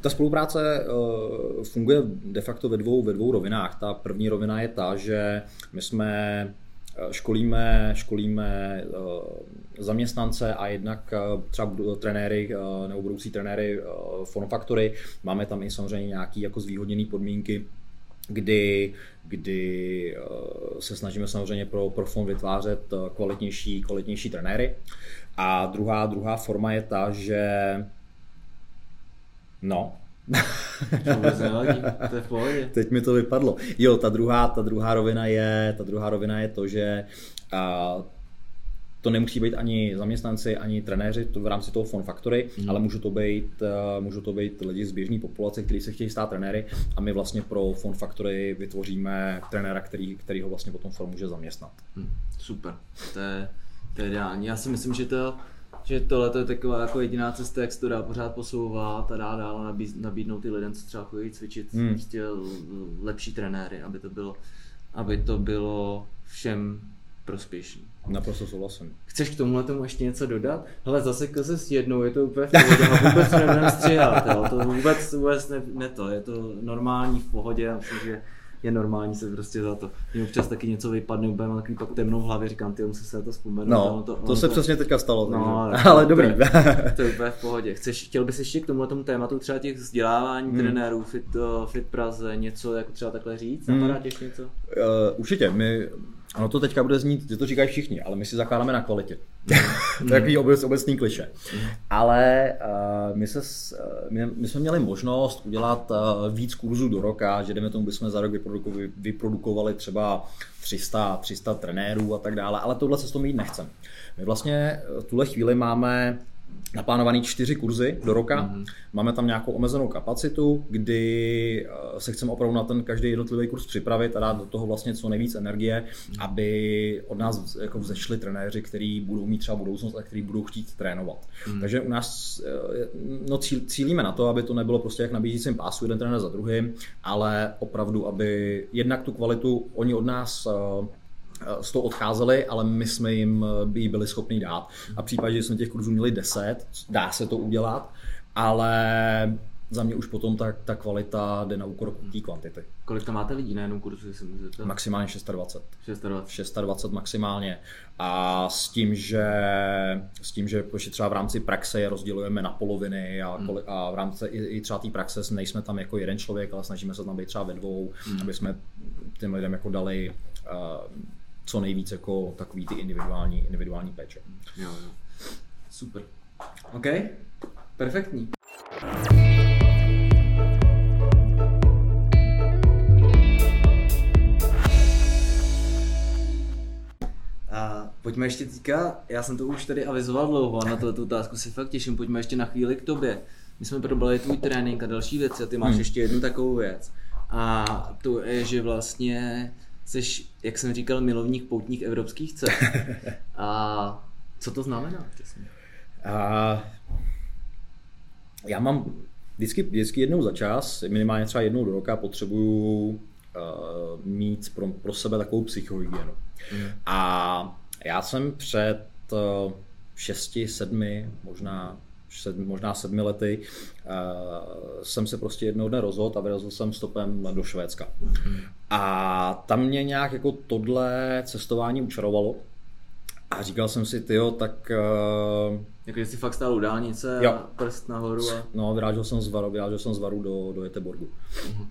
Ta 0.00 0.10
spolupráce 0.10 0.86
uh, 0.88 1.64
funguje 1.64 2.02
de 2.24 2.40
facto 2.40 2.68
ve 2.68 2.76
dvou, 2.76 3.02
ve 3.02 3.12
dvou 3.12 3.32
rovinách. 3.32 3.80
Ta 3.80 3.94
první 3.94 4.28
rovina 4.28 4.62
je 4.62 4.68
ta, 4.68 4.96
že 4.96 5.42
my 5.72 5.82
jsme 5.82 6.40
eh, 6.96 7.12
školíme, 7.12 7.92
školíme 7.96 8.82
uh, 8.88 9.22
zaměstnance 9.78 10.54
a 10.54 10.66
jednak 10.66 11.14
třeba 11.50 11.72
trenéry 11.98 12.54
nebo 12.86 13.02
budoucí 13.02 13.30
trenéry 13.30 13.80
Phone 14.24 14.46
Factory. 14.46 14.94
Máme 15.24 15.46
tam 15.46 15.62
i 15.62 15.70
samozřejmě 15.70 16.08
nějaké 16.08 16.40
jako 16.40 16.60
zvýhodněné 16.60 17.04
podmínky 17.10 17.64
kdy, 18.28 18.94
kdy 19.24 20.16
se 20.80 20.96
snažíme 20.96 21.28
samozřejmě 21.28 21.66
pro, 21.66 21.90
pro 21.90 22.06
fond 22.06 22.26
vytvářet 22.26 22.80
kvalitnější, 23.16 23.82
kvalitnější 23.82 24.30
trenéry. 24.30 24.74
A 25.36 25.66
druhá, 25.66 26.06
druhá 26.06 26.36
forma 26.36 26.72
je 26.72 26.82
ta, 26.82 27.10
že 27.10 27.50
No. 29.62 29.92
to 32.10 32.16
je 32.16 32.22
v 32.22 32.28
pohodě. 32.28 32.70
Teď 32.74 32.90
mi 32.90 33.00
to 33.00 33.12
vypadlo. 33.12 33.56
Jo, 33.78 33.96
ta 33.96 34.08
druhá, 34.08 34.48
ta 34.48 34.62
druhá 34.62 34.94
rovina 34.94 35.26
je, 35.26 35.74
ta 35.78 35.84
druhá 35.84 36.10
rovina 36.10 36.40
je 36.40 36.48
to, 36.48 36.66
že 36.68 37.04
a, 37.52 37.96
to 39.06 39.10
nemusí 39.10 39.40
být 39.40 39.54
ani 39.54 39.96
zaměstnanci, 39.96 40.56
ani 40.56 40.82
trenéři 40.82 41.24
to 41.24 41.40
v 41.40 41.46
rámci 41.46 41.70
toho 41.70 41.84
Fon 41.84 42.02
Factory, 42.02 42.50
mm. 42.62 42.70
ale 42.70 42.80
můžou 42.80 42.98
to 42.98 43.10
být, 43.10 43.62
můžou 44.00 44.20
to 44.20 44.32
být 44.32 44.60
lidi 44.60 44.84
z 44.84 44.92
běžné 44.92 45.18
populace, 45.18 45.62
kteří 45.62 45.80
se 45.80 45.92
chtějí 45.92 46.10
stát 46.10 46.28
trenéry 46.28 46.66
a 46.96 47.00
my 47.00 47.12
vlastně 47.12 47.42
pro 47.42 47.72
Fon 47.72 47.92
Factory 47.92 48.56
vytvoříme 48.58 49.40
trenéra, 49.50 49.80
který, 49.80 50.16
který 50.16 50.42
ho 50.42 50.48
vlastně 50.48 50.72
potom 50.72 50.90
form 50.90 51.10
může 51.10 51.28
zaměstnat. 51.28 51.72
Mm. 51.96 52.08
Super, 52.38 52.74
to 53.12 53.20
je, 53.20 53.48
to 53.94 54.02
je 54.02 54.08
ideální. 54.08 54.46
Já 54.46 54.56
si 54.56 54.68
myslím, 54.68 54.94
že 54.94 55.06
to 55.06 55.34
že 55.84 56.00
tohle 56.00 56.40
je 56.40 56.44
taková 56.44 56.80
jako 56.80 57.00
jediná 57.00 57.32
cesta, 57.32 57.60
jak 57.60 57.72
se 57.72 57.80
to 57.80 57.88
dá 57.88 58.02
pořád 58.02 58.34
posouvat 58.34 59.12
a 59.12 59.16
dá 59.16 59.36
dál 59.36 59.74
nabídnout 60.00 60.40
ty 60.40 60.50
lidem, 60.50 60.72
co 60.72 60.86
třeba 60.86 61.04
chodí 61.04 61.30
cvičit, 61.30 61.74
hmm. 61.74 61.88
prostě 61.88 62.22
lepší 63.00 63.34
trenéry, 63.34 63.82
aby 63.82 63.98
to 63.98 64.10
bylo, 64.10 64.36
aby 64.94 65.22
to 65.22 65.38
bylo 65.38 66.06
všem 66.24 66.80
prospěšný. 67.26 67.82
Naprosto 68.08 68.46
souhlasím. 68.46 68.92
Chceš 69.06 69.30
k 69.30 69.36
tomuhle 69.36 69.62
tomu 69.62 69.82
ještě 69.82 70.04
něco 70.04 70.26
dodat? 70.26 70.66
Hele, 70.84 71.02
zasekl 71.02 71.44
se 71.44 71.58
s 71.58 71.70
jednou, 71.70 72.02
je 72.02 72.10
to 72.10 72.24
úplně 72.24 72.46
v 72.46 72.50
pohodě, 72.50 72.84
a 72.84 73.08
vůbec 73.10 73.30
nebudeme 73.32 73.70
stříhat, 73.70 74.26
jo. 74.26 74.44
to 74.50 74.58
vůbec, 74.58 75.12
vůbec 75.12 75.48
ne, 75.48 75.62
ne, 75.74 75.88
to, 75.88 76.08
je 76.08 76.20
to 76.20 76.52
normální 76.60 77.20
v 77.20 77.30
pohodě, 77.30 77.74
myslím, 77.74 77.98
že 78.04 78.22
je 78.62 78.70
normální 78.70 79.14
se 79.14 79.30
prostě 79.30 79.62
za 79.62 79.74
to. 79.74 79.90
Mě 80.14 80.22
občas 80.22 80.48
taky 80.48 80.68
něco 80.68 80.90
vypadne, 80.90 81.28
úplně 81.28 81.48
mám 81.48 81.56
takový 81.56 81.78
pak 81.78 81.92
temnou 81.92 82.20
v 82.20 82.24
hlavě, 82.24 82.48
říkám, 82.48 82.72
ty 82.72 82.82
musím 82.82 83.04
se 83.06 83.16
na 83.16 83.22
to 83.22 83.32
vzpomenout. 83.32 83.68
No, 83.68 84.02
to, 84.02 84.16
to 84.26 84.36
se 84.36 84.48
to... 84.48 84.52
přesně 84.52 84.76
teďka 84.76 84.98
stalo. 84.98 85.30
No, 85.30 85.58
ale, 85.58 85.82
ale 85.84 86.06
dobrý. 86.06 86.34
To 86.34 86.42
je, 86.42 86.92
to 86.96 87.02
je 87.02 87.12
úplně 87.12 87.30
v 87.30 87.40
pohodě. 87.40 87.74
Chceš, 87.74 88.04
chtěl 88.04 88.24
bys 88.24 88.38
ještě 88.38 88.60
k 88.60 88.66
tomuhle 88.66 88.86
tomu 88.86 89.02
tématu 89.02 89.38
třeba 89.38 89.58
těch 89.58 89.76
vzdělávání 89.76 90.48
hmm. 90.48 90.58
trenérů, 90.58 91.02
fit, 91.02 91.24
fit 91.66 91.86
Praze, 91.86 92.36
něco 92.36 92.74
jako 92.74 92.92
třeba 92.92 93.10
takhle 93.10 93.38
říct? 93.38 93.66
Napadá 93.66 93.94
hmm. 93.94 94.04
ještě 94.04 94.24
něco? 94.24 94.42
Uh, 94.42 94.48
určitě, 95.16 95.50
my 95.50 95.88
Ono 96.36 96.48
to 96.48 96.60
teďka 96.60 96.82
bude 96.82 96.98
znít, 96.98 97.28
že 97.28 97.36
to 97.36 97.46
říkají 97.46 97.68
všichni, 97.68 98.00
ale 98.00 98.16
my 98.16 98.24
si 98.24 98.36
zakládáme 98.36 98.72
na 98.72 98.82
kvalitě. 98.82 99.18
to 99.98 100.04
je 100.04 100.10
takový 100.10 100.38
obec, 100.38 100.64
obecný 100.64 100.96
kliše. 100.96 101.28
Ale 101.90 102.52
uh, 103.10 103.16
my, 103.16 103.26
se, 103.26 103.38
uh, 103.38 104.10
my, 104.10 104.26
my, 104.26 104.48
jsme 104.48 104.60
měli 104.60 104.80
možnost 104.80 105.46
udělat 105.46 105.90
uh, 105.90 106.34
víc 106.34 106.54
kurzů 106.54 106.88
do 106.88 107.00
roka, 107.00 107.42
že 107.42 107.54
jdeme 107.54 107.70
tomu, 107.70 107.84
bychom 107.84 108.10
za 108.10 108.20
rok 108.20 108.32
vyprodukovali, 108.32 108.90
vyprodukovali 108.96 109.74
třeba 109.74 110.28
300, 110.62 111.16
300 111.16 111.54
trenérů 111.54 112.14
a 112.14 112.18
tak 112.18 112.34
dále, 112.34 112.60
ale 112.60 112.74
tohle 112.74 112.98
se 112.98 113.08
s 113.08 113.10
tom 113.10 113.24
jít 113.24 113.36
nechcem. 113.36 113.68
My 114.18 114.24
vlastně 114.24 114.80
v 115.00 115.04
tuhle 115.04 115.26
chvíli 115.26 115.54
máme 115.54 116.18
naplánovaný 116.76 117.22
čtyři 117.22 117.56
kurzy 117.56 117.98
do 118.04 118.12
roka. 118.12 118.42
Mm-hmm. 118.42 118.64
Máme 118.92 119.12
tam 119.12 119.26
nějakou 119.26 119.52
omezenou 119.52 119.88
kapacitu, 119.88 120.64
kdy 120.70 121.66
eh, 121.66 122.00
se 122.00 122.12
chceme 122.12 122.32
opravdu 122.32 122.54
na 122.54 122.64
ten 122.64 122.82
každý 122.82 123.10
jednotlivý 123.10 123.48
kurz 123.48 123.66
připravit 123.66 124.16
a 124.16 124.20
dát 124.20 124.38
do 124.38 124.44
toho 124.44 124.66
vlastně 124.66 124.94
co 124.94 125.08
nejvíc 125.08 125.34
energie, 125.34 125.84
mm-hmm. 125.86 126.16
aby 126.24 127.02
od 127.08 127.18
nás 127.18 127.56
jako 127.62 127.78
vzešli 127.78 128.18
trenéři, 128.18 128.62
kteří 128.62 129.00
budou 129.00 129.26
mít 129.26 129.38
třeba 129.38 129.56
budoucnost 129.56 129.94
a 129.96 130.02
kteří 130.02 130.22
budou 130.22 130.42
chtít 130.42 130.74
trénovat. 130.74 131.18
Mm-hmm. 131.46 131.60
Takže 131.60 131.80
u 131.80 131.88
nás 131.88 132.40
eh, 132.46 132.88
no, 133.28 133.38
cíl, 133.38 133.60
cílíme 133.66 134.02
na 134.02 134.12
to, 134.12 134.28
aby 134.28 134.42
to 134.42 134.54
nebylo 134.54 134.78
prostě 134.78 135.02
jak 135.02 135.12
na 135.12 135.20
běžícím 135.20 135.54
pásu 135.54 135.84
jeden 135.84 135.98
trenér 135.98 136.20
za 136.20 136.28
druhým, 136.28 136.74
ale 137.04 137.54
opravdu, 137.58 138.06
aby 138.06 138.64
jednak 138.72 139.02
tu 139.02 139.12
kvalitu 139.12 139.66
oni 139.74 139.94
od 139.94 140.04
nás 140.04 140.48
eh, 141.40 141.62
z 141.62 141.72
toho 141.72 141.82
odcházeli, 141.82 142.46
ale 142.46 142.64
my 142.64 142.86
jsme 142.86 143.12
jim 143.12 143.46
by 143.64 143.88
byli 143.88 144.06
schopni 144.06 144.40
dát. 144.40 144.68
A 144.96 145.02
v 145.02 145.04
případě, 145.04 145.36
že 145.36 145.42
jsme 145.42 145.56
těch 145.56 145.68
kurzů 145.68 145.90
měli 145.90 146.10
10, 146.10 146.56
dá 146.88 147.10
se 147.10 147.26
to 147.26 147.36
udělat, 147.36 147.92
ale 148.34 149.38
za 149.70 149.82
mě 149.82 149.94
už 149.94 150.06
potom 150.06 150.36
ta, 150.36 150.52
ta 150.64 150.74
kvalita 150.74 151.44
jde 151.48 151.56
na 151.56 151.66
úkor 151.66 151.94
té 152.12 152.20
kvantity. 152.20 152.64
Kolik 152.84 153.04
tam 153.04 153.14
máte 153.14 153.34
lidí 153.34 153.54
na 153.54 153.62
jednom 153.62 153.80
kurzu, 153.80 154.08
jestli? 154.08 154.26
Maximálně 154.64 155.08
620. 155.08 155.62
620. 155.84 156.30
620 156.30 156.92
maximálně. 156.92 157.58
A 157.98 158.48
s 158.48 158.68
tím, 158.68 158.94
že, 158.94 159.26
s 160.22 160.32
tím, 160.32 160.48
že 160.48 160.62
prostě 160.62 160.90
třeba 160.90 161.08
v 161.08 161.12
rámci 161.12 161.40
praxe 161.40 161.80
je 161.80 161.88
rozdělujeme 161.88 162.42
na 162.42 162.50
poloviny 162.50 163.22
a, 163.22 163.36
hmm. 163.36 163.58
a 163.66 163.90
v 163.90 163.94
rámci 163.94 164.26
i, 164.26 164.44
i 164.44 164.60
třeba 164.60 164.78
té 164.78 164.90
praxe 164.90 165.34
nejsme 165.34 165.62
tam 165.62 165.78
jako 165.78 165.98
jeden 165.98 166.18
člověk, 166.18 166.52
ale 166.52 166.64
snažíme 166.64 166.94
se 166.94 167.04
tam 167.04 167.16
být 167.16 167.26
třeba 167.26 167.44
ve 167.44 167.54
dvou, 167.54 167.92
hmm. 168.06 168.20
aby 168.20 168.34
jsme 168.34 168.56
těm 169.18 169.34
lidem 169.34 169.52
jako 169.52 169.70
dali 169.70 170.10
uh, 170.52 171.02
co 171.46 171.60
nejvíc 171.60 171.92
jako 171.92 172.34
takový 172.38 172.66
ty 172.66 172.74
individuální, 172.74 173.38
individuální 173.38 173.92
péče. 173.92 174.20
Jo, 174.56 174.70
jo. 174.70 174.90
Super. 175.70 176.02
OK, 176.72 176.86
perfektní. 177.76 178.28
A 187.50 187.90
pojďme 188.02 188.26
ještě 188.26 188.46
teďka, 188.46 189.00
já 189.08 189.22
jsem 189.22 189.36
to 189.36 189.46
už 189.46 189.64
tady 189.64 189.86
avizoval 189.86 190.26
dlouho 190.26 190.62
a 190.62 190.68
na 190.68 190.76
tuto 190.76 191.02
otázku 191.02 191.36
si 191.36 191.50
fakt 191.50 191.68
těším, 191.68 191.96
pojďme 191.96 192.18
ještě 192.18 192.36
na 192.36 192.44
chvíli 192.44 192.76
k 192.76 192.82
tobě. 192.82 193.18
My 193.60 193.66
jsme 193.66 193.80
probrali 193.80 194.18
tvůj 194.18 194.36
trénink 194.36 194.82
a 194.82 194.86
další 194.86 195.18
věci 195.18 195.42
a 195.42 195.46
ty 195.46 195.58
máš 195.58 195.70
hmm. 195.70 195.78
ještě 195.78 196.00
jednu 196.00 196.20
takovou 196.20 196.54
věc. 196.54 196.92
A 197.30 197.64
to 198.02 198.20
je, 198.20 198.44
že 198.44 198.62
vlastně 198.62 199.52
jsi, 199.86 200.24
jak 200.42 200.58
jsem 200.58 200.74
říkal, 200.74 201.00
milovník 201.00 201.48
poutních 201.48 201.82
evropských 201.82 202.32
cest. 202.32 202.62
A 203.36 204.08
co 204.38 204.50
to 204.50 204.62
znamená? 204.62 205.06
A, 206.04 206.64
já 208.46 208.60
mám 208.60 208.94
vždycky, 209.36 209.62
vždycky 209.62 210.00
jednou 210.00 210.22
za 210.22 210.32
čas, 210.32 210.82
minimálně 210.82 211.26
třeba 211.26 211.42
jednou 211.42 211.64
do 211.64 211.72
roka, 211.72 211.96
potřebuju 211.96 212.88
uh, 212.88 213.00
mít 214.04 214.54
pro, 214.54 214.66
pro 214.66 214.92
sebe 214.94 215.18
takovou 215.18 215.44
psychohygienu. 215.44 216.12
Mm. 216.52 216.68
A 216.86 217.60
já 217.84 218.02
jsem 218.02 218.32
před 218.32 218.86
uh, 219.12 219.52
šesti, 219.94 220.48
sedmi, 220.48 221.10
možná 221.24 221.80
sedm, 222.10 222.46
možná 222.46 222.74
sedmi 222.74 223.02
lety, 223.02 223.38
uh, 223.38 224.82
jsem 224.82 225.06
se 225.06 225.16
prostě 225.16 225.46
jednou 225.46 225.68
dne 225.68 225.80
rozhodl 225.80 226.18
a 226.18 226.22
vyrazil 226.22 226.50
jsem 226.50 226.72
stopem 226.72 227.28
do 227.32 227.42
Švédska. 227.42 227.88
A 228.70 229.44
tam 229.46 229.64
mě 229.64 229.84
nějak 229.84 230.12
jako 230.12 230.32
tohle 230.46 231.22
cestování 231.26 231.82
učarovalo. 231.82 232.34
A 233.30 233.42
říkal 233.42 233.68
jsem 233.68 233.86
si, 233.86 234.00
tyjo, 234.00 234.30
tak... 234.30 234.72
Uh, 235.50 235.60
jako, 235.86 235.98
že 235.98 236.06
jsi 236.06 236.16
fakt 236.16 236.34
stál 236.34 236.54
u 236.54 236.60
dálnice 236.60 237.18
jo. 237.22 237.30
a 237.30 237.50
prst 237.56 237.88
nahoru 237.88 238.30
a... 238.30 238.42
No, 238.54 238.74
vyrážel 238.74 239.04
jsem 239.04 239.20
z 239.20 239.28
Varu, 239.28 239.50
vyrážel 239.50 239.78
jsem 239.78 239.94
z 239.94 239.98
Varu 239.98 240.22
do, 240.22 240.52
do 240.52 240.64
Jeteborgu. 240.64 241.08
Uh-huh. 241.48 241.66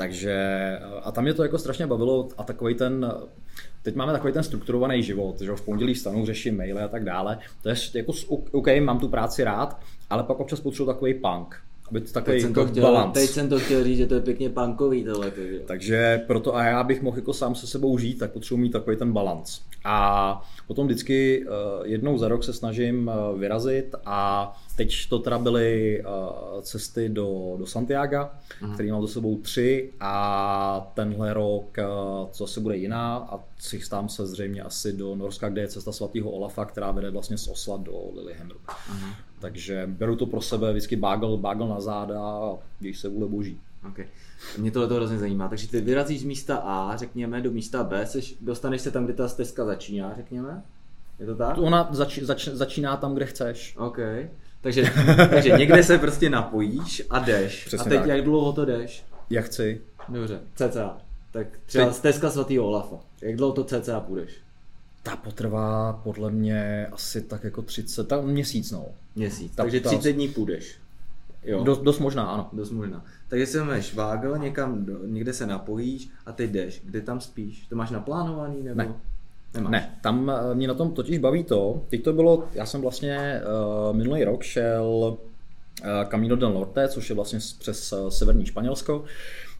Takže, 0.00 0.78
a 1.02 1.12
tam 1.12 1.24
mě 1.24 1.34
to 1.34 1.42
jako 1.42 1.58
strašně 1.58 1.86
bavilo 1.86 2.28
a 2.38 2.44
takový 2.44 2.74
ten, 2.74 3.12
teď 3.82 3.94
máme 3.94 4.12
takový 4.12 4.32
ten 4.32 4.42
strukturovaný 4.42 5.02
život, 5.02 5.40
že 5.40 5.52
v 5.52 5.60
pondělí 5.62 5.94
stanu, 5.94 6.26
řeším 6.26 6.56
maily 6.56 6.80
a 6.80 6.88
tak 6.88 7.04
dále. 7.04 7.38
To 7.62 7.68
je 7.68 7.74
jako, 7.94 8.12
OK, 8.52 8.66
mám 8.80 8.98
tu 8.98 9.08
práci 9.08 9.44
rád, 9.44 9.80
ale 10.10 10.22
pak 10.22 10.40
občas 10.40 10.60
potřebuji 10.60 10.86
takový 10.86 11.14
punk. 11.14 11.56
aby 11.88 12.00
to 12.00 12.12
takový 12.12 12.34
Teď 12.36 12.42
jsem, 12.42 12.54
to 12.54 12.60
jako 12.60 12.72
chtěl, 12.72 12.82
balans. 12.82 13.14
teď 13.14 13.30
jsem 13.30 13.48
to 13.48 13.58
chtěl 13.58 13.84
říct, 13.84 13.98
že 13.98 14.06
to 14.06 14.14
je 14.14 14.20
pěkně 14.20 14.50
punkový 14.50 15.04
tohle. 15.04 15.30
Takže. 15.30 15.58
Takže 15.66 16.20
proto 16.26 16.56
a 16.56 16.64
já 16.64 16.82
bych 16.84 17.02
mohl 17.02 17.16
jako 17.16 17.32
sám 17.32 17.54
se 17.54 17.66
sebou 17.66 17.98
žít, 17.98 18.18
tak 18.18 18.32
potřebuji 18.32 18.60
mít 18.60 18.72
takový 18.72 18.96
ten 18.96 19.12
balans. 19.12 19.60
A 19.84 20.42
potom 20.66 20.86
vždycky 20.86 21.44
uh, 21.44 21.52
jednou 21.86 22.18
za 22.18 22.28
rok 22.28 22.44
se 22.44 22.52
snažím 22.52 23.08
uh, 23.08 23.38
vyrazit 23.38 23.94
a 24.06 24.52
teď 24.76 25.08
to 25.08 25.18
teda 25.18 25.38
byly 25.38 26.02
uh, 26.04 26.60
cesty 26.62 27.08
do, 27.08 27.54
do 27.58 27.66
Santiago, 27.66 28.16
uh-huh. 28.16 28.74
který 28.74 28.90
mám 28.90 29.02
za 29.02 29.08
sebou 29.08 29.38
tři 29.38 29.92
a 30.00 30.92
tenhle 30.94 31.34
rok 31.34 31.76
co 32.30 32.46
zase 32.46 32.60
bude 32.60 32.76
jiná 32.76 33.16
a 33.16 33.40
chystám 33.68 34.08
se 34.08 34.26
zřejmě 34.26 34.62
asi 34.62 34.92
do 34.92 35.16
Norska, 35.16 35.48
kde 35.48 35.60
je 35.60 35.68
cesta 35.68 35.92
svatého 35.92 36.30
Olafa, 36.30 36.64
která 36.64 36.90
vede 36.90 37.10
vlastně 37.10 37.38
z 37.38 37.48
Osla 37.48 37.76
do 37.76 38.10
Lillehammeru. 38.16 38.58
Uh-huh. 38.66 39.14
Takže 39.40 39.84
beru 39.86 40.16
to 40.16 40.26
pro 40.26 40.40
sebe, 40.40 40.70
vždycky 40.72 40.96
bágl, 40.96 41.36
bágl 41.36 41.68
na 41.68 41.80
záda 41.80 42.20
a 42.20 42.58
když 42.78 42.98
se 42.98 43.08
vůle 43.08 43.28
boží. 43.28 43.60
Okay. 43.88 44.06
Mě 44.58 44.70
tohle 44.70 44.88
to 44.88 44.94
hrozně 44.94 45.18
zajímá. 45.18 45.48
Takže 45.48 45.68
ty 45.68 45.80
vyrazíš 45.80 46.20
z 46.20 46.24
místa 46.24 46.56
A, 46.56 46.96
řekněme, 46.96 47.40
do 47.40 47.50
místa 47.50 47.84
B, 47.84 48.06
seš, 48.06 48.34
dostaneš 48.40 48.80
se 48.80 48.90
tam, 48.90 49.04
kde 49.04 49.14
ta 49.14 49.28
stezka 49.28 49.64
začíná, 49.64 50.12
řekněme? 50.16 50.62
Je 51.18 51.26
to 51.26 51.36
tak? 51.36 51.58
Ona 51.58 51.88
zač, 51.90 52.18
zač, 52.18 52.48
začíná 52.48 52.96
tam, 52.96 53.14
kde 53.14 53.26
chceš. 53.26 53.76
OK. 53.78 53.98
Takže, 54.60 54.84
takže 55.30 55.50
někde 55.50 55.82
se 55.82 55.98
prostě 55.98 56.30
napojíš 56.30 57.02
a 57.10 57.18
jdeš. 57.18 57.64
Přesně 57.64 57.86
a 57.86 57.88
teď 57.88 57.98
tak. 58.00 58.08
jak 58.08 58.24
dlouho 58.24 58.52
to 58.52 58.64
jdeš? 58.64 59.04
Jak 59.30 59.44
chci. 59.44 59.80
Dobře, 60.08 60.40
cca. 60.54 60.98
Tak 61.30 61.46
třeba 61.66 61.86
Teď- 61.86 61.94
stezka 61.94 62.30
svatého 62.30 62.66
Olafa. 62.66 62.96
Jak 63.22 63.36
dlouho 63.36 63.52
to 63.52 63.64
cca 63.64 64.00
půjdeš? 64.00 64.30
Ta 65.02 65.16
potrvá 65.16 65.92
podle 65.92 66.30
mě 66.30 66.86
asi 66.86 67.22
tak 67.22 67.44
jako 67.44 67.62
30, 67.62 68.08
tak 68.08 68.24
měsíc 68.24 68.70
no. 68.70 68.86
Měsíc. 69.16 69.54
Ta- 69.56 69.62
takže 69.62 69.80
ta- 69.80 69.88
30 69.88 70.12
dní 70.12 70.28
půjdeš. 70.28 70.78
Jo. 71.42 71.64
Dost, 71.64 71.82
dost 71.82 71.98
možná, 71.98 72.24
ano. 72.24 72.48
Dost 72.52 72.70
možná. 72.70 73.04
Takže 73.30 73.46
se 73.46 73.64
máš 73.64 73.94
vágel, 73.94 74.38
někam, 74.38 74.84
do, 74.84 75.06
někde 75.06 75.32
se 75.32 75.46
napojíš 75.46 76.10
a 76.26 76.32
teď 76.32 76.50
jdeš. 76.50 76.82
Kde 76.84 77.00
tam 77.00 77.20
spíš? 77.20 77.66
To 77.66 77.76
máš 77.76 77.90
naplánovaný 77.90 78.62
nebo? 78.62 78.78
Ne. 78.78 78.94
Nemáš. 79.54 79.72
Ne, 79.72 79.98
tam 80.02 80.30
eh, 80.30 80.54
mě 80.54 80.68
na 80.68 80.74
tom 80.74 80.92
totiž 80.92 81.18
baví 81.18 81.44
to, 81.44 81.82
teď 81.88 82.02
to 82.02 82.12
bylo, 82.12 82.48
já 82.52 82.66
jsem 82.66 82.80
vlastně 82.80 83.40
uh, 83.88 83.96
minulý 83.96 84.24
rok 84.24 84.42
šel 84.42 84.86
uh, 84.86 85.18
Camino 86.08 86.36
del 86.36 86.52
Norte, 86.52 86.88
což 86.88 87.08
je 87.10 87.16
vlastně 87.16 87.38
přes 87.58 87.92
uh, 87.92 88.08
severní 88.08 88.46
Španělsko, 88.46 89.04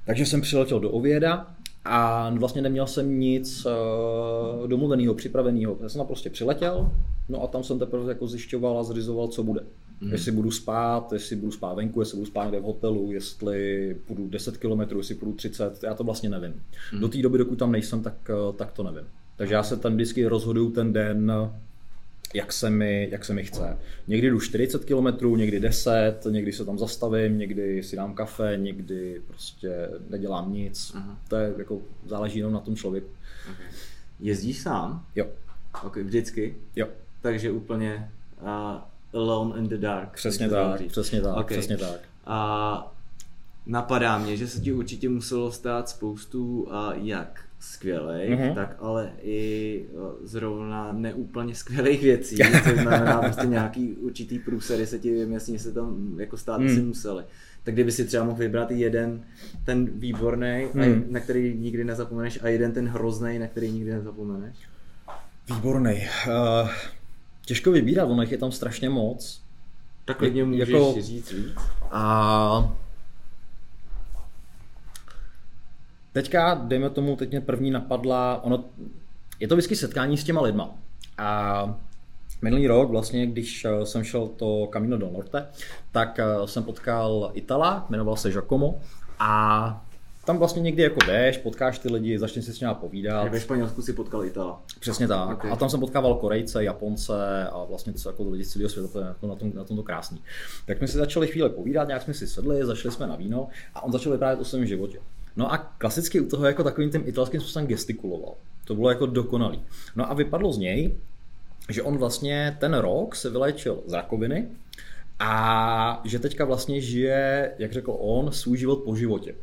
takže 0.07 0.27
jsem 0.27 0.41
přiletěl 0.41 0.81
do 0.81 0.91
Ověda 0.91 1.47
a 1.85 2.31
vlastně 2.31 2.63
neměl 2.63 2.87
jsem 2.87 3.21
nic 3.21 3.67
uh, 3.67 4.69
domluveného, 4.69 5.15
připraveného. 5.15 5.79
Já 5.83 5.89
jsem 5.89 5.99
tam 5.99 6.07
prostě 6.07 6.31
přiletěl, 6.31 6.93
no 7.29 7.43
a 7.43 7.47
tam 7.47 7.63
jsem 7.63 7.79
teprve 7.79 8.09
jako 8.13 8.27
zjišťoval 8.27 8.79
a 8.79 8.83
zřizoval, 8.83 9.29
co 9.29 9.43
bude. 9.43 9.61
Mm. 10.01 10.13
Jestli 10.13 10.33
budu 10.33 10.51
spát, 10.51 11.13
jestli 11.13 11.37
budu 11.37 11.53
spát 11.53 11.75
venku, 11.75 12.01
jestli 12.01 12.17
budu 12.17 12.27
spát 12.27 12.45
někde 12.45 12.61
v 12.61 12.63
hotelu, 12.63 13.13
jestli 13.13 13.97
půjdu 14.07 14.29
10 14.29 14.57
km, 14.57 14.97
jestli 14.97 15.15
půjdu 15.15 15.33
30, 15.33 15.83
já 15.83 15.95
to 15.95 16.05
vlastně 16.05 16.29
nevím. 16.29 16.63
Mm. 16.93 17.01
Do 17.01 17.09
té 17.09 17.23
doby, 17.23 17.39
dokud 17.39 17.59
tam 17.59 17.73
nejsem, 17.73 18.03
tak, 18.03 18.31
eh, 18.31 18.53
tak 18.57 18.73
to 18.73 18.83
nevím. 18.83 19.09
Takže 19.37 19.55
já 19.55 19.63
se 19.63 19.77
tam 19.77 19.95
vždycky 19.95 20.27
rozhoduju 20.27 20.71
ten 20.71 20.93
den, 20.93 21.33
jak 22.35 22.53
se 22.53 22.71
mi, 22.71 23.09
jak 23.11 23.25
se 23.25 23.33
mi 23.35 23.45
chce. 23.45 23.79
Někdy 24.09 24.31
jdu 24.31 24.41
40 24.41 24.85
km, 24.85 25.37
někdy 25.37 25.61
10, 25.61 26.17
někdy 26.31 26.53
se 26.53 26.65
tam 26.65 26.79
zastavím, 26.79 27.39
někdy 27.39 27.83
si 27.83 27.97
dám 27.97 28.15
kafe, 28.15 28.53
někdy 28.57 29.23
prostě 29.27 29.89
nedělám 30.11 30.53
nic. 30.53 30.93
Aha. 30.95 31.19
To 31.29 31.37
je 31.37 31.53
jako 31.59 31.79
záleží 32.07 32.39
jenom 32.39 32.53
na 32.53 32.61
tom 32.61 32.77
člověku. 32.77 33.09
Okay. 33.53 33.67
Jezdíš 34.21 34.59
sám? 34.63 35.07
Jo, 35.17 35.27
Okay, 35.85 36.03
vždycky? 36.03 36.57
jo, 36.77 36.89
Takže 37.23 37.51
úplně 37.51 38.11
uh, 38.43 38.49
alone 39.21 39.59
in 39.61 39.69
the 39.69 39.77
dark. 39.77 40.11
přesně 40.15 40.49
tak, 40.49 40.83
přesně 40.87 41.21
tak, 41.21 41.37
Ok. 41.37 41.47
přesně 41.47 41.77
tak. 41.77 42.01
A 42.27 42.93
napadá 43.67 44.19
mě, 44.19 44.37
že 44.37 44.49
se 44.49 44.61
ti 44.61 44.73
určitě 44.73 45.09
muselo 45.09 45.53
stát 45.53 45.89
spoustu 45.89 46.69
a 46.71 46.95
jak 46.95 47.45
skvělých, 47.61 48.31
Mhm. 48.39 48.55
tak 48.55 48.77
ale 48.79 49.11
i 49.23 49.85
eh, 49.89 49.97
zrovna 50.23 50.93
neúplně 50.93 51.55
skvělých 51.55 52.03
věcí. 52.03 52.37
To 52.65 52.83
znamená 52.83 53.23
prostě 53.23 53.47
nějaký 53.47 53.89
určitý 53.93 54.39
průsery 54.39 54.87
se 54.87 54.99
ti 54.99 55.11
vím, 55.15 55.33
jasně 55.33 55.59
se 55.59 55.73
tam 55.73 56.15
jako 56.21 56.37
stát 56.37 56.61
Mhm. 56.61 56.71
asi 56.71 56.81
museli. 56.83 57.25
Tak 57.65 57.75
kdyby 57.75 57.93
si 57.93 58.05
třeba 58.05 58.25
mohl 58.25 58.39
vybrat 58.39 58.71
jeden 58.71 59.25
ten 59.65 59.87
výborný, 59.87 60.67
Mhm. 60.75 61.05
na 61.09 61.21
který 61.21 61.55
nikdy 61.59 61.85
nezapomeneš 61.85 62.39
a 62.43 62.49
jeden 62.49 62.73
ten 62.73 62.89
hrozný, 62.89 63.39
na 63.39 63.47
který 63.47 63.71
nikdy 63.73 63.91
nezapomeneš. 63.93 64.57
Výborný. 65.55 66.07
Uh, 66.63 66.71
těžko 67.47 67.71
vybírat, 67.73 68.05
ono 68.05 68.23
jich 68.23 68.33
je 68.33 68.39
tam 68.39 68.53
strašně 68.53 68.91
moc. 68.91 69.43
Tak 70.05 70.17
klidně 70.17 70.45
můžeš 70.45 70.69
Jako- 70.69 70.95
říct 71.01 71.33
víc. 71.33 71.55
A 71.91 72.77
teďka, 76.13 76.55
dejme 76.55 76.91
tomu, 76.91 77.17
teď 77.17 77.31
mě 77.31 77.41
první 77.41 77.71
napadla, 77.71 78.41
ono, 78.45 78.65
je 79.41 79.49
to 79.49 79.55
vždycky 79.55 79.77
setkání 79.77 80.17
s 80.17 80.25
těma 80.25 80.41
lidma. 80.41 80.75
A 81.19 81.79
minulý 82.43 82.67
rok 82.67 82.91
vlastně, 82.91 83.27
když 83.27 83.65
eh, 83.65 83.87
jsem 83.87 84.05
šel 84.05 84.29
to 84.29 84.69
Camino 84.73 84.99
del 84.99 85.11
Norte, 85.11 85.47
tak 85.93 86.19
eh, 86.19 86.25
jsem 86.45 86.63
potkal 86.63 87.31
Itala, 87.35 87.87
jmenoval 87.89 88.17
se 88.17 88.31
Giacomo 88.31 88.81
a 89.19 89.85
tam 90.25 90.39
vlastně 90.39 90.63
někdy 90.63 90.83
jako 90.83 90.99
jdeš, 91.07 91.39
potkáš 91.39 91.79
ty 91.79 91.93
lidi, 91.93 92.19
začneš 92.19 92.45
si 92.45 92.53
s 92.53 92.61
nimi 92.61 92.73
povídat. 92.81 93.29
Ve 93.29 93.41
Španělsku 93.41 93.83
si 93.83 93.93
potkal 93.93 94.25
Itala. 94.25 94.63
Přesně 94.81 95.09
tak. 95.09 95.31
Ok. 95.31 95.45
A 95.45 95.57
tam 95.57 95.71
jsem 95.71 95.81
potkával 95.81 96.15
Korejce, 96.15 96.65
Japonce 96.65 97.49
a 97.53 97.65
vlastně 97.65 97.93
co 97.93 98.09
jako 98.09 98.31
lidi 98.31 98.45
z 98.45 98.53
celého 98.53 98.69
světa, 98.69 98.89
to 98.93 98.99
je 98.99 99.07
jako 99.07 99.27
na 99.27 99.35
tom, 99.35 99.53
na 99.55 99.65
tom 99.65 99.77
to 99.77 99.83
krásný. 99.83 100.23
Tak 100.67 100.79
jsme 100.79 100.89
si 100.89 100.97
začali 100.97 101.27
chvíli 101.27 101.51
povídat, 101.51 101.89
nějak 101.89 102.03
jsme 102.03 102.15
si 102.15 102.27
sedli, 102.27 102.67
začali 102.67 102.95
jsme 102.95 103.07
na 103.07 103.17
víno 103.17 103.49
a 103.75 103.83
on 103.83 103.93
začal 103.93 104.13
vyprávět 104.13 104.41
o 104.41 104.45
svém 104.45 104.67
životě. 104.67 104.99
No 105.37 105.53
a 105.53 105.59
klasicky 105.59 106.21
u 106.21 106.29
toho 106.29 106.47
jako 106.47 106.65
takovým 106.65 106.91
tím 106.91 107.03
italským 107.07 107.41
způsobem 107.41 107.67
gestikuloval. 107.67 108.35
To 108.65 108.75
bylo 108.75 108.89
jako 108.89 109.07
dokonalý. 109.07 109.63
No 109.97 110.11
a 110.11 110.15
vypadlo 110.15 110.53
z 110.53 110.59
něj, 110.59 110.95
že 111.69 111.83
on 111.83 111.99
vlastně 111.99 112.57
ten 112.61 112.75
rok 112.75 113.17
se 113.17 113.31
vylečil 113.31 113.83
z 113.87 113.93
rakoviny 113.93 114.49
a 115.19 116.03
že 116.05 116.19
teďka 116.19 116.45
vlastně 116.45 116.81
žije, 116.81 117.53
jak 117.59 117.73
řekl 117.73 117.97
on, 117.99 118.33
svůj 118.33 118.59
život 118.59 118.77
po 118.77 118.97
životě. 118.97 119.35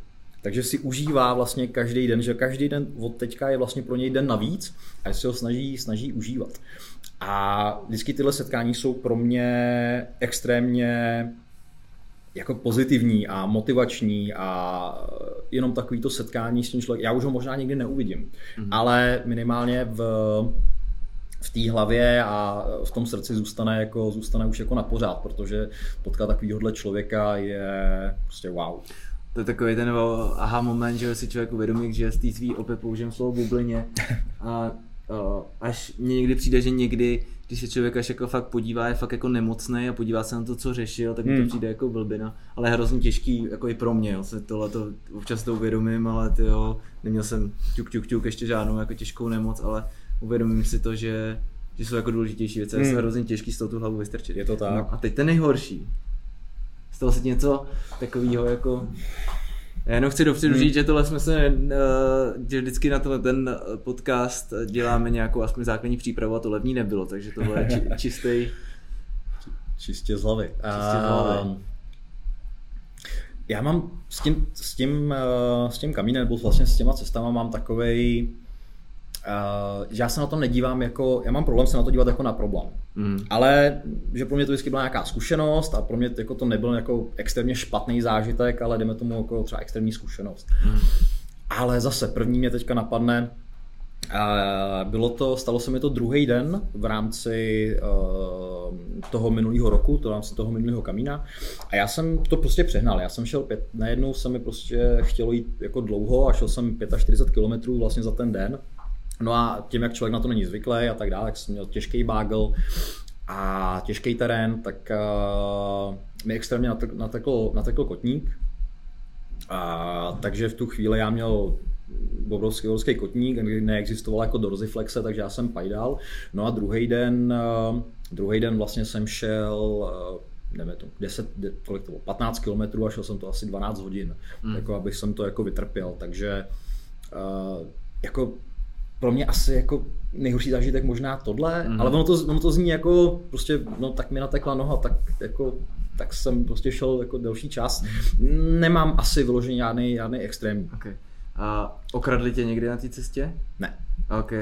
Takže 0.41 0.63
si 0.63 0.79
užívá 0.79 1.33
vlastně 1.33 1.67
každý 1.67 2.07
den, 2.07 2.21
že 2.21 2.33
každý 2.33 2.69
den 2.69 2.87
od 2.99 3.15
teďka 3.15 3.49
je 3.49 3.57
vlastně 3.57 3.81
pro 3.81 3.95
něj 3.95 4.09
den 4.09 4.27
navíc 4.27 4.75
a 5.05 5.13
si 5.13 5.27
ho 5.27 5.33
snaží, 5.33 5.77
snaží 5.77 6.13
užívat. 6.13 6.49
A 7.19 7.81
vždycky 7.87 8.13
tyhle 8.13 8.33
setkání 8.33 8.73
jsou 8.73 8.93
pro 8.93 9.15
mě 9.15 10.07
extrémně 10.19 11.33
jako 12.37 12.55
pozitivní 12.55 13.27
a 13.27 13.45
motivační 13.45 14.33
a 14.33 15.07
jenom 15.51 15.73
takový 15.73 16.01
to 16.01 16.09
setkání 16.09 16.63
s 16.63 16.71
tím 16.71 16.81
člověkem. 16.81 17.05
Já 17.05 17.11
už 17.11 17.23
ho 17.23 17.31
možná 17.31 17.55
nikdy 17.55 17.75
neuvidím, 17.75 18.31
mm. 18.57 18.67
ale 18.71 19.21
minimálně 19.25 19.85
v, 19.85 19.99
v 21.41 21.49
té 21.49 21.71
hlavě 21.71 22.23
a 22.23 22.65
v 22.83 22.91
tom 22.91 23.05
srdci 23.05 23.35
zůstane, 23.35 23.79
jako, 23.79 24.11
zůstane 24.11 24.45
už 24.45 24.59
jako 24.59 24.75
na 24.75 24.83
pořád, 24.83 25.17
protože 25.17 25.69
potkat 26.03 26.27
takovýhohle 26.27 26.71
člověka 26.71 27.35
je 27.37 28.15
prostě 28.23 28.49
wow. 28.49 28.79
To 29.33 29.41
je 29.41 29.45
takový 29.45 29.75
ten 29.75 29.91
aha 30.35 30.61
moment, 30.61 30.97
že 30.97 31.15
si 31.15 31.27
člověk 31.27 31.53
uvědomí, 31.53 31.93
že 31.93 32.11
z 32.11 32.17
té 32.17 32.31
svý 32.31 32.55
opět 32.55 32.79
použijem 32.79 33.11
slovo 33.11 33.31
bublině 33.31 33.85
a 34.39 34.71
uh, 35.09 35.43
až 35.61 35.93
mně 35.97 36.15
někdy 36.15 36.35
přijde, 36.35 36.61
že 36.61 36.69
někdy, 36.69 37.25
když 37.47 37.59
se 37.59 37.67
člověk 37.67 37.97
až 37.97 38.09
jako 38.09 38.27
fakt 38.27 38.47
podívá, 38.47 38.87
je 38.87 38.93
fakt 38.93 39.11
jako 39.11 39.29
nemocný 39.29 39.89
a 39.89 39.93
podívá 39.93 40.23
se 40.23 40.35
na 40.35 40.43
to, 40.43 40.55
co 40.55 40.73
řešil, 40.73 41.13
tak 41.13 41.25
mi 41.25 41.35
Hmm. 41.35 41.43
to 41.43 41.49
přijde 41.49 41.67
jako 41.67 41.89
blbina, 41.89 42.35
ale 42.55 42.69
hrozně 42.69 42.99
těžký 42.99 43.47
jako 43.51 43.67
i 43.67 43.73
pro 43.73 43.93
mě, 43.93 44.11
jo, 44.11 44.23
se 44.23 44.41
tohle 44.41 44.69
to 44.69 44.87
občas 45.13 45.43
to 45.43 45.53
uvědomím, 45.53 46.07
ale 46.07 46.29
ty 46.29 46.41
jo, 46.41 46.77
neměl 47.03 47.23
jsem 47.23 47.51
ťuk, 47.75 47.89
ťuk, 47.89 48.07
ťuk, 48.07 48.25
ještě 48.25 48.45
žádnou 48.45 48.79
jako 48.79 48.93
těžkou 48.93 49.29
nemoc, 49.29 49.61
ale 49.63 49.85
uvědomím 50.19 50.63
si 50.63 50.79
to, 50.79 50.95
že, 50.95 51.41
že 51.77 51.85
jsou 51.85 51.95
jako 51.95 52.11
důležitější 52.11 52.59
věci, 52.59 52.75
hmm. 52.75 52.85
Hmm. 52.85 52.93
je 52.93 52.97
hrozně 52.97 53.23
těžký 53.23 53.51
z 53.51 53.57
toho 53.57 53.69
tu 53.69 53.79
hlavu 53.79 53.97
vystrčit. 53.97 54.37
Je 54.37 54.45
to 54.45 54.55
tak. 54.55 54.73
No, 54.75 54.93
a 54.93 54.97
teď 54.97 55.13
ten 55.13 55.25
nejhorší. 55.27 55.87
Stalo 56.91 57.11
se 57.11 57.19
ti 57.19 57.27
něco 57.27 57.65
takového 57.99 58.45
jako... 58.45 58.87
Já 59.87 59.95
jenom 59.95 60.11
chci 60.11 60.25
dopředu 60.25 60.53
Hmm. 60.53 60.63
říct, 60.63 60.73
že 60.73 60.83
tohle 60.83 61.05
jsme 61.05 61.19
se, 61.19 61.47
uh, 61.49 61.69
že 62.49 62.61
vždycky 62.61 62.89
na 62.89 62.99
tenhle 62.99 63.19
ten 63.19 63.49
eh, 63.49 63.77
podcast 63.77 64.53
děláme 64.65 65.09
nějakou 65.09 65.41
aspoň 65.41 65.63
základní 65.63 65.97
přípravu 65.97 66.35
a 66.35 66.39
to 66.39 66.49
levní 66.49 66.73
nebylo, 66.73 67.05
takže 67.05 67.31
tohle 67.31 67.61
je 67.61 67.67
či, 67.69 67.81
čistý, 67.97 68.47
Čistě 69.77 70.17
z 70.17 70.23
hlavy. 70.23 70.45
Čistě 70.47 70.97
z 70.99 71.07
hlavy. 71.07 71.39
Ehm, 71.41 71.63
Já 73.47 73.61
mám 73.61 73.91
s 74.09 74.19
tím, 74.21 74.47
s 74.53 74.75
tím, 74.75 75.13
eh, 75.17 75.71
s 75.71 75.77
tím 75.77 75.93
kamínem, 75.93 76.23
nebo 76.23 76.37
vlastně 76.37 76.65
s 76.65 76.77
těma 76.77 76.93
cestama 76.93 77.31
mám 77.31 77.51
takovej, 77.51 78.27
že 79.91 80.03
já 80.03 80.09
se 80.09 80.19
na 80.19 80.27
to 80.27 80.35
nedívám 80.35 80.81
jako, 80.81 81.21
já 81.25 81.31
mám 81.31 81.45
problém 81.45 81.67
se 81.67 81.77
na 81.77 81.83
to 81.83 81.91
dívat 81.91 82.07
jako 82.07 82.23
na 82.23 82.33
problém. 82.33 82.67
mm. 82.95 83.19
Ale 83.29 83.81
že 84.13 84.25
pro 84.25 84.35
mě 84.35 84.45
to 84.45 84.51
vždycky 84.51 84.69
byla 84.69 84.81
nějaká 84.81 85.03
zkušenost 85.03 85.75
a 85.75 85.81
pro 85.81 85.97
mě 85.97 86.09
jako 86.17 86.35
to 86.35 86.45
nebyl 86.45 86.73
jako 86.73 87.07
extrémně 87.15 87.55
špatný 87.55 88.01
zážitek, 88.01 88.61
ale 88.61 88.77
jdeme 88.77 88.95
tomu 88.95 89.17
jako 89.17 89.43
třeba 89.43 89.61
extrémní 89.61 89.91
zkušenost. 89.91 90.47
Mm. 90.65 90.79
Ale 91.49 91.81
zase 91.81 92.07
první 92.07 92.39
mě 92.39 92.49
teďka 92.49 92.73
napadne, 92.73 93.29
a 94.11 94.85
bylo 94.89 95.09
to, 95.09 95.37
stalo 95.37 95.59
se 95.59 95.71
mi 95.71 95.79
to 95.79 95.89
druhý 95.89 96.25
den 96.25 96.61
v 96.73 96.85
rámci 96.85 97.69
uh, 97.81 98.77
toho 99.11 99.31
minulého 99.31 99.69
roku, 99.69 99.97
to 99.97 100.09
rámci 100.09 100.35
toho 100.35 100.51
minulého 100.51 100.81
kamína. 100.81 101.25
A 101.69 101.75
já 101.75 101.87
jsem 101.87 102.17
to 102.17 102.37
prostě 102.37 102.63
přehnal. 102.63 103.01
Já 103.01 103.09
jsem 103.09 103.25
šel 103.25 103.41
pět, 103.41 103.67
najednou 103.73 104.13
se 104.13 104.29
mi 104.29 104.39
prostě 104.39 104.97
chtělo 105.01 105.31
jít 105.31 105.47
jako 105.59 105.81
dlouho 105.81 106.27
a 106.27 106.33
šel 106.33 106.47
jsem 106.47 106.77
45 106.97 107.33
km 107.33 107.79
vlastně 107.79 108.03
za 108.03 108.11
ten 108.11 108.31
den. 108.31 108.59
No 109.19 109.33
a 109.33 109.65
tím, 109.69 109.83
jak 109.83 109.93
člověk 109.93 110.13
na 110.13 110.19
to 110.19 110.27
není 110.27 110.45
zvyklý 110.45 110.89
a 110.89 110.93
tak 110.93 111.09
dále, 111.09 111.25
jak 111.25 111.37
jsem 111.37 111.53
měl 111.53 111.65
těžký 111.65 112.03
bágl 112.03 112.53
a 113.27 113.81
těžký 113.85 114.15
terén, 114.15 114.61
tak 114.61 114.91
uh, 115.89 115.95
mi 116.25 116.33
extrémně 116.33 116.69
natekl, 116.93 117.51
natekl 117.53 117.85
kotník. 117.85 118.31
A, 119.49 120.17
takže 120.21 120.49
v 120.49 120.53
tu 120.53 120.67
chvíli 120.67 120.99
já 120.99 121.09
měl 121.09 121.57
obrovský, 122.29 122.67
obrovský 122.67 122.95
kotník, 122.95 123.37
neexistoval 123.59 124.23
jako 124.23 124.37
dorziflexe, 124.37 125.03
takže 125.03 125.21
já 125.21 125.29
jsem 125.29 125.49
pajdal. 125.49 125.97
No 126.33 126.45
a 126.45 126.49
druhý 126.49 126.87
den, 126.87 127.33
uh, 127.71 127.81
druhý 128.11 128.39
den 128.39 128.57
vlastně 128.57 128.85
jsem 128.85 129.07
šel 129.07 129.55
uh, 129.55 130.21
nevím, 130.51 130.75
to 130.75 130.85
10, 130.99 131.29
kolik 131.65 131.83
to 131.83 131.91
bylo, 131.91 131.99
15 131.99 132.39
km 132.39 132.83
a 132.83 132.89
šel 132.89 133.03
jsem 133.03 133.17
to 133.17 133.29
asi 133.29 133.45
12 133.45 133.79
hodin, 133.79 134.15
mm. 134.43 134.55
jako 134.55 134.75
abych 134.75 134.95
jsem 134.95 135.13
to 135.13 135.25
jako 135.25 135.43
vytrpěl, 135.43 135.95
takže 135.97 136.47
uh, 137.15 137.67
jako 138.03 138.33
pro 138.99 139.11
mě 139.11 139.25
asi 139.25 139.53
jako 139.53 139.85
nejhorší 140.13 140.51
zážitek 140.51 140.83
možná 140.83 141.17
tohle, 141.17 141.69
mm. 141.69 141.81
ale 141.81 141.89
ono 141.89 142.03
to, 142.03 142.13
ono 142.13 142.39
to 142.39 142.51
zní 142.51 142.69
jako 142.69 143.21
prostě, 143.29 143.59
no 143.79 143.91
tak 143.91 144.11
mi 144.11 144.19
natekla 144.19 144.55
noha, 144.55 144.77
tak 144.77 144.93
jako 145.21 145.53
tak 145.97 146.13
jsem 146.13 146.45
prostě 146.45 146.71
šel 146.71 146.99
jako 146.99 147.17
delší 147.17 147.49
čas. 147.49 147.83
Nemám 148.59 148.95
asi 148.97 149.23
vyložený 149.23 149.57
žádný, 149.57 149.95
žádný 149.95 150.19
extrémní. 150.19 150.69
Okay. 150.73 150.95
A 151.35 151.79
okradli 151.93 152.31
tě 152.31 152.45
někdy 152.45 152.67
na 152.67 152.77
té 152.77 152.89
cestě? 152.89 153.33
Ne. 153.59 153.77
OK. 154.19 154.31
Uh, 154.31 154.37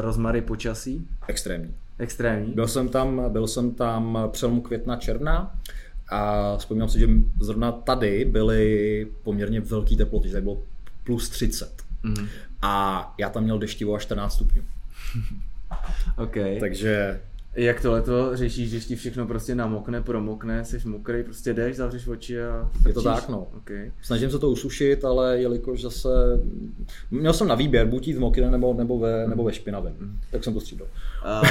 rozmary 0.00 0.42
počasí? 0.42 1.08
Extrémní. 1.28 1.74
Extrémní? 1.98 2.52
Byl 2.54 2.68
jsem 2.68 2.88
tam, 2.88 3.32
byl 3.32 3.48
jsem 3.48 3.74
tam 3.74 4.18
přelomu 4.32 4.60
května, 4.60 4.96
června 4.96 5.54
a 6.10 6.56
vzpomínám 6.56 6.88
si, 6.88 6.98
že 6.98 7.08
zrovna 7.40 7.72
tady 7.72 8.24
byly 8.24 9.06
poměrně 9.22 9.60
velké 9.60 9.96
teploty, 9.96 10.28
že 10.28 10.32
tady 10.32 10.42
bylo 10.42 10.62
plus 11.04 11.28
30. 11.28 11.82
Mm. 12.02 12.28
A 12.62 13.14
já 13.18 13.30
tam 13.30 13.44
měl 13.44 13.58
deštivo 13.58 13.94
až 13.94 14.02
14 14.02 14.34
stupňů. 14.34 14.62
OK. 16.16 16.36
Takže 16.60 17.20
jak 17.56 17.82
tohle 17.82 18.02
to 18.02 18.36
řešíš, 18.36 18.70
když 18.70 18.84
ti 18.84 18.96
všechno 18.96 19.26
prostě 19.26 19.54
namokne, 19.54 20.02
promokne, 20.02 20.64
jsi 20.64 20.80
mokrý, 20.84 21.22
prostě 21.22 21.54
jdeš, 21.54 21.76
zavřeš 21.76 22.06
oči 22.06 22.42
a 22.42 22.68
frčíš? 22.72 22.86
Je 22.86 22.92
to 22.94 23.02
tak, 23.02 23.28
no. 23.28 23.46
Okay. 23.56 23.92
Snažím 24.02 24.30
se 24.30 24.38
to 24.38 24.50
usušit, 24.50 25.04
ale 25.04 25.40
jelikož 25.40 25.82
zase, 25.82 26.08
měl 27.10 27.32
jsem 27.32 27.48
na 27.48 27.54
výběr, 27.54 27.86
buď 27.86 28.08
jít 28.08 28.16
v 28.16 28.20
mokré 28.20 28.50
nebo, 28.50 28.74
nebo, 28.74 28.98
ve, 28.98 29.26
nebo 29.26 29.44
ve 29.44 29.52
špinavém, 29.52 29.94
mm. 29.98 30.18
tak 30.30 30.44
jsem 30.44 30.54
to 30.54 30.60
střídal. 30.60 30.88
Uh, 31.42 31.48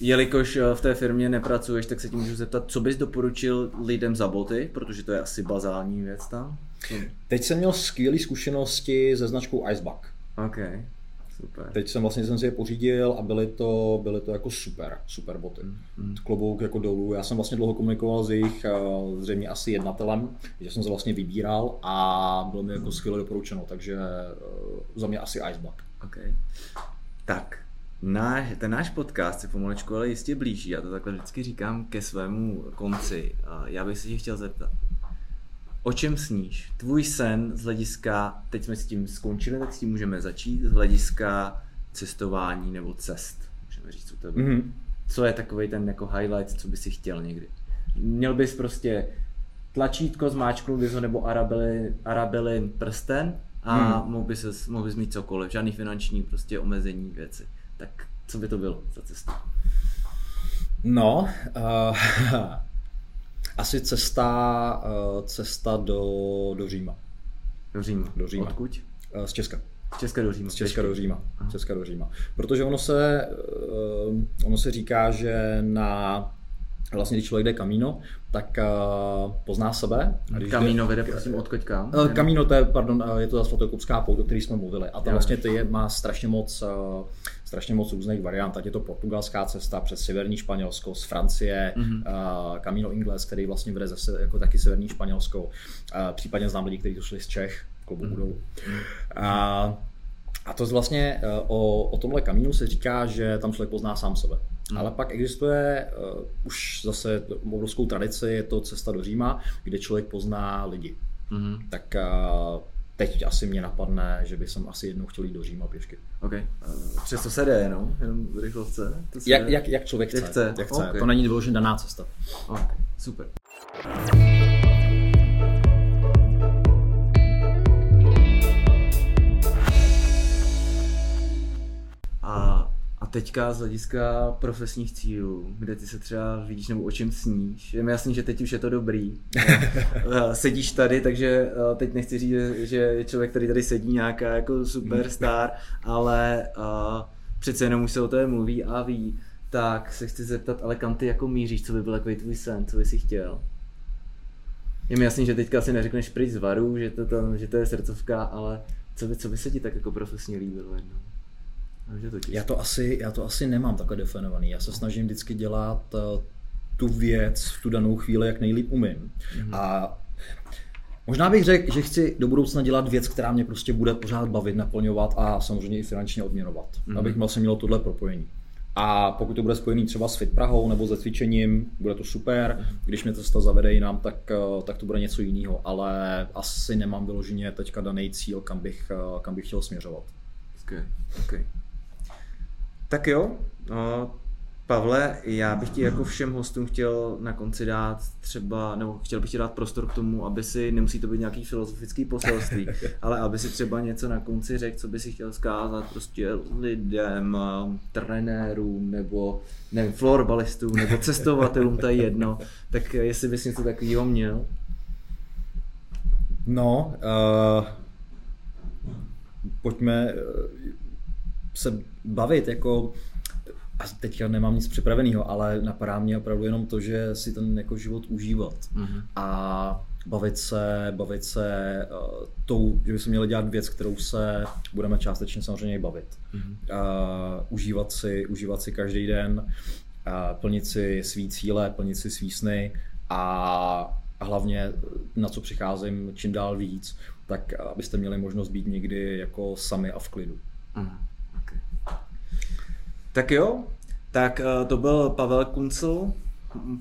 jelikož 0.00 0.56
eh, 0.56 0.74
v 0.74 0.80
té 0.80 0.94
firmě 0.94 1.28
nepracuješ, 1.28 1.86
tak 1.86 2.00
se 2.00 2.08
ti 2.08 2.16
můžu 2.16 2.36
zeptat, 2.36 2.64
co 2.66 2.80
bys 2.80 2.96
doporučil 2.96 3.70
lidem 3.84 4.16
za 4.16 4.28
boty, 4.28 4.70
protože 4.72 5.02
to 5.02 5.12
je 5.12 5.20
asi 5.20 5.42
bazální 5.42 6.02
věc 6.02 6.28
tam. 6.28 6.58
Teď 7.28 7.44
jsem 7.44 7.58
měl 7.58 7.72
skvělé 7.72 8.18
zkušenosti 8.18 9.16
se 9.16 9.28
značkou 9.28 9.70
Icebug. 9.70 10.06
Okay. 10.46 10.84
Super. 11.40 11.70
Teď 11.72 11.88
jsem 11.88 12.02
vlastně 12.02 12.24
jsem 12.24 12.38
si 12.38 12.44
je 12.44 12.50
pořídil 12.50 13.12
a 13.12 13.22
byly 13.22 13.46
to, 13.46 14.00
byly 14.02 14.20
to 14.20 14.30
jako 14.30 14.50
super, 14.50 14.98
super 15.06 15.38
boty. 15.38 15.62
Mm. 15.96 16.14
Klobouk 16.24 16.60
jako 16.60 16.78
dolů. 16.78 17.14
Já 17.14 17.22
jsem 17.22 17.36
vlastně 17.36 17.56
dlouho 17.56 17.74
komunikoval 17.74 18.24
s 18.24 18.30
jejich 18.30 18.64
eh, 18.64 18.72
zřejmě 19.18 19.48
asi 19.48 19.70
jednatelem, 19.70 20.36
že 20.60 20.70
jsem 20.70 20.82
se 20.82 20.88
vlastně 20.88 21.12
vybíral 21.12 21.78
a 21.82 22.48
bylo 22.50 22.62
mi 22.62 22.72
jako 22.72 22.92
skvěle 22.92 23.18
doporučeno, 23.18 23.64
takže 23.68 23.94
eh, 23.94 24.34
za 24.94 25.06
mě 25.06 25.18
asi 25.18 25.40
Icebug. 25.50 25.74
Okay. 26.04 26.34
Tak, 27.24 27.58
náš, 28.02 28.58
ten 28.58 28.70
náš 28.70 28.90
podcast 28.90 29.40
se 29.40 29.48
pomalečku 29.48 29.96
ale 29.96 30.08
jistě 30.08 30.34
blíží, 30.34 30.70
já 30.70 30.80
to 30.80 30.90
takhle 30.90 31.12
vždycky 31.12 31.42
říkám 31.42 31.84
ke 31.84 32.02
svému 32.02 32.64
konci. 32.74 33.34
Já 33.66 33.84
bych 33.84 33.98
se 33.98 34.08
tě 34.08 34.16
chtěl 34.16 34.36
zeptat, 34.36 34.70
o 35.88 35.92
čem 35.92 36.16
sníš? 36.16 36.72
Tvůj 36.76 37.04
sen 37.04 37.52
z 37.54 37.64
hlediska, 37.64 38.42
teď 38.50 38.64
jsme 38.64 38.76
s 38.76 38.86
tím 38.86 39.08
skončili, 39.08 39.58
tak 39.58 39.72
s 39.72 39.78
tím 39.78 39.90
můžeme 39.90 40.20
začít, 40.20 40.62
z 40.62 40.72
hlediska 40.72 41.62
cestování 41.92 42.72
nebo 42.72 42.94
cest. 42.94 43.50
Můžeme 43.66 43.92
říct, 43.92 44.04
co 44.04 44.16
to 44.16 44.32
bylo. 44.32 44.46
Mm-hmm. 44.46 44.62
Co 45.08 45.24
je 45.24 45.32
takový 45.32 45.68
ten 45.68 45.88
jako 45.88 46.06
highlight, 46.06 46.60
co 46.60 46.68
bys 46.68 46.80
si 46.80 46.90
chtěl 46.90 47.22
někdy? 47.22 47.48
Měl 47.96 48.34
bys 48.34 48.54
prostě 48.54 49.08
tlačítko, 49.72 50.30
zmáčknul 50.30 50.78
bys 50.78 50.92
ho 50.92 51.00
nebo 51.00 51.26
Arabelin, 51.26 51.94
Arabelin 52.04 52.68
prsten 52.78 53.36
a 53.62 53.76
hmm. 53.76 54.12
mohl, 54.12 54.24
bys, 54.24 54.68
mohl 54.68 54.84
bys 54.84 54.94
mít 54.94 55.12
cokoliv, 55.12 55.52
žádný 55.52 55.72
finanční 55.72 56.22
prostě 56.22 56.58
omezení 56.58 57.10
věci. 57.10 57.46
Tak 57.76 58.06
co 58.26 58.38
by 58.38 58.48
to 58.48 58.58
bylo 58.58 58.82
za 58.94 59.02
cestu? 59.02 59.32
No, 60.84 61.28
uh, 61.56 61.96
asi 63.58 63.80
cesta, 63.80 64.82
uh, 64.84 65.24
cesta 65.24 65.76
do, 65.76 66.00
do 66.58 66.68
Říma. 66.68 66.96
Do 67.74 67.82
Říma. 67.82 68.12
Do 68.16 68.28
Říma. 68.28 68.46
Odkud? 68.46 68.80
Uh, 69.16 69.24
z 69.24 69.32
Česka. 69.32 69.60
Z 69.96 69.98
Česka 69.98 70.22
do 70.22 70.32
Říma. 70.32 70.50
Z 70.50 70.54
Česka 70.54 70.82
do 70.82 70.94
Říma. 70.94 71.20
Z 71.48 71.52
Česka 71.52 71.74
do 71.74 71.84
Říma. 71.84 72.10
Protože 72.36 72.64
ono 72.64 72.78
se, 72.78 73.28
uh, 74.08 74.22
ono 74.44 74.56
se 74.58 74.70
říká, 74.70 75.10
že 75.10 75.58
na 75.60 76.34
vlastně 76.92 77.16
když 77.16 77.28
člověk 77.28 77.44
jde 77.44 77.52
kamíno, 77.52 77.98
tak 78.30 78.58
uh, 78.58 79.32
pozná 79.44 79.72
sebe. 79.72 80.18
kamíno 80.50 80.86
vede, 80.86 81.04
prosím, 81.04 81.34
odkud 81.34 81.64
kam? 81.64 81.92
Uh, 81.94 82.08
kamíno, 82.08 82.44
to 82.44 82.54
je, 82.54 82.64
pardon, 82.64 83.04
uh, 83.12 83.18
je 83.18 83.26
to 83.26 83.36
zase 83.36 83.48
Svatokupská 83.48 84.00
pouť, 84.00 84.18
o 84.18 84.24
který 84.24 84.40
jsme 84.40 84.56
mluvili. 84.56 84.88
A 84.88 85.00
tam 85.00 85.12
vlastně 85.12 85.36
to 85.36 85.48
je, 85.48 85.64
má 85.64 85.88
strašně 85.88 86.28
moc, 86.28 86.62
uh, 86.62 87.06
strašně 87.48 87.74
moc 87.74 87.92
různých 87.92 88.22
variant. 88.22 88.56
Ať 88.56 88.64
je 88.64 88.70
to 88.70 88.80
portugalská 88.80 89.44
cesta 89.44 89.80
přes 89.80 90.00
severní 90.00 90.36
Španělsko, 90.36 90.94
z 90.94 91.04
Francie, 91.04 91.72
mm-hmm. 91.76 92.02
uh, 92.52 92.58
Camino 92.58 92.92
Ingles, 92.92 93.24
který 93.24 93.46
vlastně 93.46 93.72
vede 93.72 93.88
zase 93.88 94.20
jako 94.20 94.38
taky 94.38 94.58
severní 94.58 94.88
Španělsko. 94.88 95.42
Uh, 95.42 95.50
případně 96.12 96.48
znám 96.48 96.64
lidi, 96.64 96.78
kteří 96.78 96.94
to 96.94 97.00
šli 97.00 97.20
z 97.20 97.26
Čech, 97.26 97.64
klubu 97.84 98.04
mm-hmm. 98.04 98.16
dolů. 98.16 98.40
Uh, 99.16 99.74
a 100.44 100.52
to 100.56 100.66
vlastně 100.66 101.20
o, 101.46 101.82
o 101.82 101.98
tomhle 101.98 102.20
kamínu 102.20 102.52
se 102.52 102.66
říká, 102.66 103.06
že 103.06 103.38
tam 103.38 103.52
člověk 103.52 103.70
pozná 103.70 103.96
sám 103.96 104.16
sebe. 104.16 104.38
Hmm. 104.70 104.78
Ale 104.78 104.90
pak 104.90 105.12
existuje 105.12 105.90
uh, 105.96 106.24
už 106.44 106.80
zase 106.84 107.22
obrovskou 107.52 107.86
tradici, 107.86 108.26
je 108.26 108.42
to 108.42 108.60
cesta 108.60 108.92
do 108.92 109.02
Říma, 109.02 109.40
kde 109.64 109.78
člověk 109.78 110.06
pozná 110.06 110.64
lidi. 110.64 110.96
Hmm. 111.30 111.58
Tak 111.70 111.96
uh, 111.96 112.60
teď 112.98 113.22
asi 113.26 113.46
mě 113.46 113.60
napadne, 113.62 114.20
že 114.24 114.36
bych 114.36 114.50
jsem 114.50 114.68
asi 114.68 114.86
jednou 114.86 115.06
chtěl 115.06 115.24
jít 115.24 115.32
do 115.32 115.42
Říma 115.42 115.66
pěšky. 115.66 115.98
OK. 116.20 116.32
Uh, 116.32 117.02
přesto 117.04 117.30
se 117.30 117.44
jde, 117.44 117.68
no? 117.68 117.96
Jenom 118.00 118.28
rychlostce. 118.40 119.04
To 119.10 119.20
se... 119.20 119.30
Jak, 119.30 119.48
jak, 119.48 119.68
jak 119.68 119.84
člověk 119.84 120.08
chce. 120.08 120.18
Jak 120.18 120.30
chce. 120.30 120.54
Jak 120.58 120.66
chce. 120.66 120.88
Okay. 120.88 121.00
To 121.00 121.06
není 121.06 121.22
vyloženě 121.22 121.54
daná 121.54 121.76
cesta. 121.76 122.06
OK, 122.48 122.74
super. 122.98 123.26
Teďka 133.10 133.52
z 133.52 133.58
hlediska 133.58 134.30
profesních 134.40 134.92
cílů, 134.92 135.54
kde 135.58 135.76
ty 135.76 135.86
se 135.86 135.98
třeba 135.98 136.44
vidíš 136.46 136.68
nebo 136.68 136.82
o 136.82 136.90
čem 136.90 137.12
sníš, 137.12 137.74
je 137.74 137.82
mi 137.82 137.90
jasný, 137.90 138.14
že 138.14 138.22
teď 138.22 138.40
už 138.40 138.52
je 138.52 138.58
to 138.58 138.70
dobrý. 138.70 139.20
Sedíš 140.32 140.72
tady, 140.72 141.00
takže 141.00 141.52
eh, 141.52 141.76
teď 141.76 141.94
nechci 141.94 142.18
říct, 142.18 142.34
že 142.56 142.76
je 142.76 143.04
člověk, 143.04 143.30
který 143.30 143.46
tady 143.46 143.62
sedí 143.62 143.92
nějaká 143.92 144.36
jako 144.36 144.66
superstar, 144.66 145.50
ale 145.82 146.48
uh, 146.56 146.64
přece 147.38 147.64
jenom 147.64 147.82
už 147.84 147.92
se 147.92 148.00
o 148.00 148.08
tom 148.08 148.30
mluví 148.30 148.64
a 148.64 148.82
ví. 148.82 149.18
Tak 149.50 149.92
se 149.92 150.06
chci 150.06 150.24
zeptat, 150.24 150.60
ale 150.62 150.76
kam 150.76 150.94
ty 150.94 151.06
jako 151.06 151.28
míříš, 151.28 151.66
co 151.66 151.72
by 151.72 151.82
byl 151.82 151.92
takový 151.92 152.16
tvůj 152.16 152.34
sen, 152.34 152.66
co 152.66 152.76
bys 152.76 152.88
si 152.88 152.98
chtěl? 152.98 153.42
Je 154.88 154.96
mi 154.96 155.04
jasný, 155.04 155.26
že 155.26 155.34
teďka 155.34 155.60
si 155.60 155.72
neřekneš 155.72 156.08
pryč 156.08 156.30
z 156.30 156.36
varu, 156.36 156.78
že 156.78 156.90
to, 156.90 157.06
to, 157.06 157.36
že 157.36 157.48
to 157.48 157.56
je 157.56 157.66
srdcovka, 157.66 158.22
ale 158.22 158.62
co 158.96 159.06
by, 159.06 159.16
co 159.16 159.28
by 159.28 159.36
se 159.36 159.50
ti 159.50 159.60
tak 159.60 159.74
jako 159.74 159.92
profesně 159.92 160.38
líbilo 160.38 160.74
jednou? 160.74 161.07
Já, 162.28 162.44
to 162.44 162.60
asi, 162.60 162.98
já 163.00 163.10
to 163.10 163.24
asi 163.24 163.46
nemám 163.46 163.76
takhle 163.76 163.96
definovaný. 163.96 164.50
Já 164.50 164.60
se 164.60 164.72
snažím 164.72 165.04
vždycky 165.04 165.34
dělat 165.34 165.94
uh, 165.94 166.22
tu 166.76 166.88
věc 166.88 167.44
v 167.44 167.62
tu 167.62 167.70
danou 167.70 167.96
chvíli, 167.96 168.26
jak 168.26 168.40
nejlíp 168.40 168.72
umím. 168.72 169.12
Mm-hmm. 169.38 169.56
A 169.56 169.98
Možná 171.06 171.30
bych 171.30 171.44
řekl, 171.44 171.74
že 171.74 171.82
chci 171.82 172.16
do 172.18 172.28
budoucna 172.28 172.62
dělat 172.62 172.88
věc, 172.88 173.08
která 173.08 173.32
mě 173.32 173.44
prostě 173.44 173.72
bude 173.72 173.94
pořád 173.94 174.28
bavit, 174.28 174.56
naplňovat 174.56 175.14
a 175.16 175.40
samozřejmě 175.40 175.78
i 175.78 175.82
finančně 175.82 176.22
odměnovat. 176.22 176.66
Mm-hmm. 176.72 176.98
Abych 176.98 177.16
vlastně 177.16 177.40
měl 177.40 177.56
tohle 177.56 177.78
propojení. 177.78 178.28
A 178.80 179.12
pokud 179.12 179.34
to 179.34 179.42
bude 179.42 179.54
spojený 179.54 179.86
třeba 179.86 180.08
s 180.08 180.16
Fit 180.16 180.30
Prahou 180.30 180.68
nebo 180.68 180.86
se 180.86 180.96
cvičením, 180.96 181.70
bude 181.80 181.94
to 181.94 182.04
super. 182.04 182.68
Když 182.84 183.04
mě 183.04 183.12
cesta 183.12 183.40
zavede 183.40 183.72
jinam, 183.72 183.98
tak, 183.98 184.30
eh, 184.30 184.62
tak 184.62 184.78
to 184.78 184.86
bude 184.86 185.00
něco 185.00 185.22
jiného. 185.22 185.60
Ale 185.64 186.26
asi 186.34 186.76
nemám 186.76 187.06
vyloženě 187.06 187.52
teďka 187.52 187.80
daný 187.80 188.10
cíl, 188.10 188.40
kam 188.40 188.58
bych, 188.58 188.90
eh, 188.90 189.20
kam 189.20 189.34
bych 189.34 189.46
chtěl 189.46 189.62
směřovat. 189.62 190.02
Okay. 190.62 190.84
Okay. 191.24 191.46
Tak 192.88 193.06
jo, 193.06 193.36
no, 193.70 194.14
Pavle, 194.68 195.16
já 195.24 195.56
bych 195.56 195.70
ti 195.70 195.80
jako 195.80 196.04
všem 196.04 196.32
hostům 196.32 196.66
chtěl 196.66 197.16
na 197.20 197.32
konci 197.32 197.66
dát 197.66 198.02
třeba, 198.20 198.76
nebo 198.76 198.98
chtěl 198.98 199.20
bych 199.20 199.30
ti 199.30 199.38
dát 199.38 199.52
prostor 199.52 199.86
k 199.86 199.94
tomu, 199.94 200.26
aby 200.26 200.42
si, 200.42 200.72
nemusí 200.72 201.00
to 201.00 201.06
být 201.06 201.18
nějaký 201.18 201.44
filozofický 201.44 202.04
poselství, 202.04 202.68
ale 203.02 203.20
aby 203.20 203.38
si 203.38 203.48
třeba 203.48 203.80
něco 203.80 204.08
na 204.08 204.20
konci 204.20 204.58
řekl, 204.58 204.78
co 204.78 204.88
by 204.88 205.00
si 205.00 205.12
chtěl 205.12 205.32
zkázat 205.32 205.90
prostě 205.92 206.28
lidem, 206.58 207.38
trenérům, 207.92 208.90
nebo 208.90 209.42
nevím, 209.72 209.92
florbalistům, 209.92 210.76
nebo 210.76 210.98
cestovatelům, 210.98 211.76
to 211.76 211.86
je 211.86 211.94
jedno, 211.94 212.38
tak 212.70 212.94
jestli 212.94 213.28
bys 213.28 213.44
něco 213.44 213.62
takového 213.62 214.04
měl. 214.04 214.46
No, 216.46 216.94
uh, 217.58 217.66
pojďme 219.62 220.08
eh, 220.08 220.22
se 221.54 221.82
bavit 222.08 222.48
jako 222.48 222.92
a 223.78 223.84
teďka 224.00 224.28
nemám 224.28 224.54
nic 224.54 224.68
připraveného, 224.68 225.30
ale 225.30 225.62
napadá 225.62 225.98
mě 225.98 226.18
opravdu 226.18 226.44
jenom 226.44 226.66
to, 226.66 226.80
že 226.80 227.14
si 227.14 227.32
ten 227.32 227.58
jako 227.58 227.76
život 227.76 228.06
užívat 228.08 228.54
mm-hmm. 228.54 229.02
a 229.16 229.86
bavit 230.06 230.38
se, 230.38 230.92
bavit 230.96 231.24
se 231.24 231.86
uh, 231.90 232.26
tou, 232.46 232.80
že 232.84 232.92
bychom 232.92 233.10
měli 233.10 233.28
dělat 233.28 233.48
věc, 233.48 233.68
kterou 233.68 233.96
se 233.96 234.44
budeme 234.74 234.98
částečně 234.98 235.42
samozřejmě 235.42 235.78
bavit. 235.78 236.18
Mm-hmm. 236.34 236.56
Uh, 236.70 237.46
užívat, 237.48 237.92
si, 237.92 238.26
užívat 238.26 238.62
si 238.62 238.72
každý 238.72 239.06
den, 239.06 239.38
uh, 239.38 240.12
plnit 240.40 240.66
si 240.66 241.02
svý 241.04 241.28
cíle, 241.28 241.70
plnit 241.70 241.96
si 241.96 242.10
svý 242.10 242.30
sny 242.30 242.72
a, 243.10 244.00
a 244.20 244.24
hlavně 244.24 244.72
na 245.16 245.28
co 245.28 245.40
přicházím 245.40 246.10
čím 246.14 246.32
dál 246.32 246.56
víc, 246.56 246.96
tak 247.26 247.52
abyste 247.52 247.96
měli 247.96 248.18
možnost 248.18 248.48
být 248.48 248.66
někdy 248.66 249.18
jako 249.18 249.56
sami 249.56 249.92
a 249.92 249.98
v 249.98 250.08
klidu. 250.08 250.38
Mm-hmm. 250.76 251.07
Tak 253.18 253.30
jo, 253.30 253.64
tak 254.10 254.40
eh, 254.40 254.64
to 254.64 254.76
byl 254.76 255.10
Pavel 255.10 255.44
Kuncl. 255.44 256.12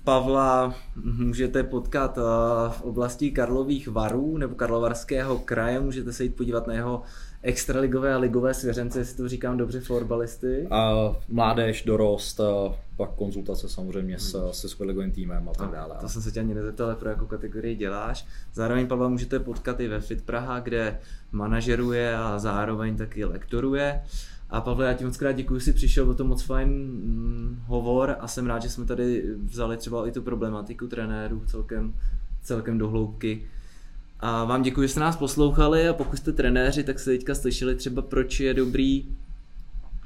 Pavla 0.04 0.76
můžete 0.96 1.64
potkat 1.64 2.18
eh, 2.18 2.22
v 2.70 2.82
oblasti 2.82 3.32
Karlových 3.32 3.88
varů 3.88 4.38
nebo 4.38 4.56
Karlovarského 4.56 5.40
kraje, 5.40 5.80
můžete 5.80 6.14
se 6.14 6.24
jít 6.24 6.36
podívat 6.36 6.68
na 6.68 6.74
jeho 6.74 7.02
extraligové 7.42 8.14
a 8.14 8.18
ligové 8.18 8.54
svěřence, 8.54 9.00
jestli 9.00 9.18
to 9.18 9.30
říkám 9.30 9.58
dobře, 9.58 9.80
florbalisty. 9.80 10.68
A 10.72 11.16
mládež, 11.30 11.84
dorost, 11.84 12.40
a 12.40 12.76
pak 12.98 13.10
konzultace 13.10 13.70
samozřejmě 13.70 14.20
s, 14.20 14.52
se 14.52 14.70
superligovým 14.70 15.12
týmem 15.12 15.50
a 15.50 15.54
tak 15.54 15.72
dále. 15.72 15.96
To 16.02 16.10
jsem 16.10 16.22
se 16.22 16.32
tě 16.32 16.40
ani 16.40 16.54
nezeptal, 16.54 16.96
pro 16.96 17.10
jakou 17.10 17.26
kategorii 17.26 17.76
děláš. 17.76 18.26
Zároveň 18.54 18.88
Pavla 18.88 19.10
můžete 19.10 19.40
potkat 19.40 19.80
i 19.80 19.88
ve 19.88 20.00
Fit 20.00 20.26
Praha, 20.26 20.60
kde 20.60 21.00
manažeruje 21.32 22.16
a 22.16 22.40
zároveň 22.40 22.98
taky 22.98 23.26
lektoruje. 23.26 24.02
A 24.50 24.62
Pavle, 24.62 24.88
já 24.88 24.94
ti 24.94 25.06
moc 25.06 25.18
krát 25.18 25.32
děkuji, 25.32 25.60
že 25.60 25.66
jsi 25.66 25.74
přišel, 25.74 26.06
byl 26.06 26.16
to 26.16 26.24
moc 26.24 26.44
fajn 26.44 26.70
mm, 26.70 27.64
hovor 27.66 28.16
a 28.20 28.28
jsem 28.28 28.48
rád, 28.48 28.62
že 28.62 28.70
jsme 28.70 28.86
tady 28.86 29.24
vzali 29.44 29.78
třeba 29.78 30.08
i 30.08 30.12
tu 30.12 30.22
problematiku 30.22 30.88
trenérů 30.88 31.44
celkem, 31.46 31.94
celkem 32.44 32.78
do 32.78 32.90
hloubky. 32.90 33.48
A 34.20 34.44
vám 34.44 34.62
děkuji, 34.62 34.82
že 34.82 34.88
jste 34.88 35.00
nás 35.00 35.18
poslouchali 35.18 35.88
a 35.88 35.94
pokud 35.94 36.18
jste 36.18 36.32
trenéři, 36.32 36.84
tak 36.84 37.00
jste 37.00 37.12
teďka 37.12 37.36
slyšeli 37.36 37.76
třeba, 37.76 38.02
proč 38.02 38.40
je 38.40 38.54
dobrý, 38.54 39.06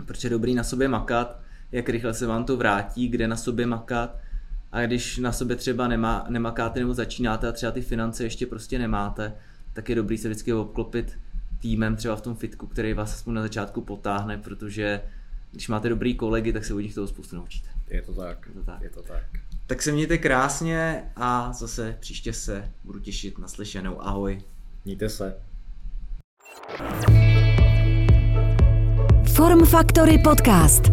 proč 0.05 0.23
je 0.23 0.29
dobrý 0.29 0.55
na 0.55 0.63
sobě 0.63 0.87
makat, 0.87 1.39
jak 1.71 1.89
rychle 1.89 2.13
se 2.13 2.27
vám 2.27 2.43
to 2.43 2.57
vrátí, 2.57 3.07
kde 3.07 3.27
na 3.27 3.35
sobě 3.35 3.65
makat. 3.65 4.17
A 4.71 4.81
když 4.81 5.17
na 5.17 5.31
sobě 5.31 5.55
třeba 5.55 5.87
nemá, 5.87 6.25
nemakáte 6.29 6.79
nebo 6.79 6.93
začínáte 6.93 7.47
a 7.47 7.51
třeba 7.51 7.71
ty 7.71 7.81
finance 7.81 8.23
ještě 8.23 8.45
prostě 8.45 8.79
nemáte, 8.79 9.33
tak 9.73 9.89
je 9.89 9.95
dobrý 9.95 10.17
se 10.17 10.29
vždycky 10.29 10.53
obklopit 10.53 11.17
týmem 11.61 11.95
třeba 11.95 12.15
v 12.15 12.21
tom 12.21 12.35
fitku, 12.35 12.67
který 12.67 12.93
vás 12.93 13.13
aspoň 13.13 13.33
na 13.33 13.41
začátku 13.41 13.81
potáhne, 13.81 14.37
protože 14.37 15.01
když 15.51 15.67
máte 15.67 15.89
dobrý 15.89 16.15
kolegy, 16.15 16.53
tak 16.53 16.65
se 16.65 16.73
od 16.73 16.79
nich 16.79 16.95
toho 16.95 17.07
spoustu 17.07 17.35
naučíte. 17.35 17.69
Je 17.87 18.01
to 18.01 18.13
tak. 18.13 18.47
Je 18.47 18.53
to 18.53 18.63
tak. 18.63 18.81
Je 18.81 18.89
to 18.89 19.01
tak. 19.01 19.23
Tak 19.67 19.81
se 19.81 19.91
mějte 19.91 20.17
krásně 20.17 21.03
a 21.15 21.53
zase 21.53 21.97
příště 21.99 22.33
se 22.33 22.71
budu 22.83 22.99
těšit 22.99 23.37
na 23.37 23.47
slyšenou. 23.47 24.01
Ahoj. 24.01 24.41
Mějte 24.85 25.09
se. 25.09 25.35
Form 29.35 29.65
Factory 29.65 30.17
Podcast. 30.17 30.83